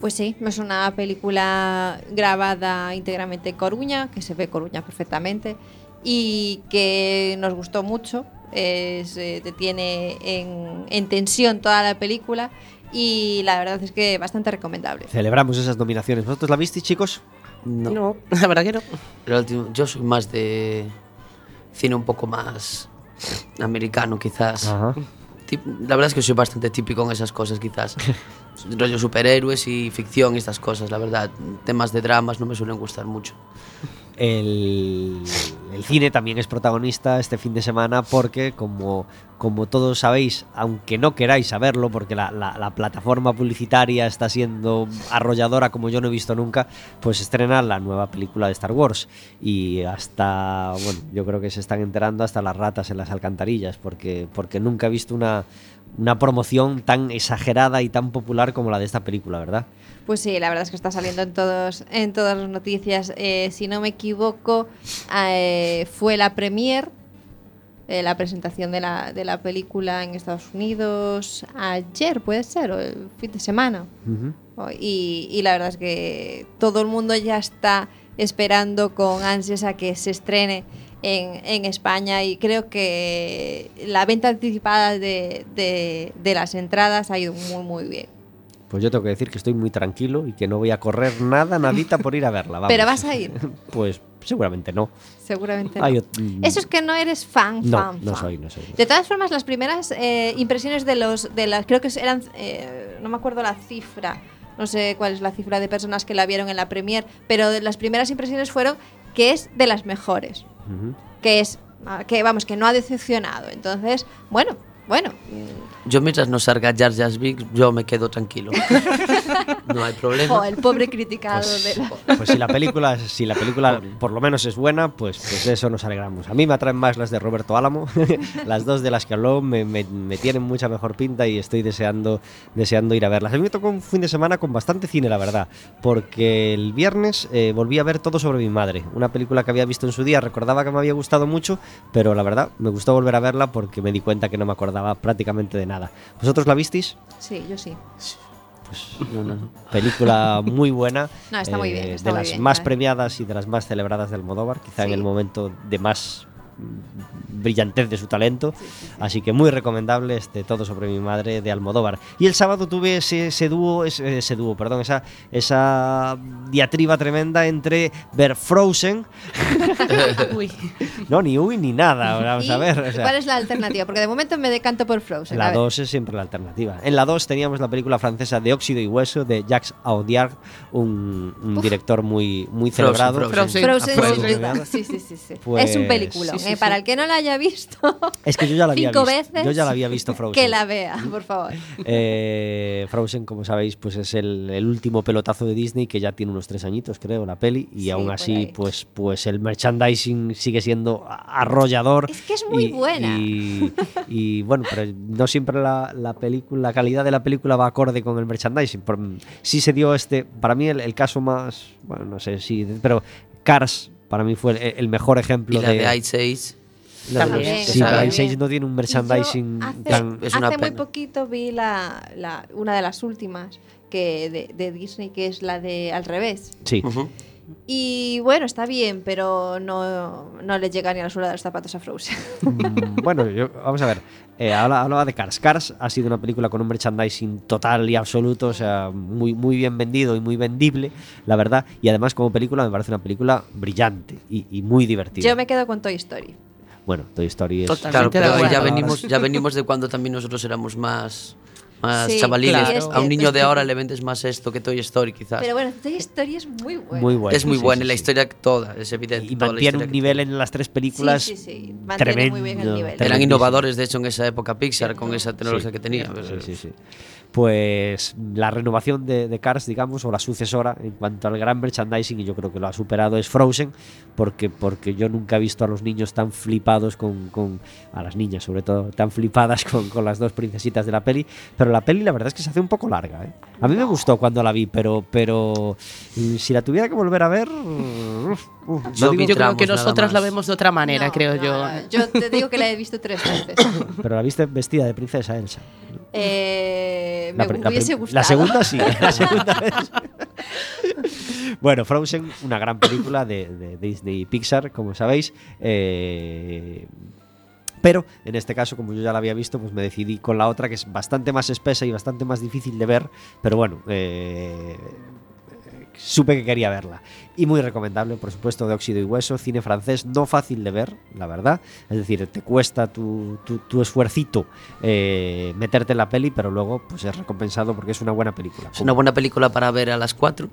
Pues 0.00 0.14
sí, 0.14 0.34
es 0.40 0.58
una 0.58 0.92
película 0.96 2.00
grabada 2.10 2.94
íntegramente 2.94 3.50
en 3.50 3.56
Coruña, 3.56 4.10
que 4.10 4.22
se 4.22 4.34
ve 4.34 4.48
Coruña 4.48 4.82
perfectamente 4.82 5.56
y 6.02 6.62
que 6.70 7.36
nos 7.38 7.54
gustó 7.54 7.82
mucho. 7.82 8.24
Eh, 8.52 9.04
te 9.44 9.52
tiene 9.52 10.16
en, 10.22 10.86
en 10.88 11.08
tensión 11.08 11.60
toda 11.60 11.84
la 11.84 11.98
película 12.00 12.50
y 12.92 13.42
la 13.44 13.58
verdad 13.58 13.82
es 13.82 13.92
que 13.92 14.18
bastante 14.18 14.50
recomendable. 14.50 15.06
Celebramos 15.08 15.56
esas 15.58 15.76
nominaciones. 15.76 16.24
¿Vosotros 16.24 16.50
la 16.50 16.56
visteis, 16.56 16.82
chicos? 16.84 17.20
No. 17.64 17.90
No, 17.90 18.16
la 18.30 18.46
verdad 18.46 18.62
que 18.64 18.72
no. 18.72 18.80
Último- 19.36 19.68
yo 19.72 19.86
soy 19.86 20.02
más 20.02 20.30
de 20.32 20.86
cine 21.72 21.94
un 21.94 22.04
poco 22.04 22.26
más 22.26 22.88
americano, 23.60 24.18
quizás. 24.18 24.66
Ajá. 24.66 24.94
la 25.80 25.96
verdad 25.96 26.06
es 26.06 26.14
que 26.14 26.22
soy 26.22 26.34
bastante 26.34 26.70
típico 26.70 27.02
en 27.04 27.10
esas 27.12 27.32
cosas, 27.32 27.58
quizás. 27.58 27.96
Rollo 28.78 28.98
superhéroes 28.98 29.66
y 29.68 29.90
ficción 29.90 30.34
y 30.34 30.38
estas 30.38 30.58
cosas, 30.60 30.90
la 30.90 30.98
verdad. 30.98 31.30
Temas 31.64 31.92
de 31.92 32.00
dramas 32.02 32.40
no 32.40 32.46
me 32.46 32.54
suelen 32.54 32.76
gustar 32.78 33.04
mucho. 33.06 33.34
El, 34.20 35.22
el 35.72 35.82
cine 35.84 36.10
también 36.10 36.36
es 36.36 36.46
protagonista 36.46 37.18
este 37.18 37.38
fin 37.38 37.54
de 37.54 37.62
semana 37.62 38.02
porque, 38.02 38.52
como, 38.52 39.06
como 39.38 39.64
todos 39.64 40.00
sabéis, 40.00 40.44
aunque 40.54 40.98
no 40.98 41.14
queráis 41.14 41.46
saberlo, 41.46 41.88
porque 41.88 42.14
la, 42.14 42.30
la- 42.30 42.58
la 42.58 42.74
plataforma 42.74 43.32
publicitaria 43.32 44.06
está 44.06 44.28
siendo 44.28 44.86
arrolladora 45.10 45.70
como 45.70 45.88
yo 45.88 46.02
no 46.02 46.08
he 46.08 46.10
visto 46.10 46.34
nunca, 46.34 46.66
pues 47.00 47.22
estrena 47.22 47.62
la 47.62 47.80
nueva 47.80 48.10
película 48.10 48.46
de 48.48 48.52
Star 48.52 48.72
Wars. 48.72 49.08
Y 49.40 49.84
hasta, 49.84 50.74
bueno, 50.84 51.00
yo 51.14 51.24
creo 51.24 51.40
que 51.40 51.48
se 51.50 51.60
están 51.60 51.80
enterando 51.80 52.22
hasta 52.22 52.42
las 52.42 52.54
ratas 52.58 52.90
en 52.90 52.98
las 52.98 53.10
alcantarillas, 53.10 53.78
porque, 53.78 54.28
porque 54.34 54.60
nunca 54.60 54.88
he 54.88 54.90
visto 54.90 55.14
una, 55.14 55.44
una 55.98 56.18
promoción 56.18 56.80
tan 56.82 57.10
exagerada 57.10 57.82
y 57.82 57.88
tan 57.88 58.10
popular 58.10 58.52
como 58.52 58.70
la 58.70 58.78
de 58.78 58.84
esta 58.84 59.00
película, 59.04 59.38
¿verdad? 59.38 59.66
Pues 60.06 60.20
sí, 60.20 60.38
la 60.40 60.48
verdad 60.48 60.62
es 60.62 60.70
que 60.70 60.76
está 60.76 60.90
saliendo 60.90 61.22
en 61.22 61.32
todos 61.32 61.84
en 61.90 62.12
todas 62.12 62.36
las 62.36 62.48
noticias. 62.48 63.12
Eh, 63.16 63.50
si 63.52 63.68
no 63.68 63.80
me 63.80 63.88
equivoco, 63.88 64.66
eh, 65.14 65.86
fue 65.92 66.16
la 66.16 66.34
premier, 66.34 66.90
eh, 67.86 68.02
la 68.02 68.16
presentación 68.16 68.72
de 68.72 68.80
la, 68.80 69.12
de 69.12 69.24
la 69.24 69.42
película 69.42 70.02
en 70.02 70.14
Estados 70.14 70.48
Unidos 70.54 71.44
ayer, 71.56 72.20
puede 72.20 72.42
ser, 72.44 72.72
o 72.72 72.80
el 72.80 73.08
fin 73.18 73.32
de 73.32 73.40
semana. 73.40 73.86
Oh, 74.56 74.68
Y, 74.70 75.28
y 75.30 75.42
la 75.42 75.52
verdad 75.52 75.68
es 75.68 75.76
que 75.76 76.46
todo 76.58 76.80
el 76.80 76.86
mundo 76.86 77.14
ya 77.14 77.36
está 77.36 77.88
esperando 78.16 78.94
con 78.94 79.22
ansias 79.22 79.64
a 79.64 79.74
que 79.74 79.94
se 79.94 80.10
estrene 80.10 80.64
en, 81.02 81.44
en 81.44 81.64
España 81.64 82.22
y 82.24 82.36
creo 82.36 82.68
que 82.68 83.70
la 83.86 84.04
venta 84.06 84.28
anticipada 84.28 84.98
de, 84.98 85.46
de- 85.54 86.12
de 86.22 86.34
las 86.34 86.54
entradas 86.54 87.10
ha 87.10 87.18
ido 87.18 87.32
muy 87.32 87.62
muy 87.62 87.84
bien. 87.84 88.06
Pues 88.68 88.84
yo 88.84 88.90
tengo 88.92 89.02
que 89.02 89.08
decir 89.10 89.30
que 89.30 89.38
estoy 89.38 89.52
muy 89.52 89.70
tranquilo 89.70 90.28
y 90.28 90.32
que 90.32 90.46
no 90.46 90.58
voy 90.58 90.70
a 90.70 90.78
correr 90.78 91.20
nada, 91.20 91.58
nadita 91.58 91.98
por 91.98 92.14
ir 92.14 92.24
a 92.24 92.30
verla. 92.30 92.58
vamos. 92.60 92.68
Pero 92.68 92.86
vas 92.86 93.04
a 93.04 93.16
ir, 93.16 93.32
Pues 93.72 94.00
seguramente 94.24 94.72
no. 94.72 94.90
seguramente. 95.24 95.80
no. 95.80 95.86
Ot- 95.86 96.20
mm, 96.20 96.44
Eso 96.44 96.60
es 96.60 96.66
que 96.66 96.80
no 96.80 96.94
eres 96.94 97.26
fan, 97.26 97.62
No, 97.64 97.78
fan, 97.78 97.98
no 98.02 98.12
fan. 98.12 98.20
soy, 98.20 98.38
no 98.38 98.48
soy. 98.50 98.62
De 98.76 98.86
todas 98.86 99.08
formas, 99.08 99.30
las 99.32 99.42
primeras 99.42 99.90
eh, 99.92 100.34
impresiones 100.36 100.84
de 100.84 100.94
los, 100.94 101.34
de 101.34 101.46
las, 101.48 101.66
creo 101.66 101.80
que 101.80 101.88
eran, 101.96 102.22
eh, 102.34 102.96
no 103.02 103.08
me 103.08 103.16
acuerdo 103.16 103.42
la 103.42 103.54
cifra, 103.54 104.22
no 104.56 104.66
sé 104.68 104.94
cuál 104.98 105.14
es 105.14 105.20
la 105.20 105.32
cifra 105.32 105.58
de 105.58 105.68
personas 105.68 106.04
que 106.04 106.14
la 106.14 106.26
vieron 106.26 106.48
en 106.48 106.56
la 106.56 106.68
premier, 106.68 107.04
pero 107.26 107.50
de 107.50 107.62
las 107.62 107.76
primeras 107.76 108.10
impresiones 108.10 108.52
fueron 108.52 108.76
que 109.14 109.32
es 109.32 109.50
de 109.56 109.66
las 109.66 109.84
mejores, 109.84 110.44
Que 111.22 111.40
es, 111.40 111.58
ah, 111.86 112.04
que 112.04 112.22
vamos, 112.22 112.44
que 112.44 112.56
no 112.56 112.66
ha 112.66 112.72
decepcionado. 112.72 113.48
Entonces, 113.48 114.06
bueno, 114.30 114.56
bueno, 114.90 115.10
Yo 115.86 116.00
mientras 116.00 116.28
no 116.28 116.38
salga 116.40 116.74
Jar 116.76 116.92
Jar 116.92 117.10
Binks, 117.18 117.44
yo 117.54 117.70
me 117.72 117.84
quedo 117.84 118.10
tranquilo. 118.10 118.50
no 119.74 119.84
hay 119.84 119.92
problema. 119.94 120.34
jo, 120.36 120.44
el 120.44 120.56
pobre 120.56 120.88
criticado 120.88 121.40
Pues, 121.42 121.64
de 121.64 121.76
la- 122.08 122.16
pues 122.16 122.28
si 122.28 122.36
la 122.38 122.48
película, 122.48 122.98
si 122.98 123.24
la 123.24 123.34
película 123.36 123.80
por 124.00 124.10
lo 124.10 124.20
menos 124.20 124.44
es 124.46 124.56
buena, 124.56 124.88
pues, 124.88 125.16
pues 125.18 125.44
de 125.46 125.52
eso 125.52 125.70
nos 125.70 125.84
alegramos. 125.84 126.28
A 126.28 126.34
mí 126.34 126.46
me 126.46 126.54
atraen 126.54 126.76
más 126.76 126.96
las 126.96 127.10
de 127.10 127.18
Roberto 127.20 127.56
Álamo, 127.56 127.86
las 128.46 128.64
dos 128.64 128.82
de 128.82 128.90
las 128.90 129.06
que 129.06 129.14
habló 129.14 129.40
me, 129.40 129.64
me- 129.64 129.84
me 129.84 130.18
tienen 130.18 130.42
mucha 130.42 130.68
mejor 130.68 130.96
pinta 130.96 131.26
y 131.28 131.38
estoy 131.38 131.62
deseando, 131.62 132.20
deseando 132.56 132.94
ir 132.96 133.04
a 133.04 133.08
verlas. 133.08 133.32
A 133.32 133.36
mí 133.36 133.42
me 133.42 133.50
tocó 133.50 133.68
un 133.70 133.80
fin 133.80 134.00
de 134.00 134.08
semana 134.08 134.38
con 134.38 134.52
bastante 134.52 134.86
cine, 134.88 135.08
la 135.08 135.18
verdad, 135.18 135.46
porque 135.82 136.52
el 136.52 136.72
viernes 136.72 137.28
eh, 137.32 137.52
volví 137.54 137.78
a 137.78 137.84
ver 137.84 138.00
Todo 138.00 138.18
sobre 138.18 138.38
mi 138.38 138.48
madre, 138.50 138.84
una 138.94 139.10
película 139.12 139.44
que 139.44 139.50
había 139.52 139.64
visto 139.66 139.86
en 139.86 139.92
su 139.92 140.02
día, 140.04 140.20
recordaba 140.20 140.64
que 140.64 140.70
me 140.72 140.78
había 140.78 140.92
gustado 140.94 141.26
mucho, 141.26 141.58
pero 141.92 142.14
la 142.14 142.22
verdad 142.24 142.50
me 142.58 142.70
gustó 142.70 142.92
volver 142.92 143.14
a 143.14 143.20
verla 143.20 143.52
porque 143.52 143.80
me 143.82 143.92
di 143.92 144.00
cuenta 144.00 144.28
que 144.28 144.36
no 144.38 144.46
me 144.46 144.52
acordaba 144.52 144.79
prácticamente 145.00 145.56
de 145.58 145.66
nada. 145.66 145.90
¿Vosotros 146.20 146.46
la 146.46 146.54
visteis? 146.54 146.96
Sí, 147.18 147.44
yo 147.48 147.56
sí. 147.58 147.76
Pues 148.66 148.96
una 149.12 149.36
película 149.72 150.42
muy 150.44 150.70
buena. 150.70 151.04
eh, 151.06 151.28
No, 151.32 151.38
está 151.40 151.58
muy 151.58 151.72
bien, 151.72 151.88
está 151.88 152.10
de 152.10 152.12
muy 152.12 152.20
las 152.20 152.28
bien, 152.30 152.42
más 152.42 152.60
premiadas 152.60 153.18
y 153.20 153.24
de 153.24 153.34
las 153.34 153.46
más 153.46 153.66
celebradas 153.66 154.10
del 154.10 154.20
Almodóvar, 154.20 154.60
quizá 154.60 154.84
en 154.84 154.92
el 154.92 155.02
momento 155.02 155.50
de 155.68 155.78
más 155.78 156.26
brillantez 157.28 157.88
de 157.88 157.96
su 157.96 158.06
talento. 158.06 158.52
Así 158.98 159.22
que 159.22 159.32
muy 159.32 159.50
recomendable 159.50 160.16
este 160.16 160.44
Todo 160.44 160.64
sobre 160.64 160.88
mi 160.88 161.00
madre 161.00 161.40
de 161.42 161.50
Almodóvar. 161.50 161.98
Y 162.18 162.26
el 162.26 162.34
sábado 162.34 162.66
tuve 162.68 162.98
ese, 162.98 163.28
ese 163.28 163.48
dúo, 163.48 163.84
ese, 163.84 164.18
ese 164.18 164.36
dúo, 164.36 164.56
perdón, 164.56 164.80
esa, 164.82 165.02
esa 165.32 166.18
diatriba 166.50 166.98
tremenda 166.98 167.46
entre 167.46 167.92
ver 168.12 168.36
Frozen, 168.36 169.06
Uy. 170.34 170.50
no, 171.08 171.22
ni 171.22 171.38
uy 171.38 171.56
ni 171.56 171.72
nada, 171.72 172.20
vamos 172.22 172.46
¿Y 172.46 172.50
a 172.50 172.58
ver. 172.58 172.78
o 172.78 172.92
sea, 172.92 173.02
¿Cuál 173.04 173.16
es 173.16 173.26
la 173.26 173.36
alternativa? 173.36 173.84
Porque 173.86 174.00
de 174.00 174.08
momento 174.08 174.36
me 174.38 174.50
decanto 174.50 174.86
por 174.86 175.00
Frozen. 175.00 175.38
La 175.38 175.46
ver. 175.46 175.54
2 175.54 175.78
es 175.80 175.90
siempre 175.90 176.14
la 176.14 176.22
alternativa. 176.22 176.78
En 176.82 176.96
la 176.96 177.04
2 177.04 177.26
teníamos 177.26 177.60
la 177.60 177.68
película 177.68 177.98
francesa 177.98 178.40
de 178.40 178.52
Óxido 178.52 178.80
y 178.80 178.86
Hueso 178.86 179.24
de 179.24 179.44
Jacques 179.46 179.74
Audiard, 179.84 180.32
un, 180.72 181.34
un 181.42 181.60
director 181.60 182.02
muy, 182.02 182.48
muy 182.52 182.70
Frozen, 182.70 182.96
celebrado. 182.96 183.30
Frozen. 183.30 184.66
Sí, 184.66 184.84
sí, 184.84 185.00
sí, 185.00 185.16
sí. 185.16 185.34
Pues- 185.42 185.70
es 185.70 185.76
un 185.76 185.86
peliculón. 185.88 186.36
Sí, 186.50 186.54
¿eh? 186.54 186.56
Para 186.58 186.76
el 186.76 186.84
que 186.84 186.96
no 186.96 187.06
la 187.06 187.14
haya 187.16 187.36
visto, 187.38 187.78
Es 188.24 188.36
que 188.36 188.48
yo 188.48 188.54
ya 188.56 188.66
la 188.66 188.72
había 188.72 188.90
cinco 188.90 189.04
visto. 189.06 189.32
veces, 189.32 189.44
Yo 189.44 189.50
ya 189.52 189.64
la 189.64 189.70
había 189.70 189.88
visto 189.88 190.14
Frozen. 190.14 190.34
que 190.42 190.48
la 190.48 190.64
vea, 190.64 190.96
por 191.10 191.22
favor. 191.22 191.52
Eh, 191.84 192.86
Frozen, 192.90 193.24
como 193.26 193.44
sabéis, 193.44 193.76
pues 193.76 193.96
es 193.96 194.14
el, 194.14 194.50
el 194.50 194.66
último 194.66 195.02
pelotazo 195.02 195.46
de 195.46 195.54
Disney 195.54 195.86
que 195.86 196.00
ya 196.00 196.12
tiene 196.12 196.32
unos 196.32 196.46
tres 196.46 196.64
añitos, 196.64 196.98
creo, 196.98 197.26
la 197.26 197.36
peli. 197.36 197.68
Y 197.74 197.82
Sí, 197.82 197.90
aún 197.90 198.10
así, 198.10 198.50
pues, 198.54 198.86
pues 198.92 199.26
el 199.26 199.40
merchandising 199.40 200.34
sigue 200.34 200.60
siendo 200.60 201.04
arrollador. 201.08 202.10
Es 202.10 202.22
que 202.22 202.34
es 202.34 202.44
muy 202.50 202.64
y- 202.66 202.72
buena. 202.72 203.18
Y, 203.18 203.72
y, 204.08 204.42
bueno, 204.42 204.64
pero 204.68 204.90
no 205.08 205.26
siempre 205.26 205.60
la, 205.60 205.92
la 205.94 206.14
película, 206.14 206.60
la 206.68 206.72
calidad 206.72 207.04
de 207.04 207.10
la 207.10 207.22
película 207.22 207.56
va 207.56 207.66
acorde 207.66 208.02
con 208.02 208.18
el 208.18 208.26
merchandising. 208.26 208.80
Por- 208.82 208.98
sí 209.42 209.60
se 209.60 209.72
dio 209.72 209.94
este, 209.94 210.24
para 210.24 210.54
mí 210.54 210.68
el, 210.68 210.80
el 210.80 210.94
caso 210.94 211.20
más, 211.20 211.66
bueno, 211.82 212.04
no 212.04 212.20
sé 212.20 212.38
si, 212.40 212.64
pero 212.82 213.02
Cars 213.42 213.90
para 214.10 214.24
mí 214.24 214.34
fue 214.36 214.52
el, 214.52 214.74
el 214.76 214.88
mejor 214.88 215.18
ejemplo 215.18 215.58
Y 215.58 215.62
la 215.62 215.70
de 215.70 215.96
Ice 215.96 216.16
Age. 216.18 216.54
la 217.14 217.24
de- 217.24 217.30
También, 217.30 217.64
sí, 217.64 217.78
pero 217.78 217.90
también. 217.92 218.08
Ice 218.10 218.22
Age 218.26 218.36
no 218.36 218.48
tiene 218.50 218.66
un 218.66 218.74
merchandising 218.74 219.62
hace, 219.62 219.78
tan 219.84 220.18
Es 220.20 220.34
una 220.34 220.48
hace 220.48 220.58
muy 220.58 220.66
pena. 220.70 220.76
poquito 220.76 221.26
vi 221.26 221.50
la, 221.52 222.10
la- 222.16 222.46
una 222.52 222.74
de 222.76 222.82
las 222.82 223.02
últimas 223.02 223.58
que 223.88 224.28
de, 224.30 224.50
de 224.54 224.70
Disney, 224.72 225.08
que 225.08 225.26
es 225.28 225.40
la 225.42 225.58
de 225.60 225.92
Al 225.92 226.04
revés. 226.04 226.50
sí. 226.64 226.82
Ujú. 226.84 227.08
Y 227.66 228.20
bueno, 228.22 228.46
está 228.46 228.66
bien, 228.66 229.02
pero 229.04 229.58
no, 229.60 230.32
no 230.42 230.58
le 230.58 230.70
llega 230.70 230.92
ni 230.94 231.00
a 231.00 231.04
la 231.04 231.10
suela 231.10 231.28
de 231.28 231.34
los 231.34 231.42
zapatos 231.42 231.74
a 231.74 231.80
Frozen. 231.80 232.16
Mm, 232.42 233.02
bueno, 233.02 233.28
yo- 233.30 233.48
vamos 233.64 233.80
a 233.82 233.86
ver. 233.86 234.00
Eh, 234.38 234.54
habla- 234.54 234.80
hablaba 234.82 235.04
de 235.04 235.12
Cars. 235.12 235.38
Cars 235.38 235.74
ha 235.78 235.90
sido 235.90 236.06
una 236.06 236.18
película 236.18 236.48
con 236.48 236.60
un 236.62 236.68
merchandising 236.68 237.40
total 237.46 237.88
y 237.90 237.96
absoluto, 237.96 238.48
o 238.48 238.54
sea, 238.54 238.90
muy, 238.92 239.34
muy 239.34 239.56
bien 239.56 239.76
vendido 239.76 240.16
y 240.16 240.20
muy 240.20 240.36
vendible, 240.36 240.90
la 241.26 241.36
verdad. 241.36 241.64
Y 241.82 241.88
además, 241.90 242.14
como 242.14 242.30
película, 242.32 242.64
me 242.64 242.70
parece 242.70 242.90
una 242.90 243.02
película 243.02 243.44
brillante 243.54 244.18
y, 244.30 244.46
y 244.50 244.62
muy 244.62 244.86
divertida. 244.86 245.28
Yo 245.28 245.36
me 245.36 245.46
quedo 245.46 245.66
con 245.66 245.82
Toy 245.82 245.94
Story. 245.94 246.34
Bueno, 246.86 247.04
Toy 247.14 247.26
Story 247.26 247.62
es. 247.64 247.66
Totalmente 247.68 248.18
Claro, 248.18 248.34
pero 248.38 248.50
ya 248.50 248.60
venimos, 248.60 249.02
ya 249.02 249.18
venimos 249.18 249.52
de 249.54 249.62
cuando 249.62 249.88
también 249.90 250.14
nosotros 250.14 250.42
éramos 250.44 250.76
más, 250.76 251.36
más 251.82 252.10
Sí, 252.10 252.18
chavalines. 252.20 252.68
claro. 252.70 252.92
A 252.92 253.00
un 253.00 253.08
niño 253.08 253.32
de 253.32 253.40
ahora 253.42 253.64
le 253.64 253.74
vendes 253.74 254.02
más 254.02 254.24
esto 254.24 254.52
que 254.52 254.60
Toy 254.60 254.78
Story, 254.80 255.12
quizás. 255.12 255.40
Pero 255.40 255.54
bueno, 255.54 255.72
Toy 255.82 255.94
Story 255.96 256.36
es 256.36 256.46
muy 256.46 256.76
buena. 256.76 257.00
Muy 257.02 257.16
buena. 257.16 257.36
es 257.36 257.44
muy 257.46 257.56
sí, 257.56 257.62
buena 257.62 257.82
sí, 257.82 257.88
la 257.88 257.92
sí. 257.92 257.94
historia 257.96 258.28
toda, 258.28 258.74
es 258.76 258.92
evidente. 258.92 259.32
Y 259.32 259.36
mantiene 259.36 259.84
un 259.84 259.90
nivel 259.90 260.20
en 260.20 260.36
las 260.38 260.50
tres 260.50 260.68
películas. 260.68 261.22
Sí, 261.22 261.36
sí, 261.36 261.74
tremendo, 261.96 262.32
muy 262.36 262.42
bien 262.42 262.60
el 262.60 262.74
nivel. 262.74 262.96
Eran 263.00 263.20
innovadores, 263.22 263.76
de 263.76 263.84
hecho, 263.84 263.98
en 263.98 264.06
esa 264.06 264.26
época 264.26 264.58
Pixar, 264.58 264.94
con 264.94 265.14
esa 265.14 265.32
tecnología 265.36 265.68
Sí, 265.68 265.72
que 265.72 265.80
tenía. 265.80 266.04
sí, 266.06 266.10
pero- 266.14 266.26
sí, 266.28 266.34
sí, 266.40 266.56
sí. 266.56 266.68
Pues 267.32 268.16
la 268.34 268.50
renovación 268.50 269.06
de, 269.06 269.28
de 269.28 269.38
Cars, 269.38 269.64
digamos, 269.66 270.04
o 270.04 270.10
la 270.10 270.18
sucesora 270.18 270.76
en 270.82 270.90
cuanto 270.90 271.28
al 271.28 271.38
gran 271.38 271.60
merchandising, 271.60 272.18
y 272.18 272.24
yo 272.24 272.34
creo 272.34 272.52
que 272.52 272.58
lo 272.58 272.66
ha 272.66 272.72
superado, 272.72 273.16
es 273.18 273.28
Frozen, 273.28 273.72
porque, 274.16 274.50
porque 274.50 274.96
yo 274.96 275.08
nunca 275.08 275.36
he 275.36 275.38
visto 275.38 275.64
a 275.64 275.68
los 275.68 275.80
niños 275.82 276.12
tan 276.12 276.32
flipados 276.32 276.96
con, 276.96 277.28
con- 277.28 277.60
a 277.92 278.02
las 278.02 278.16
niñas 278.16 278.42
sobre 278.42 278.62
todo, 278.62 278.90
tan 278.90 279.12
flipadas 279.12 279.64
con, 279.64 279.88
con 279.90 280.04
las 280.04 280.18
dos 280.18 280.32
princesitas 280.32 280.84
de 280.86 280.92
la 280.92 281.04
peli, 281.04 281.24
pero 281.56 281.69
la 281.70 281.80
peli 281.80 282.02
la 282.02 282.12
verdad 282.12 282.28
es 282.28 282.34
que 282.34 282.42
se 282.42 282.50
hace 282.50 282.60
un 282.60 282.68
poco 282.68 282.88
larga. 282.88 283.24
¿eh? 283.24 283.32
A 283.60 283.68
mí 283.68 283.76
me 283.76 283.84
gustó 283.84 284.16
cuando 284.16 284.42
la 284.42 284.52
vi, 284.52 284.66
pero, 284.66 285.04
pero 285.10 285.76
mm, 286.16 286.36
si 286.36 286.52
la 286.52 286.62
tuviera 286.62 286.88
que 286.88 286.94
volver 286.94 287.22
a 287.22 287.28
ver... 287.28 287.48
no 287.48 288.34
Yo 288.94 289.10
digo- 289.12 289.26
Yo 289.26 289.34
creo 289.34 289.56
que 289.56 289.66
nosotras 289.66 290.12
la 290.12 290.20
vemos 290.20 290.46
de 290.46 290.52
otra 290.52 290.70
manera, 290.72 291.06
No, 291.06 291.12
creo 291.12 291.36
no, 291.36 291.42
yo. 291.42 291.52
no, 291.68 291.88
Yo 291.88 292.08
te 292.08 292.30
digo 292.30 292.48
que 292.50 292.58
la 292.58 292.68
he 292.70 292.76
visto 292.76 293.00
tres 293.00 293.20
veces. 293.24 293.54
pero 294.02 294.16
la 294.16 294.22
viste 294.22 294.46
vestida 294.46 294.84
de 294.84 294.94
princesa, 294.94 295.36
Elsa. 295.36 295.60
Eh, 296.12 297.32
La 297.36 297.46
me 297.46 297.58
la 297.58 297.68
hubiese 297.68 297.94
gustado. 297.94 298.14
La 298.14 298.24
segunda 298.24 298.64
sí, 298.64 298.78
la 299.00 299.12
segunda 299.12 299.54
vez. 299.60 299.74
bueno, 301.60 301.84
Frozen, 301.84 302.30
una 302.44 302.58
gran 302.58 302.78
película 302.78 303.24
de, 303.24 303.46
de 303.48 303.76
Disney 303.76 304.22
y 304.22 304.26
Pixar, 304.26 304.72
como 304.72 304.94
sabéis. 304.94 305.32
eh, 305.60 306.86
pero 307.80 308.04
en 308.24 308.34
este 308.34 308.54
caso, 308.54 308.76
como 308.76 308.92
yo 308.92 309.02
ya 309.02 309.12
la 309.12 309.18
había 309.18 309.34
visto, 309.34 309.58
pues 309.58 309.72
me 309.72 309.82
decidí 309.82 310.18
con 310.18 310.38
la 310.38 310.48
otra, 310.48 310.68
que 310.68 310.74
es 310.74 310.90
bastante 310.90 311.32
más 311.32 311.50
espesa 311.50 311.86
y 311.86 311.92
bastante 311.92 312.24
más 312.24 312.40
difícil 312.40 312.78
de 312.78 312.86
ver. 312.86 313.10
Pero 313.42 313.56
bueno, 313.56 313.82
eh, 313.88 314.76
supe 315.96 316.36
que 316.36 316.44
quería 316.44 316.70
verla. 316.70 317.02
Y 317.36 317.46
muy 317.46 317.60
recomendable, 317.60 318.16
por 318.16 318.30
supuesto, 318.30 318.66
de 318.66 318.74
óxido 318.74 319.00
y 319.00 319.04
hueso, 319.04 319.38
cine 319.38 319.62
francés, 319.62 320.06
no 320.06 320.26
fácil 320.26 320.64
de 320.64 320.70
ver, 320.70 320.96
la 321.14 321.26
verdad. 321.26 321.60
Es 321.88 321.96
decir, 321.96 322.26
te 322.26 322.42
cuesta 322.42 322.92
tu, 322.92 323.38
tu, 323.44 323.58
tu 323.58 323.82
esfuercito 323.82 324.46
eh, 324.82 325.54
meterte 325.56 325.92
en 325.92 325.98
la 325.98 326.08
peli, 326.08 326.30
pero 326.30 326.50
luego 326.50 326.82
pues 326.88 327.04
es 327.04 327.16
recompensado 327.16 327.74
porque 327.74 327.92
es 327.92 328.00
una 328.00 328.12
buena 328.12 328.34
película. 328.34 328.70
Es 328.72 328.80
una 328.80 328.92
buena 328.92 329.14
película 329.14 329.50
para 329.50 329.70
ver 329.70 329.90
a 329.90 329.96
las 329.96 330.14
4 330.14 330.48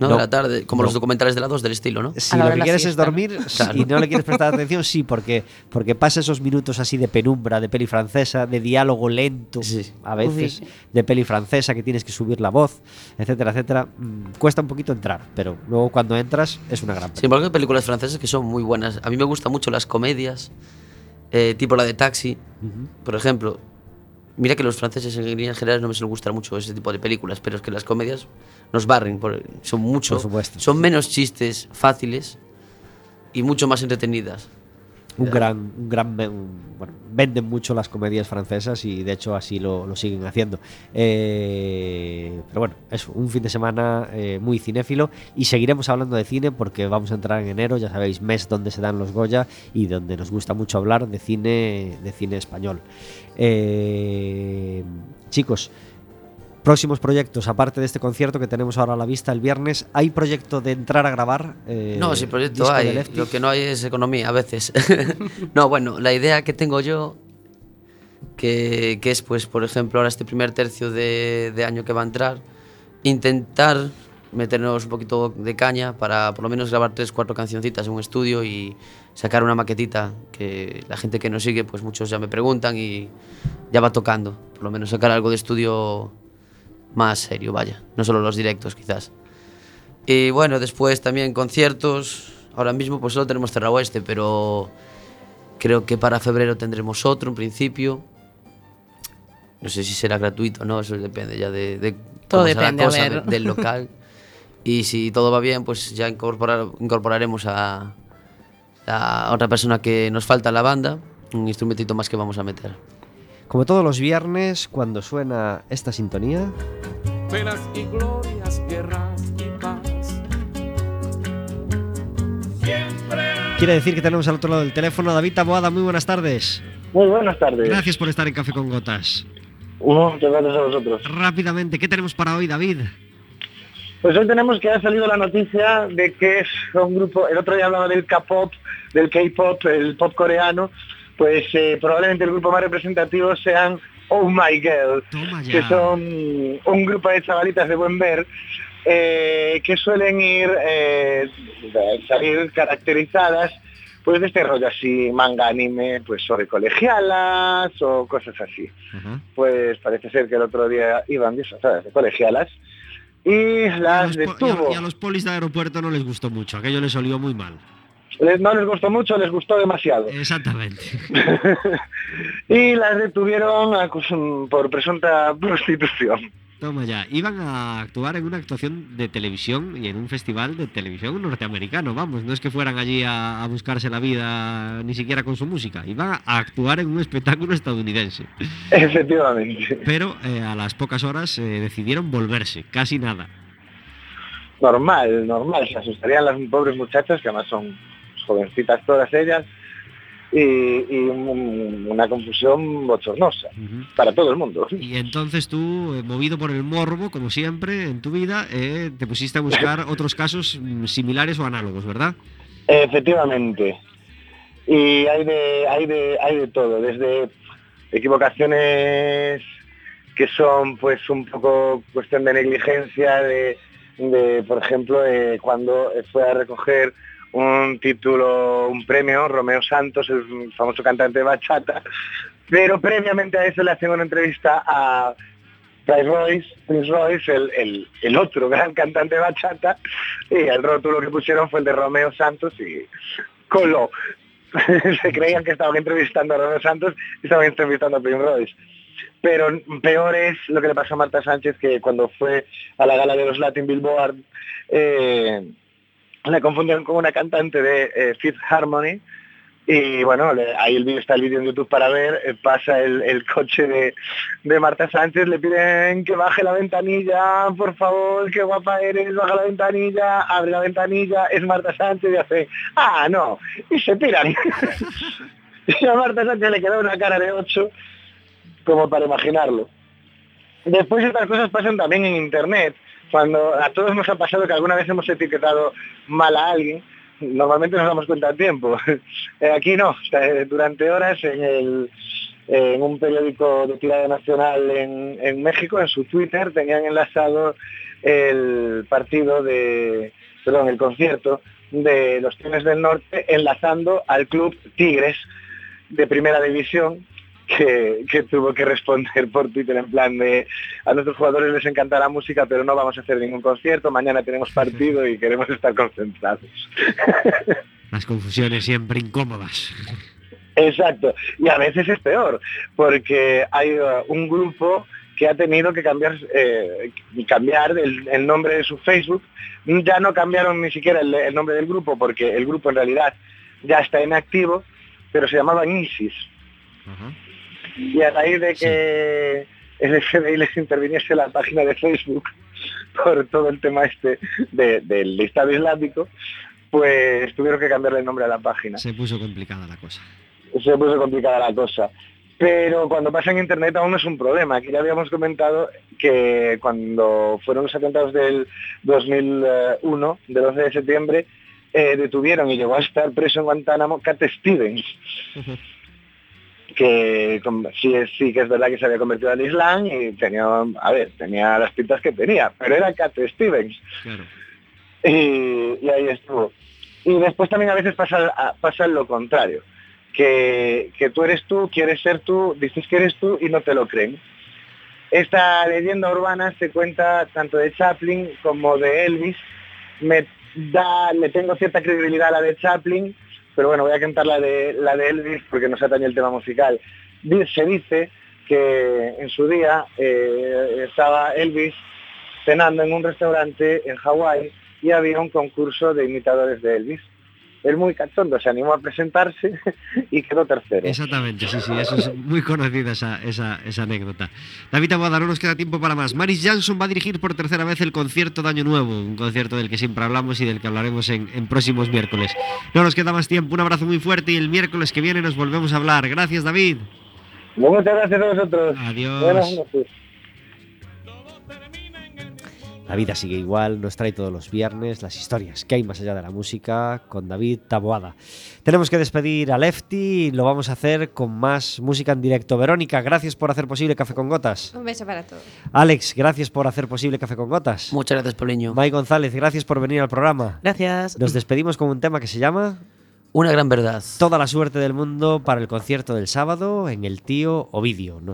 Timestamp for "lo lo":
39.58-39.94